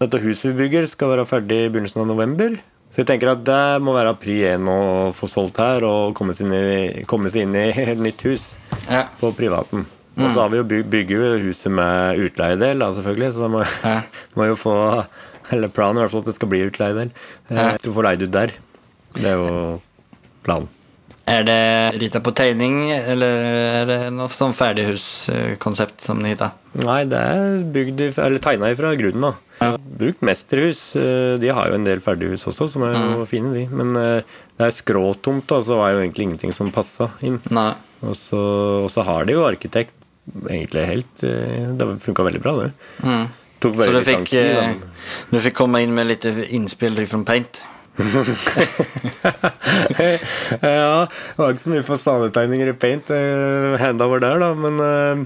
Dette 0.00 0.18
huset 0.20 0.50
vi 0.50 0.56
bygger, 0.64 0.86
skal 0.90 1.12
være 1.14 1.24
ferdig 1.28 1.58
i 1.64 1.68
begynnelsen 1.72 2.02
av 2.02 2.08
november. 2.10 2.56
Så 2.92 3.00
jeg 3.02 3.08
tenker 3.10 3.30
at 3.32 3.42
det 3.44 3.82
må 3.84 3.94
være 3.96 4.12
pri 4.20 4.34
én 4.52 4.68
å 4.70 4.78
få 5.16 5.28
solgt 5.28 5.58
her 5.60 5.84
og 5.88 6.14
komme 6.16 6.34
seg 6.36 6.46
inn 6.46 6.54
i, 6.56 7.04
komme 7.08 7.32
seg 7.32 7.46
inn 7.46 7.56
i 7.58 7.64
et 7.92 8.00
nytt 8.00 8.22
hus 8.28 8.50
Ja. 8.90 9.06
på 9.20 9.32
privaten. 9.36 9.86
Og 10.16 10.30
så 10.32 10.40
har 10.46 10.48
vi 10.52 10.56
jo 10.62 10.64
byg, 10.64 10.86
bygger 10.88 11.42
huset 11.44 11.68
med 11.76 12.20
utleiedel, 12.24 12.78
da, 12.80 12.86
selvfølgelig. 12.96 13.32
Så 13.36 13.42
da 13.44 13.50
må, 13.52 13.64
Ja. 13.84 13.96
må 14.38 14.46
jo 14.48 14.56
få 14.56 14.76
Eller 15.52 15.68
planen 15.70 15.98
er 16.00 16.00
i 16.00 16.06
hvert 16.06 16.14
fall 16.16 16.24
at 16.24 16.30
det 16.30 16.36
skal 16.38 16.48
bli 16.50 16.62
utleiedel. 16.66 17.10
Ja. 17.52 17.66
Du 17.84 17.90
får 17.94 18.06
leid 18.08 18.24
ut 18.24 18.32
der. 18.34 18.54
Det 19.16 19.28
er 19.30 19.36
jo 19.38 19.50
planen. 20.46 20.70
Är 21.28 21.42
det 21.42 21.90
rita 21.98 22.20
på 22.22 22.30
tegning 22.38 22.90
eller 22.94 23.26
er 23.82 23.86
det 23.88 23.96
noe 24.14 24.30
sånn 24.30 24.52
ferdighuskonsept 24.54 26.04
som 26.04 26.20
ni 26.22 26.30
heter? 26.30 26.52
Nei, 26.84 27.00
det 27.10 27.18
er 27.18 27.64
bygd 27.74 28.02
eller 28.12 28.38
tegna 28.42 28.68
ifra 28.70 28.92
grunnen, 28.94 29.24
da. 29.26 29.32
Ja. 29.58 29.70
Brukt 29.98 30.22
mesterhus. 30.22 30.94
eh, 30.94 31.34
De 31.42 31.50
har 31.50 31.72
jo 31.72 31.74
en 31.80 31.84
del 31.88 31.98
ferdighus 32.04 32.46
også, 32.46 32.68
som 32.70 32.84
er 32.86 32.94
jo 32.94 33.26
fine, 33.26 33.50
de. 33.56 33.64
Men 33.74 33.96
eh, 33.98 34.22
det 34.54 34.68
er 34.68 34.76
skråtomt, 34.76 35.48
da, 35.50 35.58
så 35.66 35.80
var 35.80 35.96
jo 35.96 36.04
egentlig 36.04 36.28
ingenting 36.28 36.52
som 36.54 36.70
passa 36.70 37.10
inn. 37.26 37.40
Og 38.06 38.14
så, 38.14 38.38
og 38.84 38.90
så 38.94 39.02
har 39.02 39.26
de 39.26 39.34
jo 39.34 39.46
arkitekt 39.48 39.94
egentlig 40.50 40.86
helt 40.86 41.22
eh, 41.26 41.72
Det 41.78 41.90
funka 42.06 42.22
veldig 42.26 42.42
bra, 42.44 42.54
det. 42.62 42.72
Tok 43.58 43.78
Så 43.82 43.90
du 43.94 44.02
fikk, 44.04 44.34
eh, 44.36 44.74
du 45.32 45.40
fikk 45.40 45.56
komme 45.58 45.82
inn 45.82 45.94
med 45.96 46.06
litt 46.06 46.24
innspill 46.28 47.02
fra 47.08 47.22
Paint? 47.26 47.64
Ja, 50.60 51.06
det 51.06 51.40
var 51.40 51.52
ikke 51.52 51.64
så 51.64 51.72
mye 51.72 51.86
fasadetegninger 51.86 52.68
i 52.72 52.76
paint. 52.76 53.08
Handa 53.08 53.80
Henda 53.80 54.08
var 54.10 54.20
der, 54.24 54.38
da. 54.42 54.50
Men, 54.58 54.74
eh, 54.80 55.16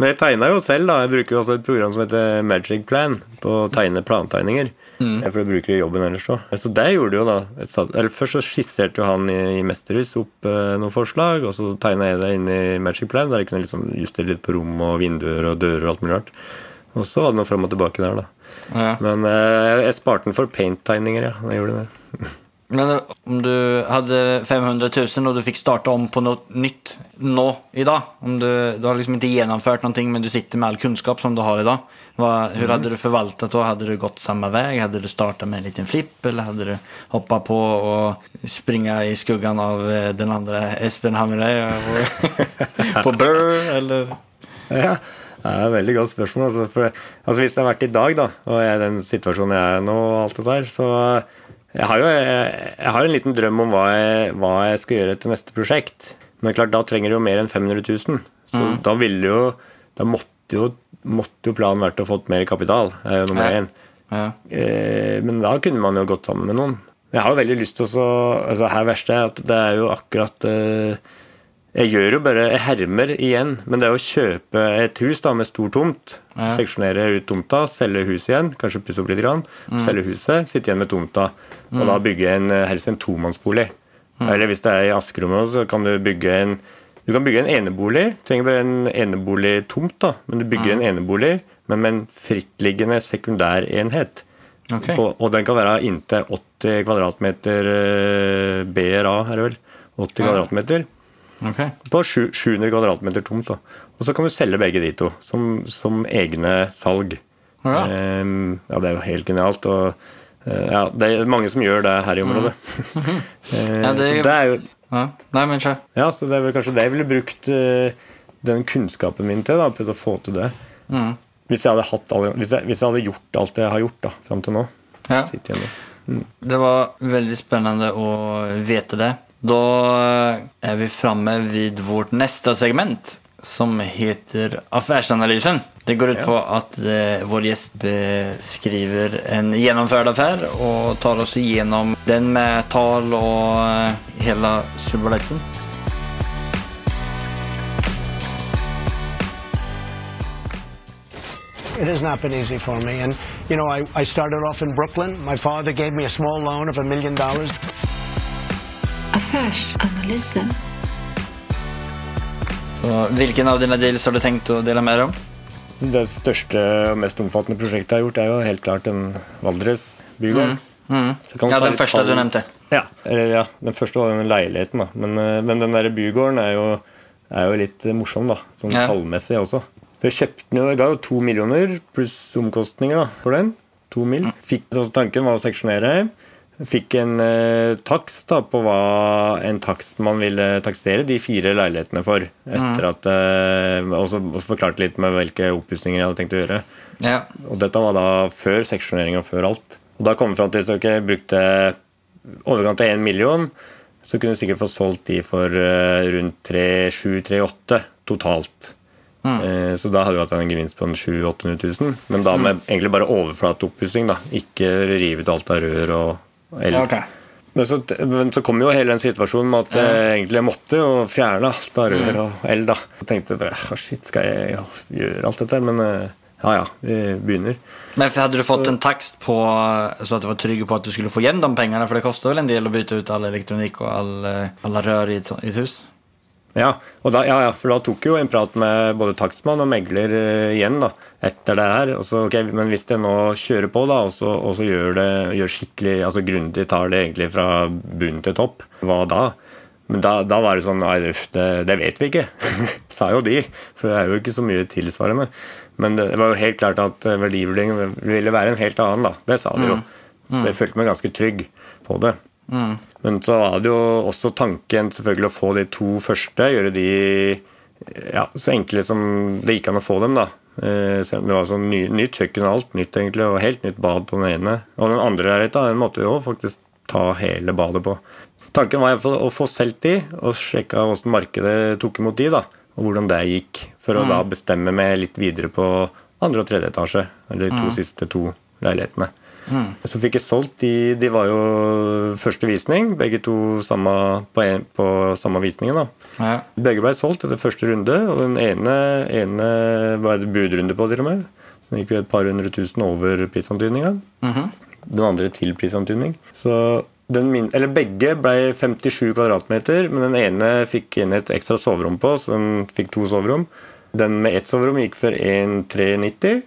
men 0.00 0.12
jeg 0.12 0.18
tegna 0.20 0.48
jo 0.48 0.60
selv, 0.64 0.88
da. 0.88 0.94
Jeg 1.04 1.12
bruker 1.14 1.36
jo 1.36 1.40
også 1.42 1.54
et 1.58 1.66
program 1.66 1.92
som 1.92 2.02
heter 2.04 2.44
Magic 2.46 2.86
Plan 2.88 3.18
på 3.42 3.50
å 3.62 3.68
tegne 3.72 4.02
plantegninger. 4.06 4.70
Mm. 5.00 5.18
For 5.26 5.40
jeg 5.40 5.48
bruker 5.48 5.72
det 5.72 5.78
i 5.78 5.82
jobben 5.82 6.06
ellers 6.06 6.28
òg. 6.32 6.40
Så 6.60 6.68
det 6.76 6.88
gjorde 6.94 7.20
jo 7.20 7.26
da 7.28 7.38
eller 7.60 8.10
Først 8.12 8.36
så 8.36 8.42
skisserte 8.44 9.00
jo 9.00 9.08
han 9.08 9.28
i, 9.32 9.40
i 9.60 9.66
Mesterhus 9.66 10.12
opp 10.20 10.48
eh, 10.48 10.74
noen 10.80 10.94
forslag, 10.94 11.44
og 11.44 11.52
så 11.56 11.62
tegna 11.80 12.10
jeg 12.12 12.20
det 12.22 12.34
inn 12.36 12.48
i 12.52 12.62
Magic 12.82 13.08
Plan, 13.12 13.30
der 13.32 13.44
jeg 13.44 13.48
kunne 13.52 13.64
liksom 13.64 13.88
justere 13.96 14.32
litt 14.32 14.44
på 14.44 14.56
rom 14.56 14.74
og 14.84 14.98
vinduer 15.04 15.52
og 15.52 15.60
dører 15.62 15.84
og 15.86 15.90
alt 15.94 16.04
mulig 16.04 16.16
rart. 16.18 16.34
Og 16.98 17.04
så 17.06 17.22
var 17.24 17.32
det 17.32 17.40
noe 17.40 17.48
fram 17.48 17.64
og 17.68 17.72
tilbake 17.72 18.02
der, 18.02 18.22
da. 18.24 18.28
Ja. 18.74 18.92
Men 19.04 19.24
eh, 19.28 19.86
jeg 19.86 19.96
sparte 20.00 20.28
den 20.28 20.36
for 20.36 20.50
paint-tegninger, 20.52 21.28
ja. 21.28 21.34
Jeg 21.48 21.60
gjorde 21.60 21.82
det. 21.82 21.99
Men 22.70 23.00
om 23.26 23.40
du 23.42 23.84
hadde 23.90 24.18
500 24.46 24.90
000 24.94 25.26
og 25.26 25.34
du 25.34 25.42
fikk 25.42 25.56
starte 25.58 25.90
om 25.90 26.04
på 26.06 26.20
noe 26.22 26.38
nytt 26.54 26.92
nå 27.18 27.46
idag. 27.74 28.12
Om 28.22 28.36
du, 28.38 28.46
du 28.78 28.86
har 28.86 28.94
liksom 28.94 29.16
ikke 29.16 29.32
gjennomført 29.32 29.82
noe, 29.82 30.04
men 30.06 30.22
du 30.22 30.28
sitter 30.30 30.60
med 30.60 30.68
all 30.68 30.78
kunnskap 30.78 31.18
som 31.18 31.34
du 31.34 31.42
har 31.42 31.64
idag. 31.64 31.82
Vad, 32.20 32.54
hur 32.54 32.70
hadde 32.70 32.92
du 32.92 32.94
forvaltet 33.00 33.50
det? 33.50 33.64
Hadde 33.66 33.90
du 33.90 33.96
gått 33.98 34.22
samme 34.22 34.52
vei? 34.54 34.78
Hadde 34.78 35.02
du 35.02 35.10
starta 35.10 35.50
med 35.50 35.64
en 35.64 35.66
liten 35.66 35.90
flipp? 35.90 36.14
Eller 36.30 36.46
hadde 36.46 36.68
du 36.68 36.72
hoppa 37.16 37.40
på 37.50 37.58
og 37.58 38.46
springa 38.46 39.00
i 39.08 39.18
skuggan 39.18 39.58
av 39.58 39.82
eh, 39.90 40.08
den 40.14 40.30
andre 40.30 40.62
Espen 40.78 41.18
Hamre 41.18 41.50
på 43.04 43.16
Burr? 43.18 43.42
Eller? 43.80 44.14
Ja, 44.70 44.94
det 45.42 45.56
er 45.56 45.66
et 45.66 45.78
veldig 45.80 45.98
godt 46.04 46.14
spørsmål. 46.14 46.52
Altså, 46.52 46.70
for, 46.70 47.04
altså 47.26 47.40
Hvis 47.42 47.58
det 47.58 47.64
har 47.64 47.72
vært 47.72 47.86
i 47.88 47.94
dag, 47.98 48.18
da, 48.22 48.30
og 48.46 48.62
jeg 48.62 48.70
er 48.70 48.78
i 48.78 48.86
den 48.86 49.04
situasjonen 49.10 49.58
jeg 49.58 49.78
er 49.80 49.86
nå, 49.90 50.02
og 50.06 50.18
alt 50.28 50.38
det 50.38 50.50
der, 50.52 50.70
så 50.70 50.90
jeg 51.76 51.86
har 51.86 52.02
jo 52.02 52.08
jeg, 52.10 52.90
har 52.94 53.06
en 53.06 53.14
liten 53.14 53.36
drøm 53.36 53.62
om 53.64 53.74
hva 53.74 53.84
jeg, 53.92 54.34
hva 54.40 54.52
jeg 54.72 54.82
skal 54.82 54.96
gjøre 54.98 55.18
til 55.22 55.34
neste 55.34 55.54
prosjekt. 55.56 56.10
Men 56.42 56.56
klart, 56.56 56.72
da 56.72 56.80
trenger 56.86 57.12
du 57.12 57.18
jo 57.18 57.22
mer 57.22 57.40
enn 57.42 57.50
500 57.52 57.84
000. 57.86 58.20
Så 58.50 58.66
da 58.82 58.94
ville 58.98 59.28
jo 59.28 59.40
Da 59.98 60.06
måtte 60.08 60.56
jo, 60.56 60.70
måtte 61.06 61.50
jo 61.50 61.54
planen 61.54 61.84
vært 61.84 62.00
å 62.02 62.06
få 62.08 62.20
mer 62.32 62.46
kapital. 62.48 62.94
Er 63.04 63.22
jo 63.22 63.30
nummer 63.30 63.56
én. 63.60 63.68
Ja. 64.10 64.24
Eh, 64.50 65.18
men 65.22 65.42
da 65.44 65.52
kunne 65.62 65.82
man 65.82 65.98
jo 65.98 66.06
gått 66.08 66.26
sammen 66.26 66.48
med 66.50 66.58
noen. 66.58 66.78
Jeg 67.10 67.22
har 67.22 67.34
jo 67.34 67.40
veldig 67.40 67.58
lyst 67.58 67.76
til 67.78 67.86
å 67.86 67.90
så 67.90 68.06
altså 68.52 68.70
Her 68.70 68.86
verste 68.86 69.14
er 69.14 69.30
at 69.30 69.42
det 69.46 69.58
er 69.58 69.78
jo 69.80 69.90
akkurat 69.92 70.46
eh, 70.50 71.18
Jeg 71.70 71.92
gjør 71.92 72.16
jo 72.16 72.18
bare 72.24 72.48
Jeg 72.50 72.62
hermer 72.64 73.12
igjen, 73.14 73.52
men 73.70 73.78
det 73.78 73.86
er 73.86 73.94
å 73.94 74.02
kjøpe 74.02 74.62
et 74.82 74.98
hus 75.04 75.20
da 75.22 75.32
med 75.38 75.46
stor 75.46 75.68
tomt, 75.70 76.16
seksjonere 76.56 77.04
ut 77.14 77.28
tomta, 77.28 77.62
selge 77.70 78.02
huset 78.08 78.32
igjen, 78.32 78.50
kanskje 78.58 78.82
pusse 78.86 79.02
opp 79.02 79.12
litt, 79.12 79.22
grann, 79.22 79.44
selge 79.78 80.02
huset, 80.08 80.50
sitte 80.50 80.70
igjen 80.70 80.82
med 80.82 80.90
tomta, 80.90 81.28
og 81.70 81.84
da 81.86 81.98
bygge 82.02 82.32
en, 82.32 82.50
eh, 82.50 82.66
helst 82.70 82.90
en 82.90 82.98
tomannsbolig. 82.98 83.68
Eller 84.20 84.50
hvis 84.50 84.60
det 84.64 84.72
er 84.72 84.88
i 84.88 84.92
Askerommet, 84.92 85.48
så 85.48 85.64
kan 85.68 85.86
du 85.86 85.94
bygge 86.02 86.36
en 86.42 86.58
du 87.06 87.14
kan 87.14 87.24
bygge 87.24 87.40
en 87.40 87.48
enebolig. 87.50 88.04
Du 88.20 88.26
trenger 88.28 88.44
bare 88.46 88.60
en 88.62 88.90
eneboligtomt, 88.92 89.96
da, 89.98 90.12
men 90.28 90.42
du 90.42 90.44
bygger 90.46 90.76
en 90.76 90.84
enebolig, 90.84 91.40
men 91.66 91.80
med 91.80 91.92
en 91.92 92.02
frittliggende 92.12 93.00
sekundærenhet. 93.02 94.22
Okay. 94.70 94.94
På, 94.94 95.08
og 95.18 95.32
den 95.34 95.46
kan 95.48 95.56
være 95.58 95.80
inntil 95.88 96.28
80 96.30 96.84
kvadratmeter 96.86 97.70
eh, 97.72 98.62
BRA, 98.68 99.16
er 99.26 99.40
det 99.40 99.46
vel. 99.48 99.56
80 99.98 100.22
kvadratmeter. 100.22 100.84
Okej. 101.40 101.70
På 101.92 102.02
700 102.04 102.70
kvadratmeter 102.70 103.24
tomt. 103.24 103.48
da. 103.48 103.58
Og 103.98 104.06
så 104.06 104.14
kan 104.16 104.26
du 104.26 104.32
selge 104.32 104.60
begge 104.60 104.82
de 104.82 104.92
to 104.96 105.10
som, 105.24 105.62
som 105.68 106.04
egne 106.08 106.68
salg. 106.76 107.16
Ja. 107.64 107.84
Um, 108.22 108.60
ja, 108.70 108.80
det 108.80 108.90
er 108.90 108.96
jo 108.96 109.04
helt 109.04 109.28
genialt. 109.28 109.66
Og 109.68 109.94
uh, 110.46 110.66
ja, 110.72 110.84
det 110.92 111.08
er 111.08 111.30
mange 111.30 111.50
som 111.52 111.64
gjør 111.64 111.84
det 111.86 111.96
her 112.08 112.20
i 112.20 112.26
området. 112.26 112.54
Eh, 113.50 113.80
Ja, 113.82 113.92
det 113.96 114.06
Så 114.06 114.22
det 114.22 114.34
er 114.36 114.44
jo 114.52 114.60
Ja. 114.90 115.04
Nei, 115.32 115.44
men 115.46 115.60
ja, 115.62 116.08
så 116.10 116.26
det 116.26 116.34
er 116.36 116.42
vel 116.42 116.52
kanskje 116.54 116.74
det 116.74 116.82
jeg 116.82 116.92
ville 116.92 117.06
brukt 117.08 117.48
uh, 117.50 117.90
den 118.46 118.64
kunnskapen 118.66 119.26
min 119.26 119.44
til. 119.46 119.60
da, 119.60 119.70
Prøvd 119.74 119.92
å 119.92 119.96
få 119.96 120.16
til 120.26 120.36
det. 120.40 120.50
Hvis, 121.50 121.64
jeg 121.64 121.72
alle, 121.74 122.32
hvis, 122.38 122.52
jeg, 122.52 122.66
hvis 122.66 122.82
jeg 122.82 122.86
hadde 122.86 123.04
gjort 123.06 123.38
alt 123.40 123.58
jeg 123.58 123.70
har 123.72 123.82
gjort 123.82 124.00
da, 124.06 124.12
fram 124.26 124.42
til 124.42 124.54
nå. 124.54 124.66
Ja. 125.10 125.24
Mm. 126.06 126.24
Det 126.38 126.58
var 126.58 126.92
veldig 127.02 127.36
spennende 127.38 127.90
å 127.94 128.10
vite 128.66 128.98
det. 128.98 129.10
Då 129.42 129.86
er 130.60 130.76
vi 130.76 130.88
framme 130.88 131.38
vid 131.38 131.78
vårt 131.80 132.12
neste 132.12 132.54
segment 132.54 133.20
som 133.42 133.80
heter 133.80 134.60
Affærsanalysen. 134.68 135.60
Det 135.84 135.94
går 135.94 136.10
ut 136.10 136.24
på 136.24 136.36
at 136.36 136.78
eh, 136.78 137.24
vår 137.24 137.46
gjest 137.48 137.78
beskriver 137.80 139.16
en 139.32 139.54
gjennomført 139.56 140.10
affære 140.12 140.50
og 140.60 141.00
tar 141.00 141.22
oss 141.24 141.38
igjennom 141.40 141.94
den 142.04 142.28
med 142.36 142.68
tal 142.68 143.08
og 143.16 143.56
eh, 143.64 143.96
hela 144.26 144.60
subaletten. 144.76 145.40
It 151.80 151.88
has 151.88 152.02
not 152.02 152.20
been 152.20 152.34
easy 152.34 152.58
for 152.58 152.78
me. 152.78 153.00
And, 153.00 153.16
you 153.48 153.56
know, 153.56 153.66
I, 153.72 153.80
I 154.02 154.04
started 154.04 154.44
off 154.44 154.60
in 154.60 154.74
Brooklyn. 154.74 155.18
My 155.24 155.36
father 155.36 155.72
gave 155.72 155.94
me 155.94 156.04
a 156.04 156.10
small 156.10 156.44
loan 156.44 156.68
of 156.68 156.76
a 156.76 156.84
million 156.84 157.14
dollars. 157.14 157.50
Affärsanalysen. 159.30 160.48
Så 162.80 163.06
Hvilken 163.14 163.48
av 163.48 163.60
dine 163.60 163.76
deals 163.78 164.02
har 164.08 164.12
du 164.16 164.18
tenkt 164.22 164.48
å 164.50 164.56
dele 164.66 164.82
mer 164.82 165.04
om? 165.04 165.12
Det 165.80 166.02
største 166.10 166.62
og 166.90 166.98
mest 166.98 167.20
omfattende 167.22 167.54
prosjektet 167.60 167.94
jeg 167.94 168.00
har 168.00 168.08
gjort, 168.08 168.18
er 168.18 168.26
jo 168.26 168.38
helt 168.42 168.62
klart 168.64 168.88
den 168.88 169.04
Valdres 169.44 169.84
bygård. 170.18 170.56
Mm. 170.56 170.56
Mm. 170.90 171.12
Ja, 171.46 171.60
den 171.62 171.76
første 171.78 172.00
tall- 172.00 172.08
du 172.10 172.14
nevnte. 172.18 172.42
Ja, 172.74 172.82
eller, 173.04 173.26
ja, 173.36 173.44
den 173.62 173.76
første 173.78 174.00
var 174.02 174.16
den 174.18 174.26
leiligheten, 174.28 174.82
da. 174.82 174.88
Men, 174.94 175.16
eh, 175.18 175.40
men 175.46 175.60
den 175.62 175.72
der 175.78 175.90
bygården 175.94 176.38
er 176.42 176.52
jo, 176.56 176.80
er 177.30 177.46
jo 177.46 177.60
litt 177.62 177.86
morsom, 177.94 178.26
da. 178.26 178.38
Sånn 178.60 178.72
Ja. 178.74 178.88
tallmessig 178.88 179.38
også. 179.38 179.62
For 180.00 180.10
jeg 180.10 180.18
kjøpte 180.18 180.42
den 180.50 180.58
jo, 180.58 180.68
jeg 180.70 180.78
ga 180.78 180.88
jo 180.90 180.96
to 180.96 181.20
millioner 181.20 181.78
pluss 181.94 182.34
omkostninger 182.34 182.96
da, 182.96 183.06
for 183.22 183.30
den. 183.30 183.54
To 183.90 184.04
mil. 184.04 184.32
Fikk, 184.42 184.64
så 184.72 184.90
tanken 184.90 185.22
var 185.24 185.34
å 185.38 185.40
seksjonere. 185.40 186.10
Fikk 186.60 186.94
en 187.00 187.14
eh, 187.24 187.78
takst 187.88 188.26
da, 188.28 188.42
på 188.44 188.60
hva 188.60 188.80
en 189.48 189.60
takst 189.64 190.00
man 190.04 190.20
ville 190.20 190.58
taksere 190.64 191.06
de 191.08 191.16
fire 191.22 191.54
leilighetene 191.56 192.02
for. 192.04 192.26
Etter 192.44 192.88
at 192.90 193.08
eh, 193.08 193.80
også, 193.96 194.20
også 194.28 194.50
forklarte 194.52 194.84
litt 194.84 195.00
med 195.00 195.16
hvilke 195.16 195.48
oppussinger 195.56 196.02
jeg 196.02 196.04
hadde 196.04 196.18
tenkt 196.20 196.36
å 196.36 196.42
gjøre. 196.42 196.60
Ja. 197.00 197.22
Og 197.48 197.62
dette 197.62 197.80
var 197.80 197.96
da 197.96 198.06
før 198.34 198.68
seksjonering 198.68 199.16
og 199.16 199.24
før 199.24 199.48
alt. 199.54 199.80
Og 199.96 200.04
da 200.10 200.16
kom 200.20 200.34
vi 200.34 200.40
fram 200.42 200.52
til 200.52 200.68
at 200.76 200.84
jeg 200.84 201.06
brukte 201.08 201.40
overkant 202.44 202.84
av 202.84 202.92
1 202.92 203.08
million, 203.08 203.48
så 204.04 204.20
kunne 204.20 204.36
du 204.36 204.40
sikkert 204.42 204.60
få 204.60 204.68
solgt 204.68 205.06
de 205.08 205.22
for 205.24 205.48
eh, 205.48 206.12
rundt 206.12 206.44
3-7-3-8 206.44 207.80
totalt. 208.10 208.74
Mm. 209.20 209.76
Så 209.76 209.90
da 209.92 210.06
hadde 210.06 210.16
vi 210.16 210.22
hatt 210.22 210.30
en 210.32 210.48
gevinst 210.48 210.78
på 210.78 210.86
en 210.88 210.94
700 210.96 211.28
000-800 211.60 211.82
000. 211.84 211.96
Men 212.08 212.22
da 212.24 212.32
med 212.40 212.62
egentlig 212.64 212.88
bare 212.94 213.08
overflateoppussing. 213.12 214.08
Ikke 214.32 214.70
rive 214.88 215.20
ut 215.20 215.28
alt 215.28 215.52
av 215.52 215.60
rør 215.60 215.92
og 215.92 216.08
Men 217.52 217.66
så, 217.66 217.80
men 218.06 218.30
så 218.32 218.42
kom 218.46 218.60
jo 218.62 218.70
hele 218.70 218.92
den 218.92 219.02
situasjonen 219.02 219.50
med 219.50 219.66
at 219.66 219.78
jeg 219.80 220.10
egentlig 220.20 220.42
måtte 220.46 220.78
jo 220.78 220.90
fjerne 221.10 221.50
alt 221.50 221.80
av 221.82 221.88
rør 221.90 222.18
og 222.22 222.44
el. 222.52 222.62
da. 222.68 222.76
Jeg 223.00 223.08
tenkte 223.10 223.38
bare 223.40 223.58
oh, 223.58 223.78
shit, 223.78 224.06
skal 224.06 224.28
jeg 224.28 224.52
ja, 224.54 224.64
gjøre 225.00 225.24
alt 225.26 225.42
dette? 225.42 225.60
Men 225.66 225.82
eh, 225.82 226.12
ja 226.40 226.54
ja, 226.60 226.66
vi 226.80 226.98
begynner. 227.20 227.58
Men 228.00 228.12
Hadde 228.14 228.38
du 228.38 228.46
fått 228.46 228.70
en 228.70 228.78
takst 228.80 229.18
på 229.20 229.34
så 229.34 230.16
at 230.16 230.22
du 230.22 230.30
var 230.30 230.38
trygg 230.40 230.62
på 230.62 230.78
at 230.78 230.86
du 230.86 230.94
skulle 230.94 231.12
få 231.12 231.24
igjen 231.24 231.42
de 231.42 231.50
pengene? 231.58 231.84
For 231.90 231.98
det 231.98 232.04
koster 232.06 232.30
vel 232.30 232.44
en 232.44 232.48
del 232.48 232.70
å 232.70 232.72
bytte 232.72 233.00
ut 233.02 233.12
all 233.12 233.26
elektronikk 233.28 233.82
Og 233.82 233.90
alle 233.90 234.34
rør 234.36 234.68
alla 234.70 234.84
rör 234.86 235.12
i 235.12 235.18
et, 235.20 235.32
i 235.42 235.50
et 235.50 235.58
hus? 235.60 235.80
Ja, 236.58 236.72
og 237.06 237.12
da, 237.14 237.22
ja, 237.28 237.36
ja, 237.46 237.50
for 237.54 237.70
da 237.70 237.78
tok 237.86 238.06
jo 238.08 238.16
en 238.18 238.28
prat 238.30 238.56
med 238.58 238.96
både 238.98 239.14
takstmann 239.18 239.62
og 239.62 239.68
megler 239.70 240.10
eh, 240.18 240.56
igjen 240.56 240.80
da, 240.82 240.90
etter 241.22 241.58
det 241.58 241.68
her. 241.70 241.92
Og 242.00 242.06
så, 242.06 242.24
okay, 242.26 242.48
men 242.50 242.72
hvis 242.72 242.88
det 242.88 242.98
nå 242.98 243.14
kjører 243.38 243.70
på 243.70 243.84
da, 243.90 244.00
og 244.08 244.14
så, 244.14 244.32
og 244.34 244.56
så 244.58 244.66
gjør 244.66 244.96
det 244.98 245.10
gjør 245.38 245.54
skikkelig, 245.54 245.96
altså 246.08 246.24
grundig 246.26 246.66
tar 246.70 246.90
det 246.90 247.04
egentlig 247.04 247.30
fra 247.36 247.46
bunn 247.70 248.18
til 248.26 248.36
topp, 248.38 248.66
hva 248.82 249.04
da? 249.10 249.24
Men 249.90 250.02
da, 250.04 250.12
da 250.26 250.38
var 250.42 250.54
det 250.54 250.62
sånn 250.62 250.82
Nei, 250.82 251.00
det, 251.02 251.46
det 251.66 251.76
vet 251.80 251.98
vi 251.98 252.10
ikke. 252.12 252.26
Sa 252.98 253.08
jo 253.10 253.22
de. 253.26 253.40
For 253.74 253.90
det 253.90 253.96
er 253.98 254.10
jo 254.10 254.20
ikke 254.20 254.34
så 254.34 254.44
mye 254.46 254.66
tilsvarende. 254.70 255.26
Men 255.82 255.96
det 255.98 256.12
var 256.20 256.30
jo 256.30 256.38
helt 256.38 256.60
klart 256.60 256.82
at 256.82 257.06
eh, 257.10 257.18
verdivurderingen 257.18 257.96
ville 257.98 258.34
være 258.34 258.54
en 258.54 258.60
helt 258.60 258.82
annen, 258.84 259.08
da. 259.10 259.14
Det 259.26 259.40
sa 259.42 259.54
de 259.58 259.70
jo. 259.72 259.80
Så 260.30 260.44
jeg 260.46 260.58
følte 260.60 260.78
meg 260.78 260.86
ganske 260.92 261.10
trygg 261.10 261.42
på 261.86 261.96
det. 262.02 262.14
Men 263.02 263.20
så 263.24 263.38
var 263.38 263.60
det 263.62 263.70
jo 263.70 263.78
også 264.10 264.32
tanken 264.36 264.90
selvfølgelig 264.92 265.30
å 265.30 265.34
få 265.34 265.54
de 265.56 265.64
to 265.72 265.94
første, 266.02 266.50
gjøre 266.52 266.72
de 266.74 266.86
ja, 268.12 268.26
så 268.34 268.52
enkle 268.52 268.82
som 268.84 269.02
det 269.44 269.58
gikk 269.58 269.70
an 269.70 269.80
å 269.80 269.84
få 269.84 270.00
dem. 270.02 270.18
da. 270.18 270.26
Eh, 270.60 271.00
Det 271.00 271.20
var 271.32 271.46
sånn 271.48 271.70
ny, 271.70 271.86
nytt 271.88 272.18
kjøkken 272.20 272.44
og 272.44 272.50
alt 272.52 272.74
nytt, 272.74 272.96
egentlig, 272.96 273.24
og 273.24 273.40
helt 273.40 273.62
nytt 273.64 273.78
bad 273.80 274.06
på 274.10 274.20
den 274.20 274.34
ene. 274.40 274.56
Og 274.76 274.90
den 274.92 275.00
andre 275.00 275.32
leiligheta 275.32 275.68
måtte 275.78 276.02
vi 276.02 276.08
jo 276.08 276.18
faktisk 276.20 276.58
ta 276.90 277.12
hele 277.14 277.54
badet 277.56 277.82
på. 277.86 277.96
Tanken 278.52 278.82
var 278.82 278.98
å 278.98 279.30
få 279.30 279.46
solgt 279.46 279.80
de, 279.86 280.00
og 280.20 280.34
sjekka 280.34 280.82
hvordan 280.82 281.14
markedet 281.14 281.78
tok 281.80 282.02
imot 282.02 282.18
de, 282.18 282.28
da, 282.34 282.42
og 282.76 282.84
hvordan 282.84 283.08
det 283.08 283.22
gikk. 283.30 283.64
For 283.78 283.94
å 283.94 284.06
da 284.08 284.20
bestemme 284.26 284.74
meg 284.74 284.98
litt 284.98 285.16
videre 285.22 285.48
på 285.48 285.64
andre 286.20 286.42
og 286.42 286.48
tredje 286.50 286.68
etasje, 286.68 287.06
eller 287.30 287.48
de 287.48 287.56
to 287.56 287.70
siste 287.72 288.08
to 288.10 288.26
leilighetene. 288.60 289.08
Så 289.88 289.98
fikk 289.98 290.18
jeg 290.18 290.22
solgt 290.22 290.52
de 290.62 290.94
De 291.00 291.08
var 291.10 291.26
jo 291.26 291.38
første 292.20 292.46
visning, 292.46 292.92
begge 293.00 293.18
to 293.24 293.34
samme, 293.66 293.92
på, 294.36 294.44
en, 294.44 294.66
på 294.76 294.86
samme 295.18 295.42
visningen. 295.42 295.74
da. 295.80 295.86
Ja. 296.20 296.36
Begge 296.68 296.84
ble 296.84 296.92
solgt 296.94 297.24
etter 297.26 297.40
første 297.40 297.66
runde, 297.70 297.96
og 298.12 298.20
den 298.22 298.38
ene, 298.38 298.76
ene 299.10 299.50
var 300.04 300.20
det 300.22 300.30
budrunde 300.34 300.76
på, 300.76 300.86
til 300.92 301.02
og 301.02 301.08
med. 301.10 301.24
Så 301.60 301.74
den 301.74 301.82
gikk 301.82 301.96
jo 301.96 302.02
et 302.04 302.12
par 302.12 302.28
hundre 302.28 302.52
tusen 302.52 302.84
over 302.86 303.26
prisantydninga. 303.32 303.96
Den 304.86 305.04
andre 305.04 305.28
til 305.34 305.52
prisantydning. 305.58 306.14
Så 306.36 306.54
den 307.10 307.32
min, 307.32 307.50
eller 307.56 307.72
begge 307.74 308.14
ble 308.22 308.52
57 308.54 309.12
kvadratmeter, 309.16 309.88
men 309.90 310.06
den 310.08 310.20
ene 310.20 310.50
fikk 310.70 311.00
inn 311.02 311.16
et 311.16 311.32
ekstra 311.34 311.58
soverom 311.58 311.98
på, 312.00 312.14
så 312.20 312.36
den 312.36 312.68
fikk 312.70 312.92
to 312.94 313.06
soverom. 313.10 313.48
Den 313.90 314.20
med 314.22 314.36
ett 314.38 314.46
soverom 314.46 314.78
gikk 314.78 314.94
for 314.94 315.10
1,390, 315.16 316.44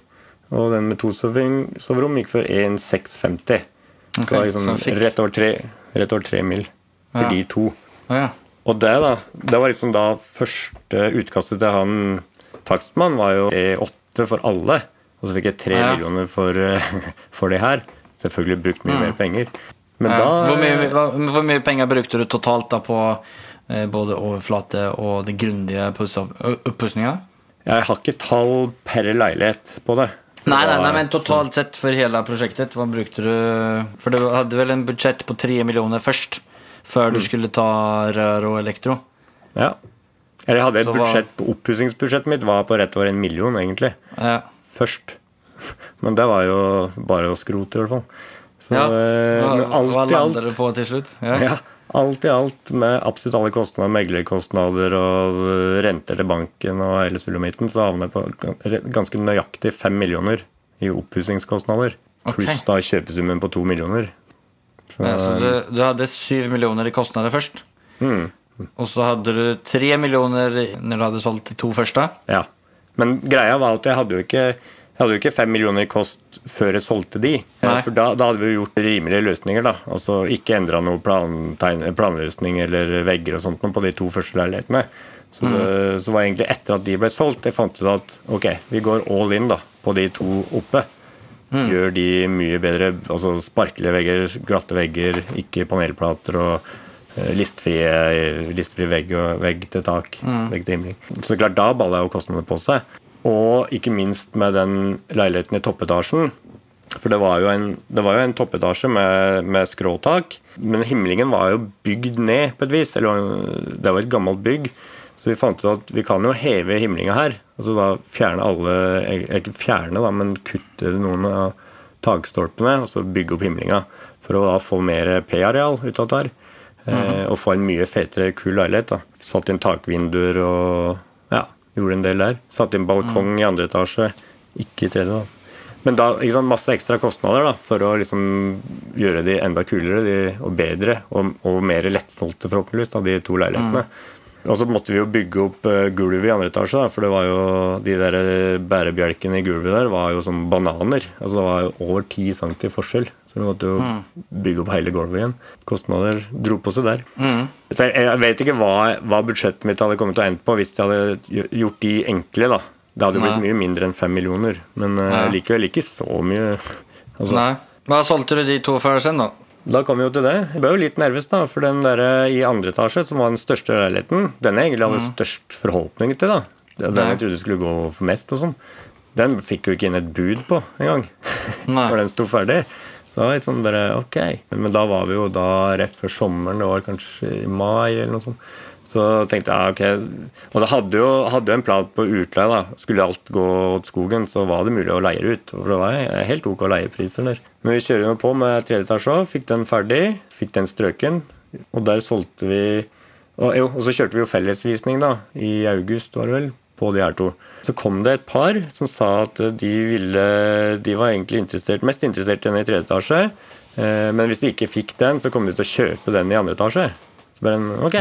og 0.54 0.72
den 0.76 0.88
med 0.92 1.00
to 1.02 1.10
soverom, 1.12 2.18
gikk 2.20 2.30
for 2.30 2.46
1,650. 2.46 3.66
Så 4.14 4.26
det 4.30 4.32
var 4.38 4.46
liksom 4.46 4.68
så 4.70 4.76
fikk- 4.84 5.00
rett 5.02 5.20
over 5.24 5.34
tre, 5.34 5.50
rett 5.98 6.14
over 6.14 6.24
tre 6.28 6.42
mil 6.46 6.64
for 7.14 7.24
Ja. 7.26 7.30
de 7.30 7.44
to. 7.50 7.74
Ja, 8.10 8.16
ja. 8.16 8.30
Og 8.66 8.78
det 8.80 8.94
da, 9.02 9.16
det 9.34 9.60
var 9.60 9.68
liksom 9.74 9.92
da 9.92 10.16
første 10.16 11.02
utkastet 11.20 11.60
til 11.60 11.72
han 11.74 12.24
takstmann 12.66 13.18
var 13.18 13.34
jo 13.36 13.50
E8 13.52 14.28
for 14.30 14.40
alle. 14.48 14.78
Og 15.22 15.30
så 15.30 15.34
fikk 15.36 15.46
jeg 15.50 15.58
tre 15.58 15.76
Ja. 15.76 15.92
millioner 15.96 16.28
for, 16.28 16.52
eh, 16.56 16.80
for 17.32 17.50
det 17.50 17.60
her. 17.60 17.82
Selvfølgelig 18.22 18.62
brukt 18.64 18.86
mye 18.86 19.00
mer 19.00 19.14
penger. 19.14 19.48
Men 20.00 20.12
da 20.12 20.48
Hvor, 20.48 20.58
mye, 20.58 21.28
hvor 21.32 21.44
mye 21.44 21.60
penger 21.64 21.88
brukte 21.88 22.18
du 22.20 22.26
totalt 22.26 22.70
da 22.70 22.80
på 22.80 23.20
eh, 23.70 23.86
både 23.88 24.16
overflate 24.16 24.98
og 25.00 25.26
det 25.26 25.38
grundige 25.38 25.90
oppussingene? 26.68 27.22
Jeg 27.66 27.84
har 27.88 27.96
ikke 27.96 28.18
tall 28.20 28.74
per 28.84 29.04
leilighet 29.14 29.78
på 29.86 29.96
det. 29.96 30.10
Nei, 30.46 30.66
nei, 30.68 30.78
nei, 30.84 30.92
men 30.98 31.08
totalt 31.14 31.56
sett 31.56 31.78
for 31.80 31.96
hele 31.96 32.20
prosjektet, 32.28 32.74
hva 32.76 32.84
brukte 32.92 33.24
du? 33.24 33.32
For 34.04 34.12
du 34.12 34.26
hadde 34.34 34.58
vel 34.60 34.74
en 34.76 34.84
budsjett 34.88 35.24
på 35.30 35.38
tre 35.40 35.62
millioner 35.64 36.02
først, 36.04 36.42
før 36.84 37.12
Mm. 37.12 37.14
du 37.16 37.20
skulle 37.24 37.48
ta 37.52 38.12
rør 38.12 38.50
og 38.52 38.60
elektro? 38.60 38.98
Ja. 39.56 39.74
Eller 40.46 40.60
jeg 40.60 40.66
hadde 40.68 40.80
et 40.82 40.88
Så 40.90 40.94
budsjett 40.98 41.30
på 41.40 41.48
Oppussingsbudsjettet 41.54 42.28
mitt 42.28 42.44
var 42.44 42.66
på 42.68 42.76
rett 42.78 42.96
over 42.98 43.08
en 43.08 43.22
million, 43.22 43.56
egentlig. 43.56 43.94
Ja. 44.18 44.42
Først. 44.76 45.16
Men 46.04 46.16
det 46.16 46.26
var 46.28 46.44
jo 46.44 46.60
bare 46.98 47.32
å 47.32 47.38
skrote, 47.40 47.80
i 47.80 47.86
hvert 47.86 47.90
fall. 47.90 48.04
Så 48.64 48.76
ja. 48.76 48.84
eh, 48.84 49.44
Hva, 49.44 49.80
alt 49.80 49.92
i 49.94 49.98
alt 50.02 50.12
lander 50.12 50.42
du 50.50 50.54
på 50.56 50.68
til 50.76 50.86
slutt? 50.90 51.14
Ja. 51.24 51.38
Ja, 51.40 51.58
alt 51.94 52.26
i 52.26 52.32
alt 52.32 52.72
med 52.74 52.96
absolutt 53.06 53.38
alle 53.40 53.52
kostnader, 53.54 53.92
meglerkostnader 53.94 54.96
og 54.98 55.40
renter 55.86 56.20
til 56.20 56.30
banken 56.30 56.82
og 56.84 56.96
hele 57.04 57.22
sulamitten, 57.22 57.70
så 57.72 57.88
havner 57.88 58.10
jeg 58.10 58.16
på 58.16 58.84
ganske 58.96 59.22
nøyaktig 59.22 59.74
fem 59.76 59.96
millioner 60.02 60.44
i 60.84 60.90
oppussingskostnader. 60.94 61.98
Ok. 62.24 62.40
Pluss 62.40 62.64
da 62.68 62.80
kjøpesummen 62.82 63.42
på 63.44 63.52
to 63.54 63.64
millioner. 63.68 64.10
Så, 64.90 65.04
Ja, 65.06 65.18
så 65.20 65.36
du, 65.40 65.50
du 65.74 65.84
hadde 65.84 66.08
syv 66.10 66.50
millioner 66.54 66.88
i 66.88 66.96
kostnader 66.96 67.34
først? 67.34 67.64
Mm. 68.04 68.32
Og 68.78 68.88
så 68.90 69.08
hadde 69.08 69.34
du 69.34 69.46
tre 69.66 69.96
millioner 69.98 70.54
når 70.82 70.98
du 70.98 71.06
hadde 71.08 71.24
solgt 71.24 71.54
de 71.54 71.58
to 71.60 71.72
første? 71.76 72.10
ja. 72.30 72.44
Men 72.94 73.16
greia 73.26 73.56
var 73.58 73.80
at 73.80 73.88
jeg 73.90 73.98
hadde 73.98 74.14
jo 74.14 74.22
ikke 74.22 74.42
jeg 74.94 75.02
hadde 75.02 75.16
jo 75.16 75.20
ikke 75.24 75.34
fem 75.34 75.50
millioner 75.50 75.88
i 75.88 75.90
kost 75.90 76.38
før 76.46 76.76
jeg 76.78 76.86
solgte 76.86 77.18
de. 77.22 77.32
Nei. 77.64 77.78
For 77.82 77.96
da, 77.98 78.12
da 78.14 78.28
hadde 78.30 78.44
vi 78.44 78.52
jo 78.52 78.60
gjort 78.62 78.76
rimelige 78.86 79.26
løsninger. 79.26 79.66
da 79.66 79.74
Altså 79.90 80.20
Ikke 80.30 80.54
endra 80.60 80.84
noe 80.86 81.02
plan, 81.02 81.56
planløsning 81.58 82.60
eller 82.62 83.00
vegger 83.08 83.40
og 83.40 83.42
sånt 83.42 83.64
på 83.64 83.84
de 83.84 83.94
to 83.98 84.12
første 84.14 84.38
leilighetene. 84.38 84.84
Så, 85.34 85.50
så, 85.50 85.62
så 85.98 86.14
var 86.14 86.28
egentlig 86.28 86.46
etter 86.54 86.76
at 86.78 86.86
de 86.86 87.00
ble 87.02 87.10
solgt, 87.10 87.48
jeg 87.50 87.56
fant 87.56 87.80
ut 87.82 87.90
at 87.90 88.20
ok, 88.38 88.46
vi 88.70 88.84
går 88.86 89.08
all 89.10 89.34
in 89.34 89.50
da 89.50 89.58
på 89.82 89.96
de 89.98 90.06
to 90.14 90.44
oppe. 90.60 90.84
Gjør 91.54 91.94
de 91.94 92.08
mye 92.30 92.62
bedre. 92.62 92.94
altså 93.10 93.36
Sparkelige 93.42 93.94
vegger, 93.98 94.28
glatte 94.46 94.78
vegger, 94.78 95.24
ikke 95.42 95.66
panelplater 95.70 96.38
og 96.38 96.72
eh, 97.18 97.34
listfrie, 97.38 97.90
listfri 98.58 98.88
vegg, 98.90 99.14
og, 99.18 99.42
vegg 99.42 99.66
til 99.74 99.86
tak. 99.86 100.22
Vegg 100.54 100.66
til 100.66 100.78
himling. 100.78 100.98
Så 101.22 101.38
klart, 101.38 101.58
da 101.58 101.72
balla 101.78 102.02
jo 102.06 102.14
kostnadene 102.14 102.46
på 102.46 102.62
seg. 102.62 102.86
Og 103.28 103.72
ikke 103.74 103.94
minst 103.94 104.36
med 104.40 104.56
den 104.58 104.76
leiligheten 105.16 105.58
i 105.58 105.64
toppetasjen. 105.64 106.32
For 106.94 107.10
det 107.10 107.20
var 107.22 107.42
jo 107.42 107.50
en, 107.50 107.68
det 107.88 108.04
var 108.06 108.18
jo 108.18 108.26
en 108.28 108.36
toppetasje 108.38 108.90
med, 108.92 109.48
med 109.50 109.70
skråtak, 109.70 110.38
men 110.62 110.84
himlingen 110.86 111.32
var 111.34 111.54
jo 111.54 111.64
bygd 111.88 112.20
ned 112.22 112.58
på 112.60 112.68
et 112.68 112.76
vis. 112.76 112.94
Eller 113.00 113.24
det 113.80 113.94
var 113.94 114.04
et 114.04 114.12
gammelt 114.12 114.44
bygg. 114.46 114.70
Så 115.18 115.32
vi 115.32 115.40
fant 115.40 115.64
ut 115.64 115.72
at 115.72 115.94
vi 115.96 116.04
kan 116.06 116.26
jo 116.26 116.36
heve 116.36 116.78
himlinga 116.84 117.16
her. 117.16 117.38
Altså 117.58 117.76
da 117.78 117.88
fjerne 118.12 118.44
alle 118.44 118.74
Ikke 119.40 119.54
fjerne, 119.56 120.02
da, 120.04 120.12
men 120.12 120.36
kutte 120.44 120.92
noen 121.00 121.28
av 121.30 121.70
takstolpene 122.04 122.82
og 122.84 122.90
så 122.92 123.06
bygge 123.08 123.38
opp 123.38 123.46
himlinga. 123.48 123.86
For 124.24 124.38
å 124.38 124.48
da 124.52 124.58
få 124.60 124.82
mer 124.84 125.16
P-areal 125.30 125.80
ut 125.80 126.00
av 126.00 126.12
dette. 126.12 126.18
her. 126.26 126.32
-hmm. 126.86 127.26
og 127.30 127.40
få 127.40 127.56
en 127.56 127.66
mye 127.68 127.88
fetere, 127.90 128.34
kul 128.38 128.58
leilighet. 128.60 128.94
da. 128.94 129.00
Satt 129.20 129.52
inn 129.52 129.62
takvinduer 129.64 130.40
og 130.44 130.98
gjorde 131.76 132.00
en 132.00 132.06
del 132.06 132.26
der. 132.26 132.42
Satt 132.52 132.76
inn 132.78 132.88
balkong 132.90 133.38
i 133.40 133.48
andre 133.48 133.70
etasje, 133.70 134.12
ikke 134.60 134.88
i 134.88 134.94
tredje. 134.94 135.22
da. 135.22 135.44
Men 135.84 135.98
da 136.00 136.10
ikke 136.16 136.38
sant, 136.38 136.48
masse 136.48 136.72
ekstra 136.72 136.98
kostnader 137.02 137.44
da, 137.44 137.54
for 137.60 137.84
å 137.84 137.94
liksom 138.00 138.22
gjøre 139.00 139.24
de 139.26 139.40
enda 139.44 139.66
kulere 139.68 140.04
de, 140.06 140.18
og 140.40 140.54
bedre 140.56 141.02
og, 141.12 141.34
og 141.50 141.64
mer 141.66 141.90
lettsolgte, 141.92 142.48
forhåpentligvis, 142.48 142.94
da, 142.94 143.02
de 143.04 143.18
to 143.24 143.40
leilighetene. 143.42 143.84
Og 144.44 144.58
så 144.60 144.68
måtte 144.68 144.92
vi 144.92 145.00
jo 145.00 145.08
bygge 145.08 145.40
opp 145.40 145.68
uh, 145.72 145.88
gulvet 145.96 146.28
i 146.28 146.32
andre 146.34 146.50
etasje, 146.52 146.80
da, 146.80 146.92
for 146.92 147.06
det 147.06 147.12
var 147.14 147.28
jo 147.28 147.38
de 147.84 147.94
der 148.00 148.18
eh, 148.20 148.58
bærebjelkene 148.60 149.40
i 149.40 149.46
gulvet 149.46 149.72
der 149.72 149.92
var 149.92 150.12
jo 150.12 150.24
som 150.24 150.42
bananer. 150.52 151.06
Altså 151.20 151.38
Det 151.40 151.46
var 151.48 151.62
jo 151.64 151.74
over 151.88 152.08
10 152.08 152.34
cm 152.42 152.56
forskjell, 152.74 153.08
så 153.34 153.40
vi 153.42 153.46
måtte 153.48 153.66
jo 153.72 153.78
bygge 154.46 154.62
opp 154.62 154.70
hele 154.76 154.92
gulvet 154.94 155.18
igjen. 155.24 155.34
Kostnader 155.66 156.20
dro 156.32 156.60
på 156.62 156.72
seg 156.76 156.86
der. 156.86 157.04
Så 157.74 157.88
jeg, 157.90 157.96
jeg 158.06 158.20
vet 158.22 158.44
ikke 158.46 158.56
hva, 158.60 158.72
hva 159.02 159.24
budsjettet 159.26 159.66
mitt 159.66 159.82
hadde 159.82 159.98
kommet 159.98 160.16
til 160.20 160.24
å 160.24 160.28
ende 160.30 160.44
på 160.46 160.56
hvis 160.60 160.76
jeg 160.78 160.86
hadde 160.86 161.48
gjort 161.58 161.80
de 161.82 161.94
enkle. 162.14 162.52
da. 162.54 162.60
Det 162.94 163.08
hadde 163.08 163.18
jo 163.18 163.24
blitt 163.26 163.42
mye 163.42 163.58
mindre 163.58 163.88
enn 163.90 163.96
fem 163.98 164.14
millioner, 164.14 164.60
men 164.78 165.00
eh, 165.02 165.10
Ja. 165.16 165.24
likevel 165.34 165.66
ikke 165.66 165.82
så 165.82 166.06
mye 166.22 166.52
Altså, 167.20 167.34
Nei. 167.34 167.54
Hva 167.90 168.04
solgte 168.06 168.38
du 168.38 168.44
de 168.48 168.60
to 168.64 168.78
før 168.82 169.02
sen 169.02 169.18
da? 169.18 169.32
Da 169.66 169.82
kom 169.88 169.98
vi 169.98 170.06
jo 170.06 170.12
til 170.14 170.24
det. 170.26 170.36
Jeg 170.54 170.62
ble 170.62 170.70
jo 170.76 170.80
litt 170.82 170.98
nervøs, 171.02 171.26
da, 171.32 171.42
for 171.48 171.64
den 171.66 171.82
der 171.86 172.00
i 172.30 172.42
andre 172.46 172.70
etasje, 172.74 173.04
som 173.08 173.18
var 173.22 173.30
den 173.32 173.40
største 173.42 173.76
leiligheten, 173.80 174.30
den 174.44 174.60
jeg 174.60 174.70
egentlig 174.74 174.88
hadde 174.90 175.04
størst 175.08 175.56
forhåpninger 175.56 176.18
til, 176.20 176.34
da. 176.36 176.42
Den 176.84 176.98
jeg 177.14 177.20
trodde 177.22 177.38
skulle 177.42 177.62
gå 177.62 177.74
for 177.96 178.08
mest 178.10 178.34
og 178.36 178.42
sånn. 178.42 178.56
Den 179.16 179.36
fikk 179.46 179.70
jo 179.70 179.76
ikke 179.78 179.88
inn 179.92 179.96
et 180.00 180.10
bud 180.18 180.42
på 180.50 180.58
engang. 180.82 181.06
Nei. 181.78 181.86
Når 181.92 182.02
den 182.02 182.12
sto 182.12 182.26
ferdig. 182.28 182.60
Så 183.14 183.20
det 183.20 183.26
var 183.28 183.36
litt 183.38 183.46
sånn 183.46 183.62
bare 183.62 183.82
ok. 184.00 184.20
Men 184.58 184.74
da 184.74 184.88
var 184.90 185.06
vi 185.06 185.14
jo 185.14 185.28
da 185.30 185.48
rett 185.78 185.94
før 185.94 186.10
sommeren, 186.10 186.64
det 186.64 186.70
var 186.72 186.86
kanskje 186.86 187.30
i 187.44 187.50
mai 187.50 187.92
eller 187.92 188.16
noe 188.16 188.26
sånt. 188.26 188.48
Så 188.90 189.04
tenkte 189.30 189.54
jeg 189.54 189.74
ok. 189.74 190.50
Og 190.54 190.58
da 190.64 190.70
hadde 190.70 190.98
jo, 190.98 191.12
hadde 191.34 191.54
en 191.54 191.66
plan 191.66 191.86
på 191.94 192.08
utleie. 192.10 192.50
da. 192.50 192.80
Skulle 192.82 193.06
alt 193.06 193.30
gå 193.34 193.46
åt 193.76 193.90
skogen, 193.90 194.26
så 194.30 194.48
var 194.50 194.66
det 194.66 194.74
mulig 194.74 194.94
å 194.94 195.02
leie 195.02 195.22
ut. 195.22 195.54
For 195.54 195.70
det 195.70 195.80
var 195.82 196.26
helt 196.30 196.50
ok 196.50 196.66
leiepriser 196.74 197.30
der. 197.30 197.42
Men 197.62 197.78
vi 197.78 197.86
kjører 197.86 198.10
jo 198.10 198.18
på 198.22 198.34
med 198.38 198.66
tredje 198.66 198.86
etasje 198.86 199.14
òg. 199.14 199.30
Fikk 199.30 199.48
den 199.50 199.66
ferdig. 199.70 200.04
Fikk 200.34 200.54
den 200.58 200.70
strøken. 200.70 201.24
Og 201.74 201.86
der 201.86 202.02
solgte 202.06 202.50
vi 202.50 202.64
og, 203.42 203.56
jo, 203.58 203.66
og 203.66 203.82
så 203.82 203.94
kjørte 203.98 204.18
vi 204.18 204.22
jo 204.22 204.30
fellesvisning 204.30 205.00
da, 205.02 205.16
i 205.34 205.64
august, 205.66 206.14
var 206.20 206.30
det 206.30 206.36
vel, 206.36 206.52
på 206.80 206.92
de 206.96 207.04
her 207.04 207.16
to. 207.18 207.32
Så 207.64 207.76
kom 207.78 208.02
det 208.06 208.18
et 208.18 208.28
par 208.28 208.58
som 208.74 208.90
sa 208.90 209.10
at 209.24 209.40
de 209.60 209.72
ville 209.94 210.24
De 210.84 210.96
var 211.00 211.14
egentlig 211.14 211.44
interessert, 211.46 211.86
mest 211.86 212.04
interessert 212.04 212.44
i 212.44 212.50
den 212.50 212.60
i 212.60 212.68
tredje 212.68 212.84
etasje. 212.88 213.24
Eh, 213.78 214.10
men 214.14 214.30
hvis 214.30 214.44
de 214.44 214.52
ikke 214.54 214.70
fikk 214.70 214.96
den, 215.00 215.22
så 215.22 215.32
kom 215.34 215.48
de 215.48 215.56
til 215.56 215.66
å 215.66 215.72
kjøpe 215.72 216.14
den 216.16 216.34
i 216.34 216.38
andre 216.40 216.58
etasje. 216.58 216.90
Så 217.34 217.46
bare 217.46 217.62
en, 217.62 217.70
ok. 217.88 217.98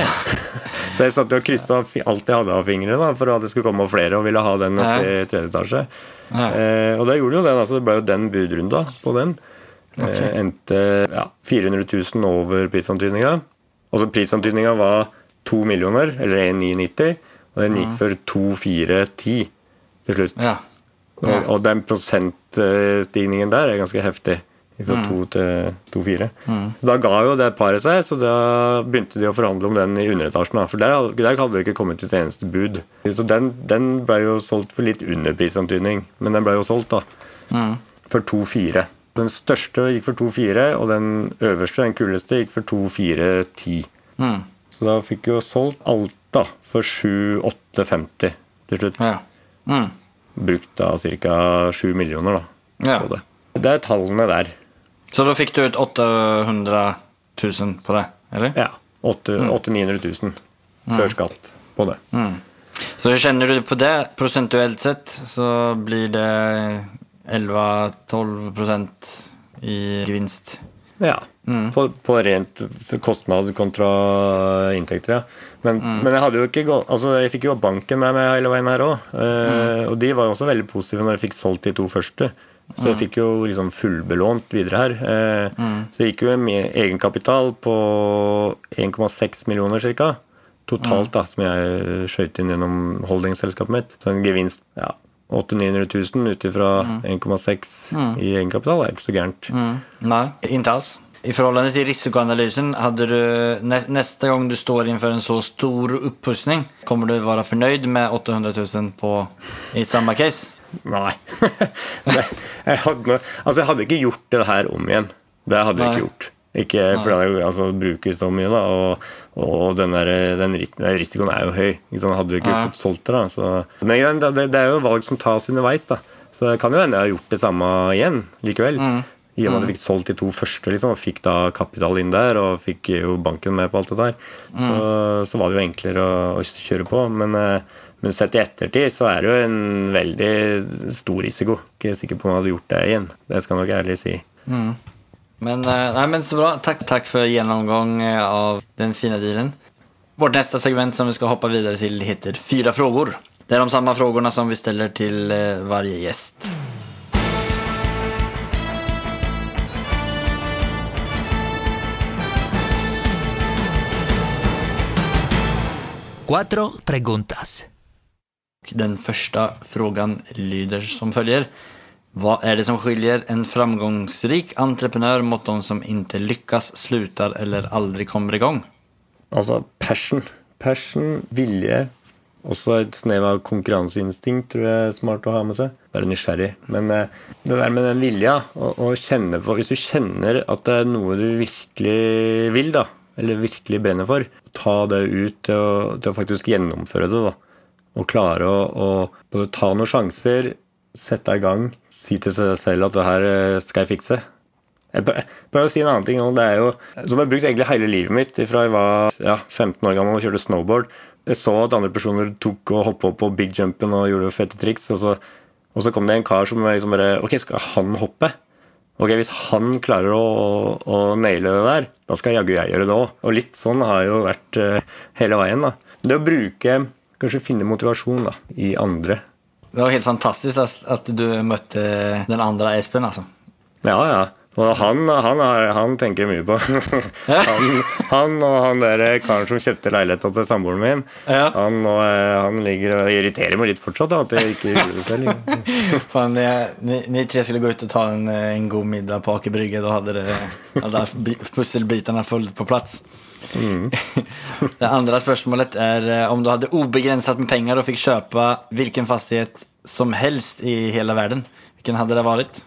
Så 0.97 1.07
jeg 1.07 1.15
satt 1.15 1.33
og 1.33 1.45
kryssa 1.47 1.79
alt 1.81 2.27
jeg 2.29 2.37
hadde 2.37 2.53
av 2.53 2.67
fingre 2.69 2.99
da, 3.01 3.13
for 3.17 3.33
at 3.33 3.45
det 3.45 3.49
skulle 3.53 3.71
komme 3.71 3.87
flere 3.89 4.19
og 4.19 4.27
ville 4.27 4.43
ha 4.45 4.59
den 4.61 4.77
i 4.83 5.23
tredje 5.31 5.47
etasje. 5.49 5.87
Eh, 6.33 6.99
og 6.99 7.07
da 7.09 7.17
gjorde 7.17 7.39
jo 7.41 7.47
den. 7.47 7.63
altså 7.63 7.79
Det 7.79 7.87
ble 7.87 7.97
jo 8.01 8.07
den 8.11 8.29
budrunda 8.35 8.85
på 9.05 9.17
den. 9.17 9.35
Eh, 10.01 10.29
endte 10.41 10.83
ja, 11.13 11.27
400 11.49 11.85
000 11.89 12.29
over 12.29 12.69
prisantydninga. 12.73 13.39
Altså 13.93 14.09
prisantydninga 14.13 14.73
var 14.79 15.11
2 15.49 15.65
millioner, 15.69 16.15
eller 16.23 16.45
1,990, 16.47 17.17
og 17.55 17.63
den 17.65 17.77
gikk 17.81 17.97
for 17.99 18.15
2-4-10 18.33 19.49
til 20.07 20.19
slutt. 20.19 20.39
Ja. 20.43 20.57
Og, 21.23 21.51
og 21.55 21.61
den 21.63 21.83
prosentstigningen 21.87 23.53
der 23.53 23.71
er 23.75 23.83
ganske 23.83 24.03
heftig. 24.03 24.41
Fra 24.83 24.97
Mm. 24.97 25.03
2 25.07 25.25
til 25.31 25.75
2,4. 25.93 26.27
Da 26.83 26.95
ga 26.99 27.11
jo 27.23 27.35
det 27.39 27.51
paret 27.55 27.83
seg, 27.85 28.01
så 28.03 28.17
da 28.19 28.83
begynte 28.83 29.21
de 29.21 29.29
å 29.29 29.35
forhandle 29.37 29.69
om 29.69 29.77
den 29.77 29.93
i 30.01 30.09
underetasjen. 30.11 30.59
For 30.67 30.81
der, 30.81 31.13
der 31.15 31.37
hadde 31.39 31.53
det 31.55 31.63
ikke 31.67 31.77
kommet 31.79 32.03
et 32.03 32.15
eneste 32.19 32.49
bud. 32.51 32.81
Så 33.07 33.23
den, 33.29 33.53
den 33.69 34.01
ble 34.09 34.17
jo 34.25 34.39
solgt 34.43 34.73
for 34.75 34.83
litt 34.83 35.05
under 35.05 35.37
prisantydning, 35.39 36.03
men 36.19 36.33
den 36.35 36.43
ble 36.43 36.57
jo 36.57 36.65
solgt, 36.67 36.89
da. 36.97 37.03
Mm. 37.53 37.77
For 38.11 38.25
2,4. 38.27 38.87
Den 39.21 39.29
største 39.31 39.87
gikk 39.93 40.09
for 40.09 40.19
2-4, 40.19 40.67
og 40.81 40.89
den 40.91 41.07
øverste, 41.45 41.85
den 41.85 41.95
kuleste, 41.95 42.41
gikk 42.43 42.51
for 42.57 42.67
2-4-10. 42.73 43.85
Mm. 44.19 44.41
Så 44.73 44.89
da 44.89 44.99
fikk 45.05 45.29
jo 45.31 45.39
solgt 45.45 45.79
alt 45.87 46.17
da 46.33 46.45
for 46.67 46.83
7,850 46.87 48.33
til 48.71 48.79
slutt. 48.81 49.01
Ja. 49.03 49.19
Mm. 49.69 49.91
Brukt 50.35 50.71
da 50.81 50.95
ca. 50.97 51.37
7 51.77 51.93
millioner 51.99 52.39
da, 52.41 52.45
Ja. 52.89 52.99
på 53.05 53.09
det. 53.15 53.21
Det 53.63 53.73
er 53.75 53.83
tallene 53.85 54.27
der. 54.31 54.49
Så 55.13 55.27
da 55.29 55.35
fikk 55.37 55.53
du 55.53 55.61
ut 55.67 55.77
800 55.77 56.95
000 57.43 57.75
på 57.85 57.93
det, 57.99 58.07
eller? 58.33 58.53
Ja. 58.57 58.71
800 59.03 59.51
000-900 59.51 60.23
000 60.23 60.97
før 60.97 61.09
skatt 61.13 61.53
på 61.77 61.85
det. 61.91 61.99
Så 63.03 63.13
kjenner 63.19 63.51
du 63.51 63.61
på 63.67 63.75
det 63.79 63.93
prosentuelt 64.17 64.81
sett 64.81 65.11
så 65.11 65.75
blir 65.79 66.09
det 66.15 66.85
11-12 67.29 68.55
procent 68.55 69.11
i 69.63 69.77
gevinst. 70.07 70.61
Ja. 71.03 71.19
På, 71.75 71.89
på 72.03 72.17
rent 72.23 72.63
kostnad 73.03 73.51
kontra 73.59 73.89
inntekter, 74.79 75.13
ja. 75.13 75.23
Men, 75.65 75.79
men 76.03 76.13
jeg 76.13 76.23
hadde 76.25 76.41
jo 76.41 76.47
ikke 76.49 76.65
gått 76.67 76.89
Altså, 76.91 77.13
jeg 77.23 77.31
fikk 77.31 77.45
jo 77.47 77.55
banken 77.55 78.01
med 78.03 78.15
meg 78.17 78.31
hele 78.37 78.51
veien 78.51 78.67
her 78.67 78.83
òg. 78.83 79.13
Og 79.93 79.99
de 80.03 80.13
var 80.19 80.33
også 80.33 80.49
veldig 80.49 80.67
positive 80.71 81.05
når 81.07 81.17
jeg 81.19 81.25
fikk 81.29 81.37
solgt 81.39 81.69
de 81.69 81.73
to 81.79 81.87
første. 81.91 82.33
Så 82.79 82.87
jeg 82.89 82.97
fikk 83.03 83.17
jo 83.21 83.27
liksom 83.45 83.69
fullbelånt 83.75 84.49
videre 84.55 84.79
her. 84.81 84.93
Eh, 84.97 85.63
Så 85.93 85.99
det 86.03 86.13
gikk 86.13 86.23
jo 86.25 86.37
med 86.41 86.73
egenkapital 86.79 87.53
på 87.61 87.75
1,6 88.77 89.47
millioner 89.51 89.83
ca. 89.99 90.17
Totalt, 90.71 91.11
da, 91.13 91.25
som 91.27 91.43
jeg 91.45 92.09
skjøt 92.09 92.39
inn 92.41 92.53
gjennom 92.55 92.77
holdingselskapet 93.11 93.75
mitt. 93.75 93.97
Så 94.01 94.13
en 94.13 94.23
gevinst 94.25 94.63
ja, 94.79 94.93
800 95.33 95.87
000-900 95.91 96.15
000 96.17 96.33
ut 96.33 96.45
ifra 96.49 96.71
1,6 97.03 97.73
i 98.23 98.35
egenkapital 98.39 98.85
er 98.87 98.93
ikke 98.95 99.05
så 99.09 99.15
gærent. 99.17 99.51
Nei, 100.01 100.25
inntas. 100.49 100.95
I 101.23 101.31
forholdene 101.31 101.71
til 101.71 101.85
risikoanalysen, 101.87 102.73
hadde 102.75 103.07
du, 103.07 103.19
neste 103.95 104.27
gang 104.27 104.49
du 104.51 104.57
står 104.59 104.89
innenfor 104.91 105.13
en 105.15 105.23
så 105.23 105.37
stor 105.47 105.93
oppussing, 106.09 106.65
kommer 106.89 107.07
du 107.07 107.21
være 107.23 107.45
fornøyd 107.47 107.87
med 107.95 108.11
800 108.17 108.57
000 108.59 108.89
på, 108.99 109.13
i 109.79 109.85
samme 109.87 110.17
case? 110.19 110.51
Nei. 110.83 111.13
Nei, 112.09 112.25
jeg, 112.67 112.79
hadde, 112.89 113.21
altså, 113.45 113.59
jeg 113.61 113.69
hadde 113.71 113.87
ikke 113.87 114.01
gjort 114.03 114.25
det 114.35 114.47
her 114.49 114.71
om 114.75 114.89
igjen. 114.91 115.07
Det 115.47 115.63
hadde 115.69 115.85
jeg 115.85 115.93
ikke 115.95 116.05
gjort. 116.09 116.29
Ikke 116.63 116.83
fordi 117.01 117.31
det 117.39 117.45
altså, 117.47 117.69
brukes 117.81 118.19
så 118.21 118.29
mye, 118.35 118.51
da. 118.53 118.65
Og, 118.75 119.07
og 119.47 119.77
den, 119.79 119.95
der, 119.97 120.11
den 120.43 120.59
ris- 120.61 120.75
den 120.77 120.99
risikoen 121.01 121.31
er 121.33 121.47
jo 121.47 121.55
høy. 121.57 121.71
Sant? 121.95 122.17
Hadde 122.19 122.35
du 122.35 122.39
ikke 122.43 122.51
Nei. 122.53 122.67
fått 122.67 122.81
solgt 122.83 123.05
det. 123.07 123.15
da 123.15 123.23
så. 123.33 123.53
Men 123.89 124.19
det, 124.21 124.33
det- 124.43 124.59
er 124.61 124.75
jo 124.75 124.83
valg 124.85 125.07
som 125.07 125.17
tas 125.23 125.47
underveis. 125.53 125.87
da 125.89 126.01
Så 126.35 126.51
det 126.51 126.59
kan 126.61 126.75
jo 126.75 126.83
hende 126.83 126.99
jeg 126.99 127.07
har 127.07 127.15
gjort 127.15 127.31
det 127.37 127.41
samme 127.47 127.71
igjen 127.95 128.25
likevel. 128.45 128.83
I 129.41 129.47
og 129.47 129.55
med 129.55 129.63
at 129.63 129.65
jeg 129.65 129.73
fikk 129.73 129.81
solgt 129.81 130.11
de 130.11 130.17
to 130.21 130.29
første 130.35 130.73
liksom, 130.75 130.93
og 130.93 131.01
fikk 131.01 131.23
da 131.25 131.37
kapital 131.57 131.97
inn 132.03 132.13
der, 132.13 132.37
og 132.37 132.61
fikk 132.61 132.91
jo 132.93 133.17
banken 133.23 133.57
med 133.57 133.71
på 133.73 133.81
alt 133.81 133.93
det 133.95 133.99
der, 134.01 134.19
så, 134.53 134.75
så 135.29 135.41
var 135.41 135.49
det 135.49 135.57
jo 135.57 135.65
enklere 135.65 136.05
å, 136.05 136.21
å 136.37 136.45
kjøre 136.45 136.89
på. 136.91 137.07
Men, 137.17 137.39
eh, 137.39 137.81
men 138.05 138.17
sett 138.17 138.37
i 138.37 138.43
ettertid 138.43 138.93
så 138.93 139.09
er 139.09 139.25
det 139.25 139.31
jo 139.31 139.41
en 139.47 139.59
veldig 139.95 140.33
stor 140.93 141.25
risiko. 141.25 141.57
Ikke 141.79 141.97
sikker 141.97 142.21
på 142.21 142.29
om 142.29 142.35
jeg 142.35 142.41
hadde 142.43 142.53
gjort 142.53 142.71
det 142.75 142.83
igjen. 142.91 143.11
Det 143.33 143.41
skal 143.45 143.57
jeg 143.57 143.63
nok 143.63 143.77
ærlig 143.79 143.99
si. 144.03 144.17
Men, 145.43 145.65
nei, 145.67 146.07
men 146.13 146.23
så 146.23 146.39
bra. 146.39 146.53
Takk, 146.63 146.85
takk 146.87 147.09
for 147.09 147.27
genomgång 147.27 147.97
eh, 148.05 148.23
av 148.23 148.63
den 148.79 148.93
fine 148.99 149.19
dealen. 149.23 149.55
Vårt 150.21 150.37
neste 150.37 150.61
segment 150.63 150.95
som 150.95 151.09
vi 151.09 151.17
skal 151.17 151.33
hoppe 151.33 151.51
videre 151.51 151.81
til, 151.81 151.97
heter 152.05 152.37
Fyra 152.39 152.75
frågor. 152.77 153.17
Det 153.49 153.57
er 153.57 153.65
de 153.65 153.73
samme 153.73 153.97
spørsmålene 153.97 154.31
som 154.35 154.53
vi 154.53 154.61
ställer 154.61 154.93
til 154.95 155.33
eh, 155.35 155.65
varje 155.67 155.99
Cuatro 166.23 166.69
preguntas. 166.87 167.65
Den 168.71 168.93
første 168.95 169.43
frågan 169.67 170.21
lyder 170.39 170.85
som 170.87 171.11
følger. 171.11 171.49
Hva 172.15 172.37
er 172.47 172.61
det 172.61 172.67
som 172.69 172.79
skiljer 172.79 173.25
en 173.33 173.43
framgångsrik 173.49 174.53
entreprenør 174.63 175.25
mot 175.27 175.43
de 175.43 175.57
som 175.67 175.81
ikke 175.83 176.21
lykkes, 176.23 176.71
slutter 176.79 177.35
eller 177.43 177.67
aldri 177.75 178.07
kommer 178.07 178.39
i 178.39 178.43
gang? 178.45 178.63
Altså 179.35 179.65
passion. 179.83 180.23
Passion, 180.63 181.25
vilje. 181.35 181.89
Også 182.47 182.79
et 182.85 182.95
snev 182.95 183.27
av 183.27 183.43
konkurranseinstinkt 183.47 184.53
tror 184.55 184.67
jeg 184.69 184.87
er 184.87 184.95
smart 184.95 185.27
å 185.27 185.35
ha 185.35 185.43
med 185.49 185.59
seg. 185.59 185.75
Være 185.91 186.11
nysgjerrig. 186.11 186.53
Men 186.71 186.95
eh, 186.95 187.21
det 187.43 187.59
der 187.59 187.75
med 187.75 187.89
den 187.89 188.03
vilja, 188.03 188.39
å, 188.55 188.75
å 188.79 188.95
kjenne 188.95 189.43
på 189.43 189.59
Hvis 189.59 189.75
du 189.75 189.79
kjenner 189.79 190.45
at 190.47 190.67
det 190.71 190.83
er 190.85 190.91
noe 190.91 191.19
du 191.19 191.29
virkelig 191.43 192.01
vil, 192.55 192.71
da, 192.79 192.87
eller 193.21 193.41
virkelig 193.43 193.81
brenner 193.85 194.09
for, 194.09 194.27
ta 194.57 194.77
det 194.91 195.03
ut 195.09 195.39
til 195.47 195.59
å, 195.59 195.73
til 196.01 196.13
å 196.13 196.17
faktisk 196.17 196.51
gjennomføre 196.53 197.11
det. 197.13 197.23
da. 197.29 197.35
Og 198.01 198.09
klare 198.09 198.49
å, 198.49 198.61
å 198.73 198.89
både 199.35 199.51
ta 199.53 199.73
noen 199.77 199.91
sjanser, 199.91 200.55
sette 200.97 201.37
i 201.37 201.43
gang, 201.43 201.71
si 201.93 202.19
til 202.21 202.35
seg 202.35 202.57
selv 202.61 202.89
at 202.89 202.97
det 202.97 203.07
her 203.07 203.27
eh, 203.29 203.59
skal 203.65 203.85
jeg 203.85 203.95
fikse. 203.97 204.21
Jeg 204.93 205.07
prøver 205.09 205.69
å 205.69 205.73
si 205.73 205.81
en 205.81 205.89
annen 205.89 206.05
ting. 206.05 206.19
nå. 206.21 206.33
det 206.37 206.45
er 206.45 206.59
jo, 206.61 206.73
Som 206.99 207.17
jeg 207.17 207.23
har 207.23 207.31
brukt 207.31 207.47
egentlig 207.49 207.69
hele 207.71 207.89
livet 207.89 208.13
mitt 208.13 208.41
fra 208.49 208.67
jeg 208.67 208.75
var 208.75 209.17
ja, 209.25 209.39
15 209.41 209.89
år 209.89 209.97
gammel 209.97 210.19
og 210.19 210.25
kjørte 210.25 210.43
snowboard. 210.43 210.91
Jeg 211.29 211.39
så 211.39 211.55
at 211.63 211.77
andre 211.77 211.93
personer 211.95 212.33
tok 212.43 212.75
og 212.75 212.89
hoppa 212.91 213.13
opp 213.13 213.21
på 213.23 213.31
big 213.39 213.55
jumpen 213.57 213.95
og 213.97 214.09
gjorde 214.11 214.33
fette 214.35 214.59
triks. 214.61 214.91
Og 214.93 215.01
så, 215.01 215.15
og 215.73 215.85
så 215.85 215.93
kom 215.95 216.09
det 216.09 216.19
en 216.19 216.27
kar 216.27 216.49
som 216.49 216.61
liksom 216.67 216.93
bare 216.93 217.15
Ok, 217.25 217.39
skal 217.41 217.63
han 217.73 217.97
hoppe? 218.03 218.35
Ok, 219.01 219.11
Hvis 219.19 219.33
han 219.51 219.79
klarer 219.83 220.13
å, 220.15 220.27
å 220.85 220.99
naile 221.19 221.51
det 221.51 221.63
der, 221.67 221.87
da 222.09 222.19
skal 222.19 222.37
jaggu 222.37 222.53
jeg 222.55 222.73
gjøre 222.73 222.87
det 222.87 222.97
òg. 222.97 223.15
Og 223.25 223.35
litt 223.35 223.57
sånn 223.59 223.83
har 223.87 224.05
jo 224.07 224.21
vært 224.27 224.59
eh, 224.61 224.85
hele 225.19 225.39
veien. 225.41 225.65
da. 225.65 225.73
Det 226.03 226.19
å 226.19 226.25
bruke 226.25 226.83
Kanskje 227.23 227.39
finne 227.39 227.63
motivasjon 227.63 228.25
da, 228.27 228.33
i 228.59 228.73
andre. 228.75 229.21
Det 229.71 229.79
var 229.79 229.93
helt 229.95 230.05
fantastisk 230.05 230.59
att 230.91 231.07
du 231.07 231.27
møtte 231.47 231.83
den 232.27 232.41
andre 232.43 232.73
Espen 232.81 233.07
altså. 233.07 233.23
Ja, 233.87 233.95
ja. 234.11 234.25
Og 234.61 234.75
han, 234.77 234.99
han, 235.09 235.39
han 235.73 235.95
tenker 235.97 236.27
mye 236.29 236.43
på. 236.45 236.59
han, 237.27 237.69
han 238.11 238.35
og 238.45 238.57
han 238.67 238.83
der 238.85 239.05
karen 239.25 239.47
som 239.49 239.61
kjøpte 239.65 239.93
leiligheta 239.95 240.29
til 240.37 240.45
samboeren 240.45 240.83
min, 240.83 241.05
Ja. 241.25 241.47
han, 241.55 241.79
og, 241.89 242.01
eh, 242.05 242.35
han 242.45 242.59
ligger 242.67 242.99
og 242.99 243.09
irriterer 243.15 243.57
meg 243.57 243.71
litt 243.71 243.81
fortsatt 243.81 244.13
da, 244.13 244.19
at 244.27 244.35
jeg 244.37 244.53
ikke 244.53 244.75
gjorde 244.75 244.93
det 244.93 245.07
selv. 245.07 245.57
Fan, 246.13 246.37
ni, 246.37 246.45
ni, 246.85 246.99
ni 247.17 247.25
tre 247.33 247.47
skulle 247.49 247.63
gå 247.65 247.73
ut 247.73 247.87
og 247.87 247.93
ta 247.95 248.03
en, 248.13 248.27
eh, 248.29 248.51
en 248.59 248.69
god 248.75 248.91
middag 248.93 249.25
på 249.25 249.39
Aker 249.39 249.55
Brygge. 249.57 249.81
Da 249.81 249.95
hadde 249.97 250.19
det, 250.21 250.27
alla 250.83 251.07
bi- 251.17 251.39
pusselbitarna 251.57 252.21
fullt 252.29 252.53
på 252.59 252.69
plats. 252.69 252.99
det 254.79 254.87
andre 254.89 255.19
spørsmålet 255.23 255.75
er 255.81 256.07
eh, 256.19 256.27
om 256.33 256.45
du 256.45 256.51
hadde 256.53 256.69
ubegrenset 256.77 257.41
med 257.41 257.49
penger 257.51 257.81
og 257.81 257.87
fikk 257.89 257.99
kjøpe 258.05 258.51
hvilken 258.77 259.09
fastighet 259.09 259.65
som 259.89 260.13
helst 260.15 260.61
i 260.63 260.77
hele 260.95 261.17
verden. 261.19 261.43
Hvilken 261.81 261.99
hadde 261.99 262.21
det 262.21 262.27
vært? 262.29 262.61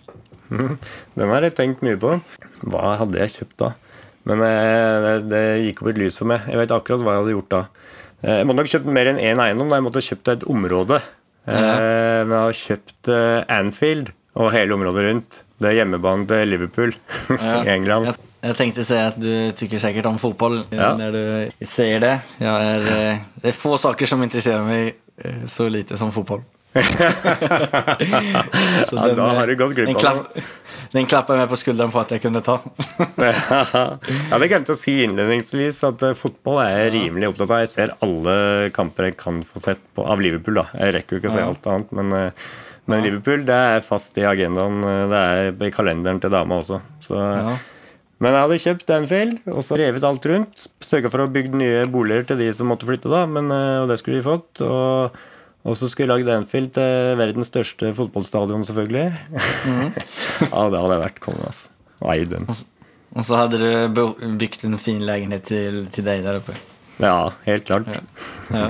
Den 0.49 1.31
har 1.33 1.41
jeg 1.47 1.55
tenkt 1.57 1.81
mye 1.85 1.97
på. 2.01 2.15
Hva 2.69 2.95
hadde 3.01 3.19
jeg 3.23 3.33
kjøpt 3.39 3.57
da? 3.63 3.71
Men 4.25 4.41
eh, 4.41 4.95
det, 5.05 5.13
det 5.29 5.43
gikk 5.67 5.83
opp 5.83 5.91
et 5.93 5.99
lys 6.01 6.17
for 6.17 6.29
meg. 6.31 6.45
Jeg 6.49 6.57
vet 6.63 6.71
akkurat 6.73 7.03
hva 7.05 7.13
jeg 7.15 7.23
hadde 7.23 7.35
gjort 7.35 7.51
da. 7.53 7.63
Eh, 8.25 8.37
Jeg 8.39 8.47
måtte 8.49 8.61
nok 8.63 8.71
kjøpt 8.73 8.91
mer 8.97 9.09
enn 9.11 9.19
én 9.21 9.41
eiendom. 9.43 9.69
da. 9.69 9.79
Jeg 9.79 9.85
måtte 9.87 10.01
ha 10.01 10.07
kjøpt 10.09 10.31
et 10.35 10.45
område. 10.49 11.01
Ja. 11.45 11.57
Men 12.25 12.31
jeg 12.33 12.45
har 12.47 12.55
kjøpt 12.61 13.09
eh, 13.13 13.41
Anfield 13.53 14.13
og 14.35 14.49
hele 14.55 14.73
området 14.75 15.03
rundt. 15.05 15.41
Det 15.61 15.69
er 15.69 15.77
hjemmebanen 15.77 16.25
til 16.27 16.49
Liverpool 16.51 16.91
i 17.37 17.69
England. 17.71 18.09
Jeg, 18.09 18.17
jeg 18.49 18.57
tenkte 18.59 18.83
si 18.83 18.97
at 18.99 19.15
du 19.21 19.29
tykker 19.55 19.79
sikkert 19.79 20.09
om 20.09 20.17
fotball 20.19 20.57
Ja. 20.73 20.89
når 20.99 21.13
du 21.15 21.65
sier 21.69 22.01
det. 22.03 22.15
Er, 22.41 22.89
eh, 22.97 23.21
det 23.43 23.53
er 23.53 23.55
få 23.55 23.77
saker 23.79 24.09
som 24.09 24.25
interesserer 24.25 24.65
meg 24.65 24.89
eh, 25.21 25.45
så 25.47 25.69
lite 25.71 25.95
som 26.01 26.11
fotball. 26.15 26.41
Så 28.85 28.95
Ja, 28.95 29.13
da 29.15 29.27
har 29.37 29.47
du 29.47 29.55
gått 29.59 29.75
glipp 29.77 29.93
av 29.95 29.99
klapp, 30.01 30.39
den 30.95 31.07
klapper 31.09 31.37
meg 31.39 31.49
på 31.51 31.57
skulderen 31.59 31.91
på 31.93 32.01
at 32.01 32.11
jeg 32.15 32.23
kunne 32.25 32.41
ta. 32.45 32.57
ja, 34.31 34.39
Vi 34.41 34.49
glemte 34.51 34.75
å 34.75 34.79
si 34.79 34.97
innledningsvis 35.05 35.81
at 35.87 36.03
eh, 36.09 36.15
fotball 36.17 36.61
er 36.65 36.75
jeg 36.85 36.93
rimelig 36.97 37.31
opptatt 37.31 37.53
av. 37.55 37.63
Jeg 37.65 37.71
ser 37.73 37.95
alle 38.05 38.35
kamper 38.75 39.09
jeg 39.09 39.17
kan 39.19 39.41
få 39.47 39.61
sett 39.63 39.81
på 39.95 40.05
av 40.07 40.23
Liverpool. 40.23 40.55
da. 40.61 40.65
Jeg 40.79 40.95
rekker 40.99 41.17
jo 41.17 41.21
ikke 41.23 41.31
å 41.31 41.35
se 41.37 41.43
Ja. 41.43 41.49
alt 41.51 41.69
annet, 41.71 41.93
men, 41.99 42.07
eh, 42.13 42.49
men 42.91 43.05
Liverpool 43.05 43.45
det 43.47 43.59
er 43.75 43.85
fast 43.85 44.17
i 44.21 44.27
agendaen. 44.29 44.81
Det 45.11 45.21
er 45.21 45.69
i 45.69 45.73
kalenderen 45.73 46.19
til 46.21 46.33
dama 46.35 46.59
også. 46.61 46.81
Så, 47.03 47.15
Ja. 47.19 47.55
Men 48.23 48.31
jeg 48.31 48.43
hadde 48.45 48.63
kjøpt 48.63 48.91
Anfield 48.95 49.39
og 49.51 49.59
så 49.67 49.75
revet 49.75 50.05
alt 50.07 50.23
rundt. 50.31 50.61
Sørga 50.85 51.09
for 51.11 51.25
å 51.25 51.31
bygge 51.33 51.57
nye 51.59 51.81
boliger 51.91 52.23
til 52.29 52.37
de 52.39 52.47
som 52.55 52.69
måtte 52.71 52.87
flytte, 52.87 53.09
da, 53.11 53.25
men, 53.27 53.49
eh, 53.51 53.81
og 53.83 53.89
det 53.91 53.97
skulle 53.99 54.21
de 54.21 54.29
fått. 54.29 54.61
Og, 54.63 55.17
og 55.65 55.77
så 55.77 55.89
skulle 55.89 56.13
vi 56.13 56.13
lagd 56.13 56.29
Anfield 56.29 56.75
til 56.77 57.17
verdens 57.17 57.49
største 57.49 57.89
fotballstadion, 57.97 58.65
selvfølgelig. 58.67 59.05
ja, 60.53 60.63
det 60.69 60.81
hadde 60.83 61.01
vært 61.01 61.21
konge, 61.23 61.41
altså. 61.49 61.71
Og 62.03 62.09
eid 62.13 62.33
den. 62.35 62.45
Og 63.15 63.25
så 63.25 63.39
hadde 63.39 63.57
du 63.61 64.01
bygd 64.37 64.65
en 64.67 64.77
fin 64.81 64.99
leilighet 65.01 65.47
til, 65.49 65.85
til 65.95 66.05
deg 66.05 66.25
der 66.25 66.41
oppe. 66.41 66.53
Ja, 67.01 67.31
helt 67.47 67.65
klart. 67.67 67.87
Ja. 67.89 68.03
Ja, 68.53 68.67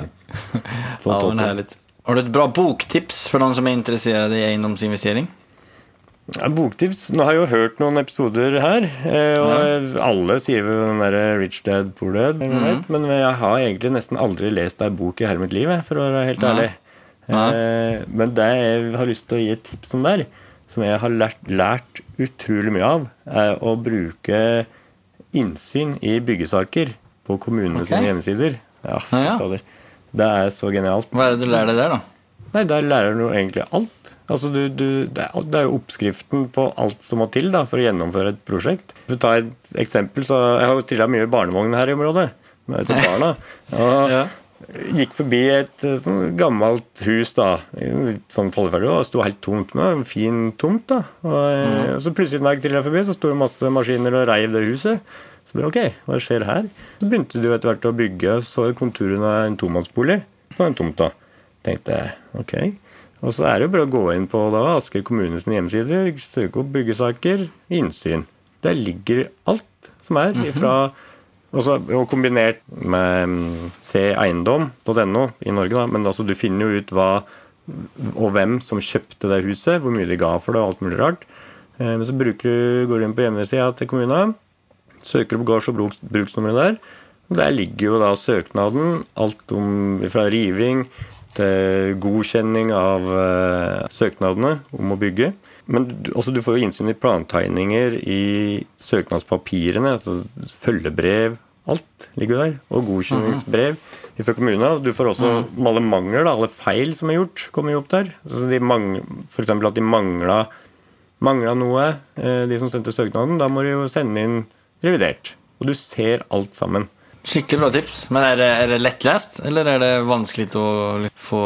toppen. 1.03 1.41
men. 1.41 1.65
Har 2.05 2.15
du 2.15 2.21
et 2.21 2.29
bra 2.29 2.45
boktips 2.53 3.25
for 3.31 3.41
noen 3.41 3.55
som 3.57 3.65
er 3.65 3.75
interessert 3.79 4.33
i 4.37 4.43
eiendomsinvestering? 4.45 5.27
Ja, 6.35 6.47
boktips. 6.53 7.07
Nå 7.13 7.25
har 7.25 7.35
jeg 7.35 7.41
jo 7.41 7.49
hørt 7.51 7.81
noen 7.81 7.99
episoder 8.01 8.55
her, 8.61 8.87
og 9.41 9.51
og 9.51 9.99
alle 10.05 10.37
sier 10.41 10.65
jo 10.65 10.77
den 10.79 11.01
derre 11.01 11.25
Rich 11.41 11.63
Dad, 11.65 11.91
Poor 11.97 12.13
Dad, 12.13 12.41
mm 12.41 12.55
-hmm. 12.55 12.83
men 12.87 13.05
jeg 13.09 13.35
har 13.41 13.57
egentlig 13.57 13.91
nesten 13.91 14.17
aldri 14.17 14.49
lest 14.49 14.81
ei 14.81 14.89
bok 14.89 15.21
i 15.21 15.25
hele 15.25 15.39
mitt 15.39 15.53
liv, 15.53 15.69
for 15.83 15.97
å 15.97 16.09
være 16.09 16.25
helt 16.25 16.43
ærlig. 16.43 16.69
Nei. 16.69 16.84
Eh, 17.27 18.03
Men 18.07 18.33
det 18.37 18.49
jeg 18.53 18.95
har 18.99 19.09
lyst 19.09 19.27
til 19.29 19.39
å 19.39 19.43
gi 19.43 19.53
et 19.55 19.63
tips 19.65 19.93
om 19.97 20.03
der, 20.05 20.25
som 20.69 20.83
jeg 20.85 20.99
har 21.01 21.13
lært, 21.13 21.41
lært 21.49 22.01
utrolig 22.21 22.73
mye 22.75 22.85
av, 22.85 23.07
er 23.25 23.57
å 23.63 23.75
bruke 23.81 24.65
innsyn 25.35 25.95
i 26.05 26.19
byggesaker 26.23 26.93
på 27.25 27.37
kommunene 27.41 27.81
okay. 27.81 27.91
sine 27.91 28.09
hjemmesider. 28.11 28.59
Ja, 28.85 28.99
Ja, 29.11 29.23
ja. 29.33 29.59
Det 30.15 30.25
er 30.25 30.51
så 30.53 30.69
genialt. 30.71 31.09
Hva 31.11 31.25
er 31.27 31.33
det 31.35 31.43
du 31.43 31.51
lærer 31.51 31.73
deg 31.73 31.79
der, 31.81 31.95
da? 31.97 32.43
Nei, 32.55 32.61
der 32.69 32.85
lærer 32.87 33.17
du 33.19 33.25
egentlig 33.33 33.65
alt. 33.75 34.11
Altså, 34.31 34.49
du, 34.49 34.69
du, 34.71 34.85
det, 35.11 35.25
er, 35.25 35.43
det 35.51 35.59
er 35.59 35.65
jo 35.67 35.75
oppskriften 35.75 36.47
på 36.55 36.69
alt 36.81 37.03
som 37.03 37.19
må 37.21 37.27
til 37.33 37.51
da, 37.53 37.65
for 37.67 37.81
å 37.81 37.83
gjennomføre 37.83 38.31
et 38.31 38.39
prosjekt. 38.47 38.95
For 39.09 39.17
å 39.17 39.21
ta 39.21 39.33
et 39.41 39.73
eksempel, 39.81 40.23
så 40.25 40.39
Jeg 40.61 40.69
har 40.69 40.79
jo 40.79 40.85
trilla 40.87 41.09
mye 41.11 41.27
barnevogn 41.29 41.75
her 41.77 41.91
i 41.91 41.97
området. 41.97 42.29
Med 42.71 42.85
disse 42.85 42.95
barna. 43.09 43.33
Og 43.75 44.15
Ja. 44.15 44.23
Gikk 44.95 45.13
forbi 45.17 45.41
et 45.51 45.85
eh, 45.85 45.97
sånn 46.01 46.35
gammelt 46.39 47.03
hus, 47.05 47.33
da. 47.37 47.57
Litt 47.75 48.25
sånn 48.33 48.53
falleferdig, 48.55 48.89
og 48.91 49.01
det 49.01 49.09
sto 49.09 49.23
helt 49.25 49.41
tomt. 49.43 49.75
med 49.77 49.99
En 49.99 50.05
fin 50.07 50.49
tomt, 50.59 50.87
da. 50.91 51.01
Og 51.27 51.39
eh, 51.51 51.95
så 52.01 52.13
plutselig 52.15 52.43
når 52.43 52.57
jeg 52.57 52.65
trilla 52.67 52.83
forbi, 52.85 53.03
så 53.07 53.15
sto 53.17 53.31
det 53.31 53.39
masse 53.39 53.71
maskiner 53.77 54.21
og 54.21 54.27
reiv 54.31 54.55
det 54.55 54.63
huset. 54.69 55.15
Så 55.45 55.59
bare, 55.59 55.69
ok, 55.69 55.99
hva 56.07 56.21
skjer 56.23 56.47
her? 56.47 56.69
Så 57.01 57.09
begynte 57.11 57.41
du 57.43 57.51
etter 57.51 57.73
hvert 57.73 57.89
å 57.89 57.93
bygge, 57.99 58.39
så 58.47 58.71
konturene 58.77 59.27
av 59.29 59.49
en 59.49 59.59
tomannsbolig 59.61 60.21
på 60.55 60.63
den 60.63 60.77
tomta. 60.79 61.11
Tenkte 61.65 61.99
jeg, 61.99 62.15
ok. 62.39 62.55
Og 63.25 63.33
så 63.33 63.45
er 63.49 63.59
det 63.59 63.67
jo 63.67 63.73
bare 63.75 63.85
å 63.87 63.91
gå 63.93 64.05
inn 64.15 64.25
på 64.29 64.41
da, 64.53 64.63
Asker 64.75 65.05
kommunes 65.05 65.47
hjemmesider, 65.49 66.09
søke 66.21 66.61
opp 66.61 66.71
byggesaker, 66.73 67.47
innsyn. 67.73 68.25
Der 68.65 68.77
ligger 68.77 69.27
alt 69.49 69.91
som 70.01 70.17
er 70.21 70.33
ifra 70.45 70.73
også, 71.55 71.79
og 71.95 72.05
kombinert 72.11 72.61
med 72.69 73.31
mm, 73.31 73.71
seeiendom.no 73.83 75.25
i 75.45 75.55
Norge, 75.55 75.75
da. 75.75 75.87
Men 75.91 76.05
altså, 76.05 76.25
du 76.27 76.35
finner 76.37 76.67
jo 76.67 76.83
ut 76.83 76.95
hva 76.95 77.09
og 78.13 78.29
hvem 78.35 78.59
som 78.61 78.81
kjøpte 78.83 79.29
det 79.31 79.41
huset, 79.47 79.79
hvor 79.81 79.93
mye 79.93 80.05
de 80.09 80.19
ga 80.21 80.35
for 80.41 80.53
det, 80.53 80.61
og 80.61 80.75
alt 80.75 80.83
mulig 80.85 80.99
rart. 81.01 81.25
Eh, 81.79 81.95
Men 81.95 82.05
så 82.05 82.13
du, 82.13 82.33
går 82.35 82.99
du 82.99 83.05
inn 83.07 83.15
på 83.17 83.25
hjemmesida 83.25 83.71
til 83.77 83.89
kommunen, 83.89 84.35
søker 85.05 85.39
opp 85.39 85.47
gårds- 85.49 85.69
og 85.71 85.79
bruks, 85.79 85.99
bruksnummeret 86.01 86.61
der. 86.61 86.77
Og 87.29 87.39
der 87.39 87.51
ligger 87.55 87.87
jo 87.87 87.99
da 88.01 88.13
søknaden, 88.13 89.03
alt 89.17 89.51
om 89.51 90.03
fra 90.11 90.27
riving 90.29 90.85
til 91.35 91.97
godkjenning 91.99 92.69
av 92.71 93.09
eh, 93.09 93.87
søknadene 93.91 94.59
om 94.77 94.93
å 94.93 94.99
bygge. 95.01 95.33
Men 95.65 95.87
du, 95.89 96.11
også 96.13 96.31
du 96.31 96.43
får 96.45 96.59
jo 96.59 96.67
innsyn 96.67 96.91
i 96.93 96.97
plantegninger, 96.97 97.97
i 98.05 98.21
søknadspapirene, 98.77 99.95
altså 99.97 100.19
følgebrev. 100.61 101.39
Alt 101.71 102.09
ligger 102.19 102.41
der. 102.41 102.57
Og 102.69 102.85
godkjenningsbrev 102.89 103.77
fra 104.21 104.35
kommunen. 104.37 104.83
Du 104.85 104.91
får 104.95 105.11
også 105.11 105.31
alle 105.57 105.83
mangler, 105.83 106.27
alle 106.29 106.49
feil 106.51 106.93
som 106.97 107.11
er 107.11 107.19
gjort, 107.19 107.47
kommer 107.55 107.73
jo 107.73 107.81
opp 107.81 107.89
der. 107.93 108.11
Altså 108.23 108.45
de 108.51 108.59
F.eks. 108.61 109.49
at 109.49 109.79
de 109.79 109.85
mangla, 109.85 110.43
mangla 111.25 111.55
noe, 111.57 111.87
eh, 112.19 112.45
de 112.49 112.59
som 112.61 112.71
sendte 112.71 112.93
søknaden. 112.95 113.39
Da 113.41 113.49
må 113.51 113.65
du 113.65 113.73
jo 113.73 113.87
sende 113.91 114.21
inn 114.21 114.37
revidert. 114.85 115.33
Og 115.59 115.71
du 115.71 115.75
ser 115.77 116.25
alt 116.29 116.55
sammen. 116.57 116.89
Skikkelig 117.25 117.63
bra 117.63 117.71
tips. 117.73 118.01
Men 118.13 118.27
er 118.27 118.37
det, 118.37 118.49
er 118.61 118.73
det 118.75 118.81
lettlest, 118.83 119.39
eller 119.49 119.65
er 119.73 119.81
det 119.81 119.93
vanskelig 120.05 120.51
å 120.61 120.65
få 121.17 121.41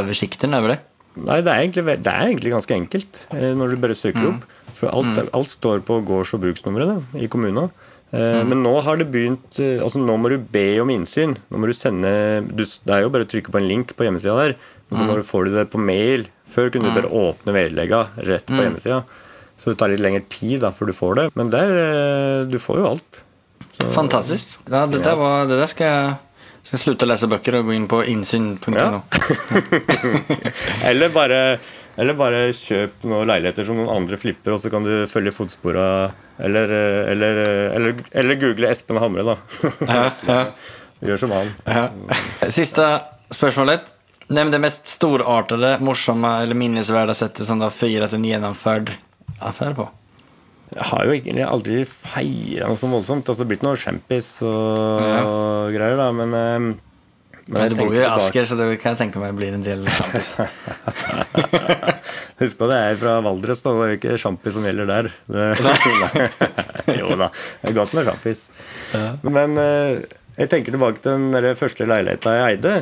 oversikten 0.00 0.56
over 0.56 0.72
det? 0.72 0.78
Nei, 1.18 1.40
det 1.42 1.50
er 1.50 1.64
egentlig, 1.64 1.84
det 2.06 2.12
er 2.12 2.30
egentlig 2.30 2.52
ganske 2.54 2.76
enkelt 2.76 3.18
eh, 3.34 3.50
når 3.58 3.74
du 3.74 3.82
bare 3.82 3.96
søker 3.98 4.30
opp. 4.30 4.46
For 4.78 4.92
alt, 4.94 5.18
alt 5.34 5.50
står 5.50 5.82
på 5.86 5.98
gårds- 6.06 6.32
og 6.36 6.44
bruksnummeret 6.44 7.18
i 7.18 7.28
kommunen. 7.30 7.72
Eh, 8.10 8.42
Men 8.48 8.62
nå 8.64 8.72
har 8.80 8.96
det 8.96 9.10
begynt 9.12 9.58
eh, 9.60 9.82
Altså 9.84 10.00
nå 10.00 10.14
må 10.16 10.30
du 10.32 10.38
be 10.40 10.80
om 10.80 10.88
innsyn. 10.92 11.34
Nå 11.52 11.60
må 11.60 11.68
du 11.68 11.74
sende 11.76 12.10
du, 12.48 12.64
Det 12.64 12.94
er 12.94 13.04
jo 13.04 13.10
bare 13.12 13.26
å 13.26 13.28
trykke 13.28 13.52
på 13.52 13.60
en 13.60 13.68
link 13.68 13.92
på 13.96 14.06
hjemmesida 14.06 14.36
der. 14.40 14.56
Og 14.88 14.96
så 14.96 15.22
får 15.28 15.48
du 15.48 15.56
det 15.58 15.66
på 15.72 15.80
mail. 15.82 16.28
Før 16.48 16.70
kunne 16.72 16.88
du 16.88 16.96
bare 16.96 17.12
åpne 17.12 17.52
vedlegga 17.52 18.06
rett 18.24 18.48
på 18.48 18.62
hjemmesida. 18.62 19.02
Så 19.58 19.72
det 19.72 19.80
tar 19.80 19.90
litt 19.92 20.00
lengre 20.00 20.24
tid 20.30 20.62
da 20.62 20.70
før 20.72 20.88
du 20.88 20.96
får 20.96 21.18
det. 21.18 21.26
Men 21.36 21.52
der 21.52 21.74
eh, 21.82 22.46
Du 22.48 22.56
får 22.62 22.80
jo 22.80 22.88
alt. 22.94 23.20
Så, 23.78 23.90
Fantastisk. 23.94 24.56
Ja, 24.70 24.86
var, 24.88 25.44
det 25.46 25.58
der 25.60 25.68
skal 25.70 25.92
jeg, 25.92 26.16
skal 26.68 26.80
slutte 26.82 27.06
å 27.06 27.08
lese 27.08 27.28
bøker 27.30 27.58
og 27.58 27.68
gå 27.70 27.76
inn 27.78 27.88
på 27.88 28.02
innsyn.no. 28.12 29.02
Eller 30.88 31.12
bare, 31.14 31.38
eller 31.98 32.16
bare 32.18 32.42
kjøp 32.52 33.06
noen 33.08 33.28
leiligheter 33.30 33.64
som 33.66 33.78
noen 33.80 33.90
andre 33.94 34.18
flipper, 34.20 34.52
og 34.54 34.60
så 34.60 34.70
kan 34.72 34.84
du 34.84 34.92
følge 35.10 35.32
fotspora. 35.34 35.86
Eller, 36.38 36.72
eller, 37.14 37.40
eller, 37.72 38.02
eller 38.12 38.40
google 38.42 38.68
Espen 38.70 39.00
Hamre, 39.00 39.24
da. 39.30 39.38
Ja, 39.88 40.02
ja. 40.28 40.42
Gjør 41.08 41.20
som 41.24 41.32
han. 41.34 41.52
Ja. 41.64 41.84
Siste 42.50 42.86
spørsmålet. 43.32 43.94
Nevn 44.34 44.52
det 44.52 44.60
mest 44.60 44.90
storartede, 44.90 45.76
morsomme 45.80 46.34
eller 46.42 46.58
minnesverdige 46.58 47.16
settet 47.16 47.48
som 47.48 47.60
du 47.60 47.64
har 47.64 47.72
feiret 47.72 48.12
en 48.12 48.26
gjennomført 48.28 48.92
affære 49.38 49.78
på. 49.78 49.86
Jeg 50.74 50.84
har 50.90 51.06
jo 51.08 51.14
egentlig 51.16 51.44
aldri 51.48 51.78
feira 51.88 52.68
noe 52.68 52.76
så 52.76 52.90
voldsomt. 52.92 53.24
Altså, 53.28 53.40
det 53.40 53.46
har 53.46 53.52
blitt 53.54 53.64
noe 53.66 53.76
champis 53.80 54.28
og, 54.44 55.00
Ja. 55.00 55.22
og 55.24 55.72
greier, 55.72 55.96
da, 55.96 56.10
men, 56.12 56.34
eh, 56.36 56.58
men 57.48 57.70
du 57.72 57.78
bor 57.78 57.94
jo 57.96 58.02
i 58.02 58.04
Asker, 58.04 58.44
så 58.44 58.58
det 58.58 58.66
kan 58.82 58.92
jeg 58.92 58.98
tenke 59.06 59.22
meg 59.22 59.32
blir 59.38 59.54
en 59.56 59.64
del 59.64 59.86
sjampis. 59.88 60.34
Husk 62.38 62.58
på 62.60 62.68
det 62.70 62.76
er 62.76 62.98
fra 63.00 63.16
Valdres, 63.24 63.62
da. 63.64 63.72
Det 63.72 63.86
er 63.86 63.92
jo 63.94 63.98
ikke 63.98 64.18
sjampis 64.20 64.54
som 64.58 64.66
gjelder 64.68 64.86
der. 64.90 65.08
Det, 65.26 65.46
jo 67.00 67.16
da, 67.18 67.30
det 67.62 67.72
er 67.72 67.78
godt 67.80 67.96
med 67.96 68.06
sjampis. 68.10 68.44
Men 69.24 69.56
eh, 69.62 70.04
jeg 70.38 70.52
tenker 70.52 70.76
tilbake 70.76 71.00
til 71.02 71.30
den 71.34 71.56
første 71.58 71.88
leiligheta 71.88 72.36
jeg 72.36 72.58
eide, 72.58 72.74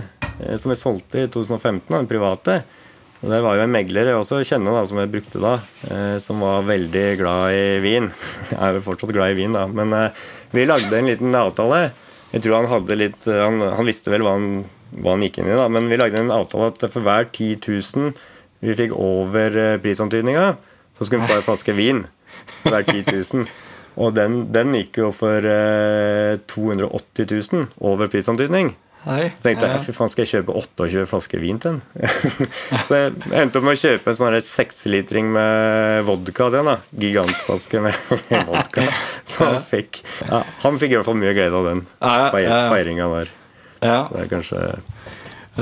eh, 0.43 0.57
som 0.61 0.75
jeg 0.75 0.83
solgte 0.83 1.23
i 1.25 1.31
2015, 1.31 1.87
den 1.95 2.11
private. 2.11 2.59
Og 3.27 3.33
Det 3.33 3.41
var 3.43 3.57
jo 3.59 3.63
en 3.65 3.73
megler 3.75 4.07
jeg 4.07 4.21
også 4.21 4.37
kjenner 4.47 4.77
da, 4.77 4.85
som 4.87 5.01
jeg 5.03 5.11
brukte 5.11 5.41
da, 5.43 5.57
eh, 5.91 6.17
som 6.23 6.45
var 6.47 6.63
veldig 6.69 7.07
glad 7.19 7.57
i 7.59 7.65
vin. 7.83 8.07
Jeg 8.53 8.61
er 8.63 8.77
jo 8.77 8.85
fortsatt 8.85 9.11
glad 9.17 9.35
i 9.35 9.39
vin, 9.41 9.57
da, 9.57 9.65
men 9.67 9.91
eh, 9.99 10.21
vi 10.55 10.63
lagde 10.69 10.95
en 10.95 11.11
liten 11.11 11.35
avtale. 11.35 11.89
Jeg 12.31 12.45
tror 12.45 12.61
han 12.61 12.71
hadde 12.71 12.99
litt 13.01 13.27
eh, 13.27 13.43
Han, 13.43 13.59
han 13.81 13.91
visste 13.91 14.15
vel 14.15 14.23
hva 14.23 14.37
han, 14.37 14.63
hva 14.95 15.17
han 15.17 15.27
gikk 15.27 15.41
inn 15.43 15.51
i, 15.51 15.59
da, 15.59 15.67
men 15.67 15.91
vi 15.91 15.99
lagde 15.99 16.23
en 16.23 16.31
avtale 16.37 16.71
at 16.71 16.87
for 16.87 17.03
hver 17.03 17.27
10 17.33 17.59
000 17.67 18.15
vi 18.63 18.79
fikk 18.79 18.95
over 18.95 19.59
eh, 19.59 19.77
prisantydninga, 19.83 20.53
så 20.95 21.05
skulle 21.09 21.27
vi 21.27 21.33
få 21.33 21.41
en 21.41 21.47
flaske 21.51 21.75
vin. 21.75 22.07
Hver 22.63 22.87
10 22.87 23.05
000. 23.11 23.51
Og 24.07 24.15
den, 24.15 24.45
den 24.55 24.71
gikk 24.79 25.03
jo 25.03 25.11
for 25.15 25.51
eh, 25.51 26.39
280 26.47 27.27
000 27.27 27.67
over 27.91 28.07
prisantydning. 28.13 28.77
Hei. 29.07 29.29
Så 29.37 29.45
tenkte 29.45 29.69
jeg 29.71 29.83
fy 29.85 29.93
faen, 29.95 30.11
skal 30.11 30.25
jeg 30.25 30.31
kjøpe 30.33 30.55
28 30.59 31.05
flasker 31.07 31.39
vin 31.39 31.61
til 31.63 31.77
den? 31.77 32.09
så 32.89 32.99
jeg 32.99 33.13
endte 33.39 33.61
opp 33.61 33.67
med 33.69 33.77
å 33.77 33.79
kjøpe 33.79 34.11
en 34.11 34.19
sånn 34.19 34.37
sekslitring 34.43 35.29
med 35.37 36.03
vodka 36.09 36.49
til 36.49 36.57
den. 36.57 36.71
da 36.73 37.05
Gigantflaske 37.05 37.85
med 37.85 38.11
vodka. 38.51 38.89
Så 39.31 39.47
han 39.47 39.63
fikk 39.63 40.03
ja, 40.25 40.43
Han 40.65 40.81
fikk 40.83 40.97
i 40.97 40.99
hvert 40.99 41.07
fall 41.07 41.21
mye 41.23 41.37
glede 41.39 41.61
av 41.61 41.71
den 41.71 41.85
feiringa 42.03 43.07
der. 43.15 43.33
Ja. 43.85 44.01
Det 44.11 44.25
er 44.25 44.29
kanskje 44.33 44.61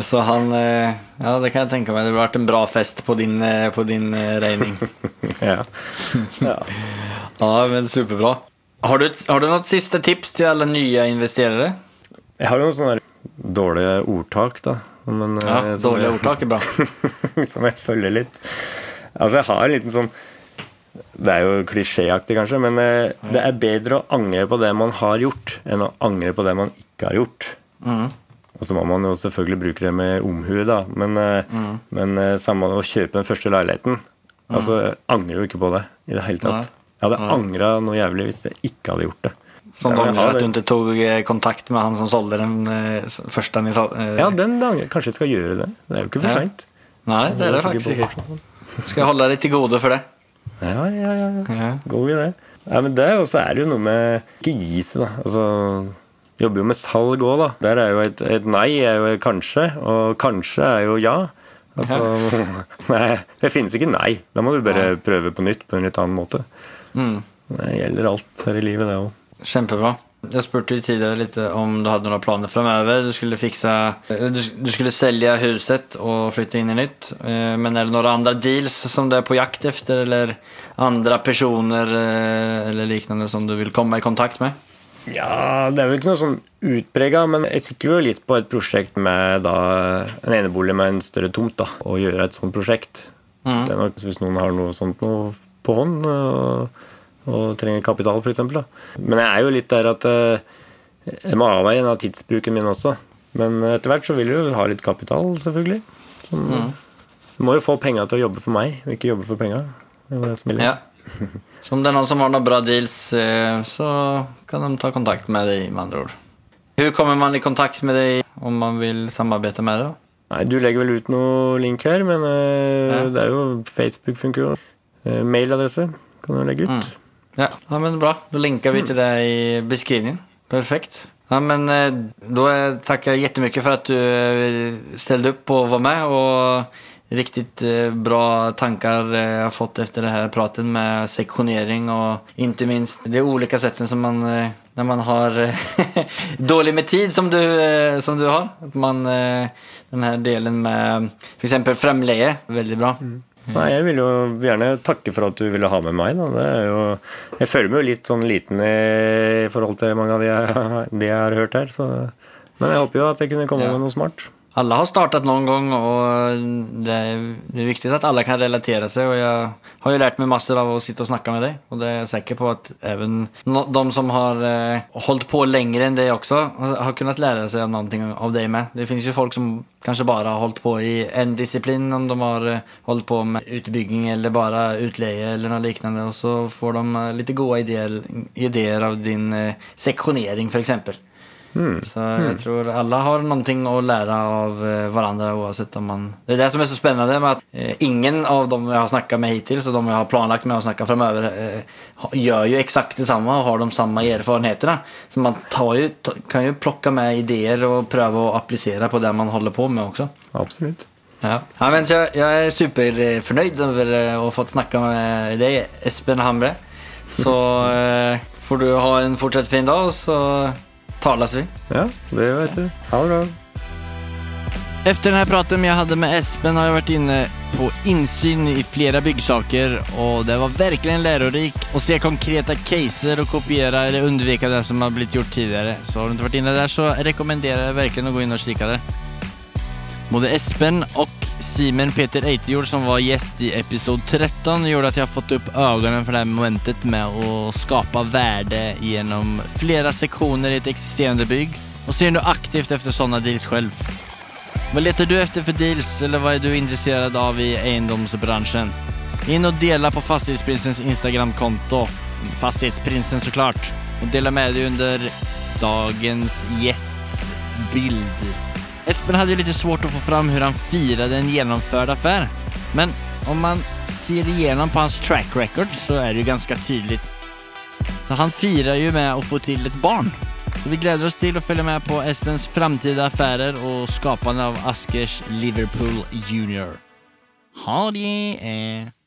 Så 0.01 0.24
han 0.24 0.53
eh, 0.57 0.97
Ja, 1.18 1.36
det 1.42 1.53
kan 1.53 1.66
jeg 1.66 1.72
tenke 1.74 1.92
meg. 1.92 2.07
Det 2.09 2.14
har 2.14 2.20
vært 2.22 2.40
en 2.40 2.49
bra 2.49 2.64
fest 2.70 3.05
på 3.05 3.18
din, 3.20 3.36
eh, 3.45 3.68
på 3.76 3.84
din 3.84 4.09
eh, 4.16 4.38
regning. 4.40 4.76
Ja. 5.45 5.61
ja. 6.40 6.59
Ja, 7.40 7.55
men 7.68 7.88
superbra. 7.90 8.38
Har 8.84 9.01
du, 9.03 9.11
har 9.28 9.40
du 9.42 9.51
noen 9.51 9.64
siste 9.68 10.01
tips 10.01 10.38
til 10.38 10.49
alle 10.49 10.68
nye 10.70 11.11
investerere? 11.12 11.74
Jeg 12.38 12.49
har 12.49 12.61
jo 12.61 12.70
noen 12.70 12.76
sånne 12.76 13.03
dårlige 13.41 14.05
ordtak, 14.07 14.61
da. 14.62 14.76
Men, 15.07 15.39
eh, 15.39 15.47
Ja, 15.49 15.61
dårlig 15.62 15.82
dårlige 15.82 16.05
jeg- 16.05 16.14
ordtak 16.18 16.43
er 16.43 16.47
bra. 16.47 16.61
som 17.53 17.64
jeg 17.64 17.74
følger 17.80 18.11
litt. 18.12 18.39
Altså, 19.18 19.37
jeg 19.41 19.45
har 19.51 19.64
en 19.64 19.70
liten 19.74 19.91
sånn 19.95 20.11
Det 21.18 21.28
er 21.32 21.41
jo 21.43 21.64
klisjéaktig, 21.66 22.37
kanskje, 22.39 22.59
men 22.62 22.78
eh, 22.78 23.12
det 23.35 23.41
er 23.43 23.53
bedre 23.59 23.97
å 24.01 24.05
angre 24.14 24.47
på 24.47 24.59
det 24.62 24.70
man 24.78 24.93
har 24.95 25.18
gjort, 25.18 25.57
enn 25.66 25.82
å 25.82 25.93
angre 26.07 26.32
på 26.35 26.45
det 26.47 26.55
man 26.55 26.70
ikke 26.70 27.09
har 27.11 27.14
gjort. 27.18 27.49
Og 27.85 28.62
så 28.62 28.74
må 28.76 28.85
man 28.87 29.03
jo 29.03 29.11
selvfølgelig 29.18 29.59
bruke 29.59 29.82
det 29.82 29.93
med 29.93 30.22
omhu, 30.22 30.61
da, 30.64 30.85
men, 30.95 31.16
eh, 31.18 31.43
men 31.91 32.16
eh, 32.18 32.37
samme 32.39 32.70
å 32.70 32.78
kjøpe 32.82 33.18
den 33.18 33.26
første 33.26 33.51
leiligheten 33.51 33.99
Altså, 34.53 34.76
jeg 34.85 34.97
angrer 35.09 35.39
jo 35.41 35.47
ikke 35.49 35.59
på 35.59 35.70
det 35.72 35.82
i 36.07 36.14
det 36.14 36.22
hele 36.26 36.39
tatt. 36.39 36.68
Jeg 37.01 37.11
hadde 37.11 37.30
angra 37.32 37.80
noe 37.82 37.97
jævlig 37.97 38.26
hvis 38.28 38.43
jeg 38.45 38.55
ikke 38.68 38.93
hadde 38.93 39.07
gjort 39.09 39.22
det. 39.24 39.32
Som 39.75 39.97
jeg 39.99 40.14
har 40.14 40.37
at 40.37 40.39
du 40.39 40.47
ikke 40.47 40.62
tok 40.70 40.91
eh, 40.95 41.20
kontakt 41.27 41.70
med 41.75 41.83
han 41.83 41.97
som 41.99 42.07
solgte 42.11 42.39
den 42.39 42.68
eh, 42.70 43.07
første 43.33 43.59
han 43.59 43.70
i 43.70 43.75
eh, 43.75 44.20
Ja, 44.20 44.29
den 44.31 44.61
angrer 44.62 44.87
Kanskje 44.93 45.11
jeg 45.11 45.18
skal 45.18 45.33
gjøre 45.33 45.57
det. 45.64 45.68
Det 45.89 45.97
er 45.99 46.05
jo 46.05 46.11
ikke 46.12 46.22
for 46.22 46.43
Ja. 46.45 46.45
Nei, 47.11 47.25
det 47.37 47.49
er 47.49 47.57
det 47.59 47.64
faktisk 47.66 47.91
ikke. 47.93 48.39
Skal 48.87 49.03
jeg 49.03 49.09
holde 49.11 49.27
deg 49.29 49.41
til 49.43 49.51
gode 49.53 49.81
for 49.83 49.93
det? 49.93 50.01
Ja, 50.62 50.87
ja, 50.89 51.11
ja. 51.18 51.27
ja. 51.59 51.70
God 51.91 52.12
idé. 52.14 52.31
Ja, 52.64 52.81
men 52.81 52.95
det, 52.97 53.09
også 53.20 53.43
er 53.43 53.61
jo 53.61 53.66
noe 53.68 53.83
med 53.83 54.22
ikke 54.41 54.55
gi 54.57 54.85
seg, 54.87 55.03
da. 55.03 55.11
Altså, 55.20 55.43
jobber 56.41 56.62
jo 56.62 56.68
med 56.70 56.79
salg 56.79 57.27
òg, 57.27 57.43
da. 57.43 57.49
Der 57.66 57.81
er 57.83 57.93
jo 57.93 58.01
et, 58.07 58.22
et 58.39 58.47
nei 58.49 58.68
er 58.81 59.03
jo 59.03 59.18
kanskje, 59.20 59.66
og 59.83 60.16
kanskje 60.22 60.64
er 60.70 60.87
jo 60.87 60.97
ja. 61.03 61.16
Altså, 61.75 61.99
nei, 62.95 63.18
det 63.43 63.53
finnes 63.53 63.75
ikke 63.77 63.91
nei. 63.91 64.14
Da 64.33 64.47
må 64.47 64.55
du 64.55 64.64
bare 64.64 64.95
prøve 65.03 65.35
på 65.35 65.45
nytt 65.45 65.66
på 65.68 65.77
en 65.77 65.85
litt 65.85 66.01
annen 66.01 66.16
måte. 66.16 66.45
Det 66.95 67.77
gjelder 67.77 68.09
alt 68.14 68.47
her 68.49 68.62
i 68.62 68.64
livet, 68.64 68.89
det 68.89 68.97
òg. 69.03 69.12
Kjempebra. 69.45 69.95
Jeg 70.24 70.40
spurte 70.47 70.78
tidligere 70.80 71.18
litt 71.20 71.34
om 71.53 71.82
du 71.84 71.88
hadde 71.92 72.09
noen 72.09 72.22
planer 72.24 72.49
fremover. 72.49 73.03
Du 73.05 73.12
skulle 73.12 73.36
fikse 73.36 73.68
Du, 74.09 74.38
du 74.64 74.70
skulle 74.72 74.92
selge 74.95 75.34
huset 75.42 75.99
og 76.01 76.30
flytte 76.32 76.57
inn 76.62 76.72
i 76.72 76.76
nytt. 76.78 77.11
Eh, 77.20 77.57
Men 77.61 77.76
er 77.76 77.84
det 77.84 77.92
noen 77.92 78.09
andre 78.09 78.32
deals 78.40 78.72
som 78.88 79.11
du 79.12 79.18
er 79.18 79.26
på 79.26 79.36
jakt 79.36 79.66
etter, 79.68 80.01
eller 80.07 80.32
andre 80.80 81.18
personer 81.26 81.92
eh, 81.99 82.70
eller 82.70 82.88
lignende 82.88 83.28
som 83.28 83.45
du 83.47 83.53
vil 83.61 83.72
komme 83.76 84.01
i 84.01 84.05
kontakt 84.05 84.40
med? 84.40 84.57
Ja, 85.12 85.68
det 85.68 85.82
er 85.82 85.90
vel 85.90 85.99
ikke 85.99 86.14
noe 86.14 86.22
sånn 86.22 86.38
utprega, 86.64 87.26
men 87.28 87.45
jeg 87.51 87.61
sikter 87.66 87.90
jo 87.92 88.01
litt 88.07 88.22
på 88.24 88.38
et 88.38 88.49
prosjekt 88.49 88.97
med 88.97 89.45
da 89.45 89.57
en 90.24 90.32
enebolig 90.38 90.72
med 90.72 90.95
en 90.95 91.03
større 91.05 91.28
tomt, 91.28 91.59
da. 91.61 91.68
Å 91.84 91.99
gjøre 92.01 92.24
et 92.24 92.38
sånt 92.38 92.57
prosjekt. 92.57 93.11
Det 93.45 93.74
er 93.74 93.76
nok 93.76 94.01
Hvis 94.01 94.22
noen 94.24 94.40
har 94.40 94.57
noe 94.57 94.72
sånt 94.72 95.05
noe 95.05 95.34
på 95.64 95.74
hånd 95.76 96.07
og, 96.09 96.86
og 97.27 97.57
trenger 97.61 97.85
kapital, 97.87 98.20
f.eks. 98.20 98.41
Men 98.99 99.18
jeg 99.22 99.29
er 99.31 99.43
jo 99.47 99.53
litt 99.55 99.68
der 99.72 99.91
at 99.95 100.07
eh, 100.09 100.41
jeg 101.25 101.37
må 101.41 101.49
avveie 101.49 101.83
en 101.83 101.91
av 101.93 101.99
tidsbruken 102.03 102.55
min 102.57 102.68
også. 102.70 102.95
Men 103.39 103.59
etter 103.75 103.91
hvert 103.91 104.07
så 104.07 104.14
vil 104.16 104.31
jeg 104.31 104.39
jo 104.51 104.55
ha 104.57 104.66
litt 104.70 104.83
kapital, 104.85 105.33
selvfølgelig. 105.43 105.81
Som, 106.29 106.45
Du 107.35 107.43
må 107.49 107.57
jo 107.57 107.64
få 107.64 107.75
penga 107.83 108.05
til 108.07 108.20
å 108.20 108.27
jobbe 108.29 108.41
for 108.45 108.55
meg, 108.55 108.77
og 108.87 108.93
ikke 108.95 109.11
jobbe 109.11 109.27
for 109.27 109.41
penga. 109.41 109.64
Ja. 110.61 110.77
Så 111.64 111.75
om 111.75 111.83
det 111.83 111.91
er 111.91 111.97
noen 111.97 112.07
som 112.09 112.20
har 112.22 112.31
noen 112.33 112.45
bra 112.47 112.61
deals, 112.64 112.95
eh, 113.16 113.59
så 113.66 113.89
kan 114.49 114.64
de 114.64 114.79
ta 114.81 114.93
kontakt 114.95 115.29
med 115.33 115.49
deg, 115.51 115.66
med 115.72 115.87
andre 115.87 116.05
ord. 116.07 116.14
Hvordan 116.79 116.95
kommer 116.97 117.18
man 117.18 117.35
i 117.37 117.43
kontakt 117.43 117.83
med 117.87 117.95
deg 117.99 118.25
om 118.43 118.57
man 118.59 118.81
vil 118.81 119.07
samarbeide 119.14 119.62
med 119.66 119.81
deg? 119.83 119.93
Nei, 120.33 120.43
Du 120.51 120.57
legger 120.59 120.83
vel 120.83 120.97
ut 120.99 121.09
noe 121.12 121.59
link 121.62 121.85
her, 121.87 122.03
men 122.07 122.25
uh, 122.25 122.91
Ja. 122.91 123.01
det 123.14 123.20
er 123.22 123.31
jo 123.31 123.43
Facebook 123.68 124.16
funker 124.18 124.43
jo. 124.43 124.55
Uh, 125.05 125.20
mailadresse 125.22 125.89
kan 126.25 126.39
du 126.39 126.45
legge 126.49 126.66
ut. 126.66 126.95
Ja, 127.37 127.49
ja 127.68 127.78
men 127.82 127.99
bra. 127.99 128.14
Da 128.30 128.41
linker 128.41 128.74
vi 128.74 128.85
til 128.87 128.99
det 128.99 129.11
i 129.26 129.37
beskrivningen. 129.66 130.20
Perfekt. 130.51 131.07
Ja, 131.32 131.41
men 131.41 131.66
Da 131.66 132.45
takker 132.85 133.12
jeg 133.12 133.18
for 133.18 133.22
jättemycket 133.22 133.62
för 133.62 133.70
att 133.70 133.85
du 133.85 133.99
eh, 133.99 134.74
ställde 134.97 135.28
upp 135.28 135.51
och 135.51 135.68
var 135.68 135.78
med 135.78 136.05
Og 136.05 136.64
riktigt 137.09 137.62
eh, 137.62 137.91
bra 137.91 138.53
tanker 138.53 139.14
jeg 139.14 139.43
har 139.43 139.51
fått 139.51 139.78
etter 139.78 140.03
det 140.03 140.11
her 140.11 140.28
praten 140.28 140.72
med 140.72 141.11
sektionering 141.11 141.89
og 141.91 142.35
ikke 142.37 142.66
minst 142.66 143.05
de 143.05 143.22
ulike 143.22 143.59
sätten 143.59 143.87
som 143.87 144.01
man 144.01 144.53
når 144.74 144.85
man 144.85 145.01
har 145.07 145.37
dårlig 146.39 146.74
med 146.74 146.87
tid 146.87 147.12
som 147.14 147.30
du, 147.30 147.39
eh, 147.39 148.01
som 148.01 148.18
du 148.18 148.26
har. 148.26 148.49
At 148.61 148.74
man, 148.74 149.07
eh, 149.07 149.49
den 149.91 150.03
her 150.03 150.16
delen 150.16 150.62
med 150.62 151.11
f.eks. 151.39 151.45
exempel 151.45 151.78
fremleie, 151.78 152.35
veldig 152.47 152.78
bra. 152.78 152.97
Nei, 153.53 153.66
Jeg 153.74 153.84
vil 153.84 153.99
jo 154.01 154.07
gjerne 154.40 154.68
takke 154.86 155.12
for 155.12 155.26
at 155.28 155.36
du 155.36 155.45
ville 155.53 155.68
ha 155.68 155.80
med 155.84 155.92
meg. 155.99 156.16
Jo, 156.16 156.78
jeg 157.40 157.49
føler 157.51 157.68
meg 157.68 157.82
jo 157.82 157.88
litt 157.90 158.09
sånn 158.09 158.24
liten 158.24 158.62
i 158.64 159.49
forhold 159.53 159.76
til 159.82 159.92
mange 159.99 160.14
av 160.16 160.22
de 160.24 160.30
jeg, 160.30 160.86
de 161.01 161.11
jeg 161.11 161.18
har 161.18 161.36
hørt 161.36 161.59
her. 161.59 161.66
Så. 161.74 161.88
Men 162.62 162.72
jeg 162.72 162.80
håper 162.86 163.01
jo 163.03 163.11
at 163.11 163.20
jeg 163.20 163.30
kunne 163.34 163.49
komme 163.51 163.66
Ja. 163.68 163.72
med 163.74 163.84
noe 163.84 163.92
smart. 163.92 164.28
Alla 164.57 164.76
har 164.78 164.86
startet 164.86 165.24
noen 165.26 165.48
gang, 165.48 165.72
og 165.74 166.42
det 166.86 166.94
er, 166.94 167.22
det 167.50 167.62
er 167.64 167.66
viktig 167.72 167.90
at 167.90 168.05
alle 168.07 168.22
kan 168.26 168.38
relatere 168.38 168.86
seg. 168.90 169.09
Og 169.11 169.16
jeg 169.18 169.48
har 169.82 169.94
jo 169.94 169.98
lært 169.98 170.20
meg 170.22 170.28
masse 170.30 170.55
av 170.55 170.68
å 170.70 170.76
sitte 170.82 171.02
og 171.02 171.09
snakke 171.09 171.34
med 171.34 171.42
deg, 171.42 171.57
og 171.74 171.80
det 171.80 171.88
er 171.88 171.96
jeg 171.96 172.11
sikker 172.12 172.38
på 172.38 172.52
at 172.52 172.70
even 172.86 173.24
de 173.44 173.82
som 173.96 174.12
har 174.14 174.38
holdt 175.09 175.26
på 175.32 175.42
lenger 175.48 175.88
enn 175.88 175.98
deg 175.98 176.12
også, 176.14 176.38
har, 176.61 176.94
kunnet 176.94 177.18
lære 177.18 177.48
seg 177.50 177.64
noen 177.64 177.74
någonting 177.74 178.05
av 178.14 178.34
deg 178.36 178.46
med. 178.55 178.76
Det 178.78 178.86
finnes 178.86 179.09
jo 179.09 179.16
folk 179.16 179.34
som 179.34 179.48
kanskje 179.84 180.07
bare 180.07 180.30
har 180.30 180.44
holdt 180.44 180.62
på 180.62 180.76
i 180.78 180.94
en 181.11 181.34
disiplin, 181.34 181.90
om 181.92 182.07
de 182.07 182.18
har 182.20 182.46
holdt 182.86 183.09
på 183.11 183.18
med 183.26 183.50
utbygging 183.59 184.07
eller 184.12 184.32
bare 184.34 184.62
utleie 184.86 185.32
eller 185.34 185.50
noe 185.50 185.64
liknende, 185.66 186.07
og 186.07 186.14
så 186.14 186.36
får 186.52 186.78
de 186.78 187.02
litt 187.18 187.34
gode 187.34 187.64
ideer, 187.66 187.98
idéer 188.38 188.86
av 188.86 189.02
din 189.02 189.32
seksjonering, 189.34 190.46
sektionering 190.55 191.02
exempel. 191.55 191.88
Så 191.88 192.05
jeg 192.24 192.38
tror 192.42 192.68
alle 192.72 193.00
har 193.07 193.24
noe 193.24 193.70
å 193.70 193.82
lære 193.84 194.14
av 194.14 194.62
eh, 194.66 194.86
hverandre 194.92 195.32
uansett 195.38 195.76
om 195.78 195.86
man 195.88 196.07
Det 196.26 196.34
er 196.34 196.42
det 196.44 196.50
som 196.52 196.62
er 196.62 196.68
så 196.68 196.78
spennende 196.78 197.18
med 197.22 197.38
at 197.38 197.44
eh, 197.52 197.74
ingen 197.86 198.24
av 198.26 198.48
dem 198.50 198.66
jeg 198.70 198.78
har 198.78 198.90
snakka 198.90 199.18
med 199.20 199.34
hittil, 199.34 199.61
og 199.62 199.76
de 199.76 199.82
jeg 199.90 199.98
har 199.98 200.09
planlagt 200.11 200.48
med 200.48 200.59
å 200.59 200.64
snakke 200.64 200.86
fremover, 200.88 201.28
eh, 201.30 201.76
gjør 202.12 202.48
jo 202.50 202.59
eksakt 202.61 202.98
det 203.00 203.07
samme 203.09 203.38
og 203.38 203.46
har 203.48 203.62
de 203.62 203.70
samme 203.74 204.05
erfaringene. 204.05 204.78
Så 205.12 205.22
man 205.22 205.38
tar 205.50 205.74
jo, 205.78 205.88
kan 206.28 206.48
jo 206.48 206.57
plukke 206.59 206.92
med 206.94 207.22
ideer 207.22 207.64
og 207.68 207.88
prøve 207.92 208.26
å 208.26 208.34
applisere 208.38 208.90
på 208.90 209.00
det 209.02 209.14
man 209.14 209.32
holder 209.32 209.55
på 209.55 209.68
med 209.70 209.86
også. 209.86 210.09
Absolutt. 210.34 210.86
Ja. 211.24 211.38
Ja, 211.57 211.70
men 211.72 211.86
så 211.88 212.02
jeg 212.12 212.20
er 212.20 212.52
superfornøyd 212.52 213.61
over 213.64 213.94
å 213.96 214.26
ha 214.26 214.30
fått 214.34 214.52
snakke 214.52 214.82
med 214.82 215.40
deg, 215.40 215.70
Espen 215.86 216.20
Hamre. 216.20 216.52
Så 217.09 217.32
får 218.44 218.61
du 218.61 218.68
ha 218.76 218.92
en 219.00 219.16
fortsatt 219.16 219.48
fin 219.48 219.64
dag, 219.64 219.86
og 219.88 219.92
så 219.94 220.18
tales 221.05 221.34
vi. 221.34 221.44
Ja, 221.68 221.88
det 222.11 222.32
vet 222.32 222.57
du. 222.57 222.70
Ha 222.90 223.02
det 223.02 223.09
bra. 223.09 223.26
Efter 224.84 225.11
den 225.11 225.18
här 225.18 225.26
praten 225.26 225.64
jag 225.64 225.74
hade 225.74 225.96
med 225.96 226.18
Espen 226.18 226.57
har 226.57 226.64
jag 226.64 226.72
varit 226.72 226.90
inne 226.90 227.26
på 227.57 227.70
insyn 227.84 228.48
i 228.48 228.62
flera 228.62 229.00
byggsaker 229.00 229.80
och 229.96 230.24
det 230.24 230.36
var 230.36 230.48
verkligen 230.48 231.02
lärorikt 231.02 231.74
att 231.74 231.82
se 231.82 231.98
konkreta 231.98 232.55
caser 232.55 233.20
och 233.20 233.28
kopiera 233.28 233.84
eller 233.84 234.02
undvika 234.02 234.48
det 234.48 234.64
som 234.64 234.82
har 234.82 234.90
blivit 234.90 235.14
gjort 235.14 235.30
tidigare. 235.30 235.74
Så 235.82 235.98
har 235.98 236.07
du 236.07 236.12
inte 236.12 236.22
varit 236.22 236.34
inne 236.34 236.52
där 236.52 236.68
så 236.68 236.88
rekommenderar 236.88 237.66
jag 237.66 237.72
verkligen 237.72 238.07
att 238.07 238.14
gå 238.14 238.22
in 238.22 238.32
och 238.32 238.38
kika 238.38 238.66
där. 238.66 238.80
Både 240.09 240.28
Espen 240.28 240.84
och 240.94 241.24
Simen 241.45 241.92
Peter 241.92 242.24
Eitejord, 242.26 242.66
som 242.66 242.86
var 242.86 242.99
gjest 242.99 243.40
i 243.45 243.53
episod 243.55 244.01
13 244.07 244.64
gjorde 244.66 244.88
at 244.90 244.97
jeg 244.99 245.05
har 245.05 245.12
fått 245.12 245.34
opp 245.36 245.51
øynene 245.53 246.01
for 246.07 246.16
det 246.16 246.22
momentet 246.30 246.86
med 246.90 247.18
å 247.20 247.34
skapa 247.55 248.03
värde 248.09 248.62
gjennom 248.82 249.36
flere 249.61 249.92
seksjoner 249.95 250.55
i 250.55 250.59
et 250.62 250.70
eksisterende 250.72 251.26
bygg 251.28 251.55
Og 251.86 251.95
ser 251.95 252.14
du 252.14 252.20
aktivt 252.20 252.72
efter 252.74 252.95
sånne 252.97 253.20
deals 253.22 253.45
selv? 253.47 253.70
Hva 254.72 254.82
leter 254.82 255.07
du 255.07 255.14
efter 255.20 255.45
for 255.47 255.57
deals 255.61 255.90
eller 256.03 256.22
hva 256.22 256.32
er 256.34 256.42
du 256.42 256.49
intresserad 256.51 257.14
av 257.16 257.38
i 257.38 257.53
eiendomsbransjen? 257.61 258.72
In 259.28 259.47
og 259.47 259.61
dela 259.61 259.92
på 259.95 260.03
Fastighetsprinsens 260.05 260.80
Instagram-konto. 260.84 261.84
Fastighetsprinsen 262.40 263.20
såklart, 263.20 263.72
Og 264.03 264.11
dela 264.12 264.32
med 264.34 264.57
deg 264.57 264.66
under 264.72 265.07
dagens 265.61 266.42
gjests 266.61 267.30
bild. 267.72 268.53
Espen 268.87 269.14
hade 269.14 269.30
ju 269.30 269.37
lite 269.37 269.53
svårt 269.53 269.85
att 269.85 269.91
få 269.91 269.99
fram 269.99 270.28
hur 270.28 270.41
han 270.41 270.55
firade 270.55 271.16
en 271.16 271.28
genomförd 271.28 271.89
affär. 271.89 272.28
Men 272.74 272.91
om 273.28 273.41
man 273.41 273.59
ser 273.87 274.28
igenom 274.28 274.68
på 274.68 274.78
hans 274.78 275.01
track 275.01 275.37
record 275.37 275.68
så 275.72 275.95
är 275.95 276.12
det 276.12 276.18
ju 276.18 276.24
ganska 276.24 276.57
tydligt. 276.57 277.03
Så 278.09 278.14
han 278.14 278.30
firar 278.30 278.74
ju 278.74 278.93
med 278.93 279.14
att 279.14 279.24
få 279.24 279.39
till 279.39 279.66
ett 279.66 279.82
barn. 279.82 280.11
Så 280.62 280.68
vi 280.68 280.76
gleder 280.76 281.07
oss 281.07 281.14
til 281.20 281.37
å 281.37 281.41
følge 281.45 281.62
med 281.62 281.85
på 281.85 282.01
Espens 282.03 282.47
framtida 282.49 283.07
affærer 283.11 283.59
og 283.64 283.89
skapande 283.93 284.45
av 284.45 284.59
Askers 284.68 285.22
Liverpool 285.28 286.05
Junior. 286.28 286.76
Ha 287.64 287.91
det! 287.91 289.03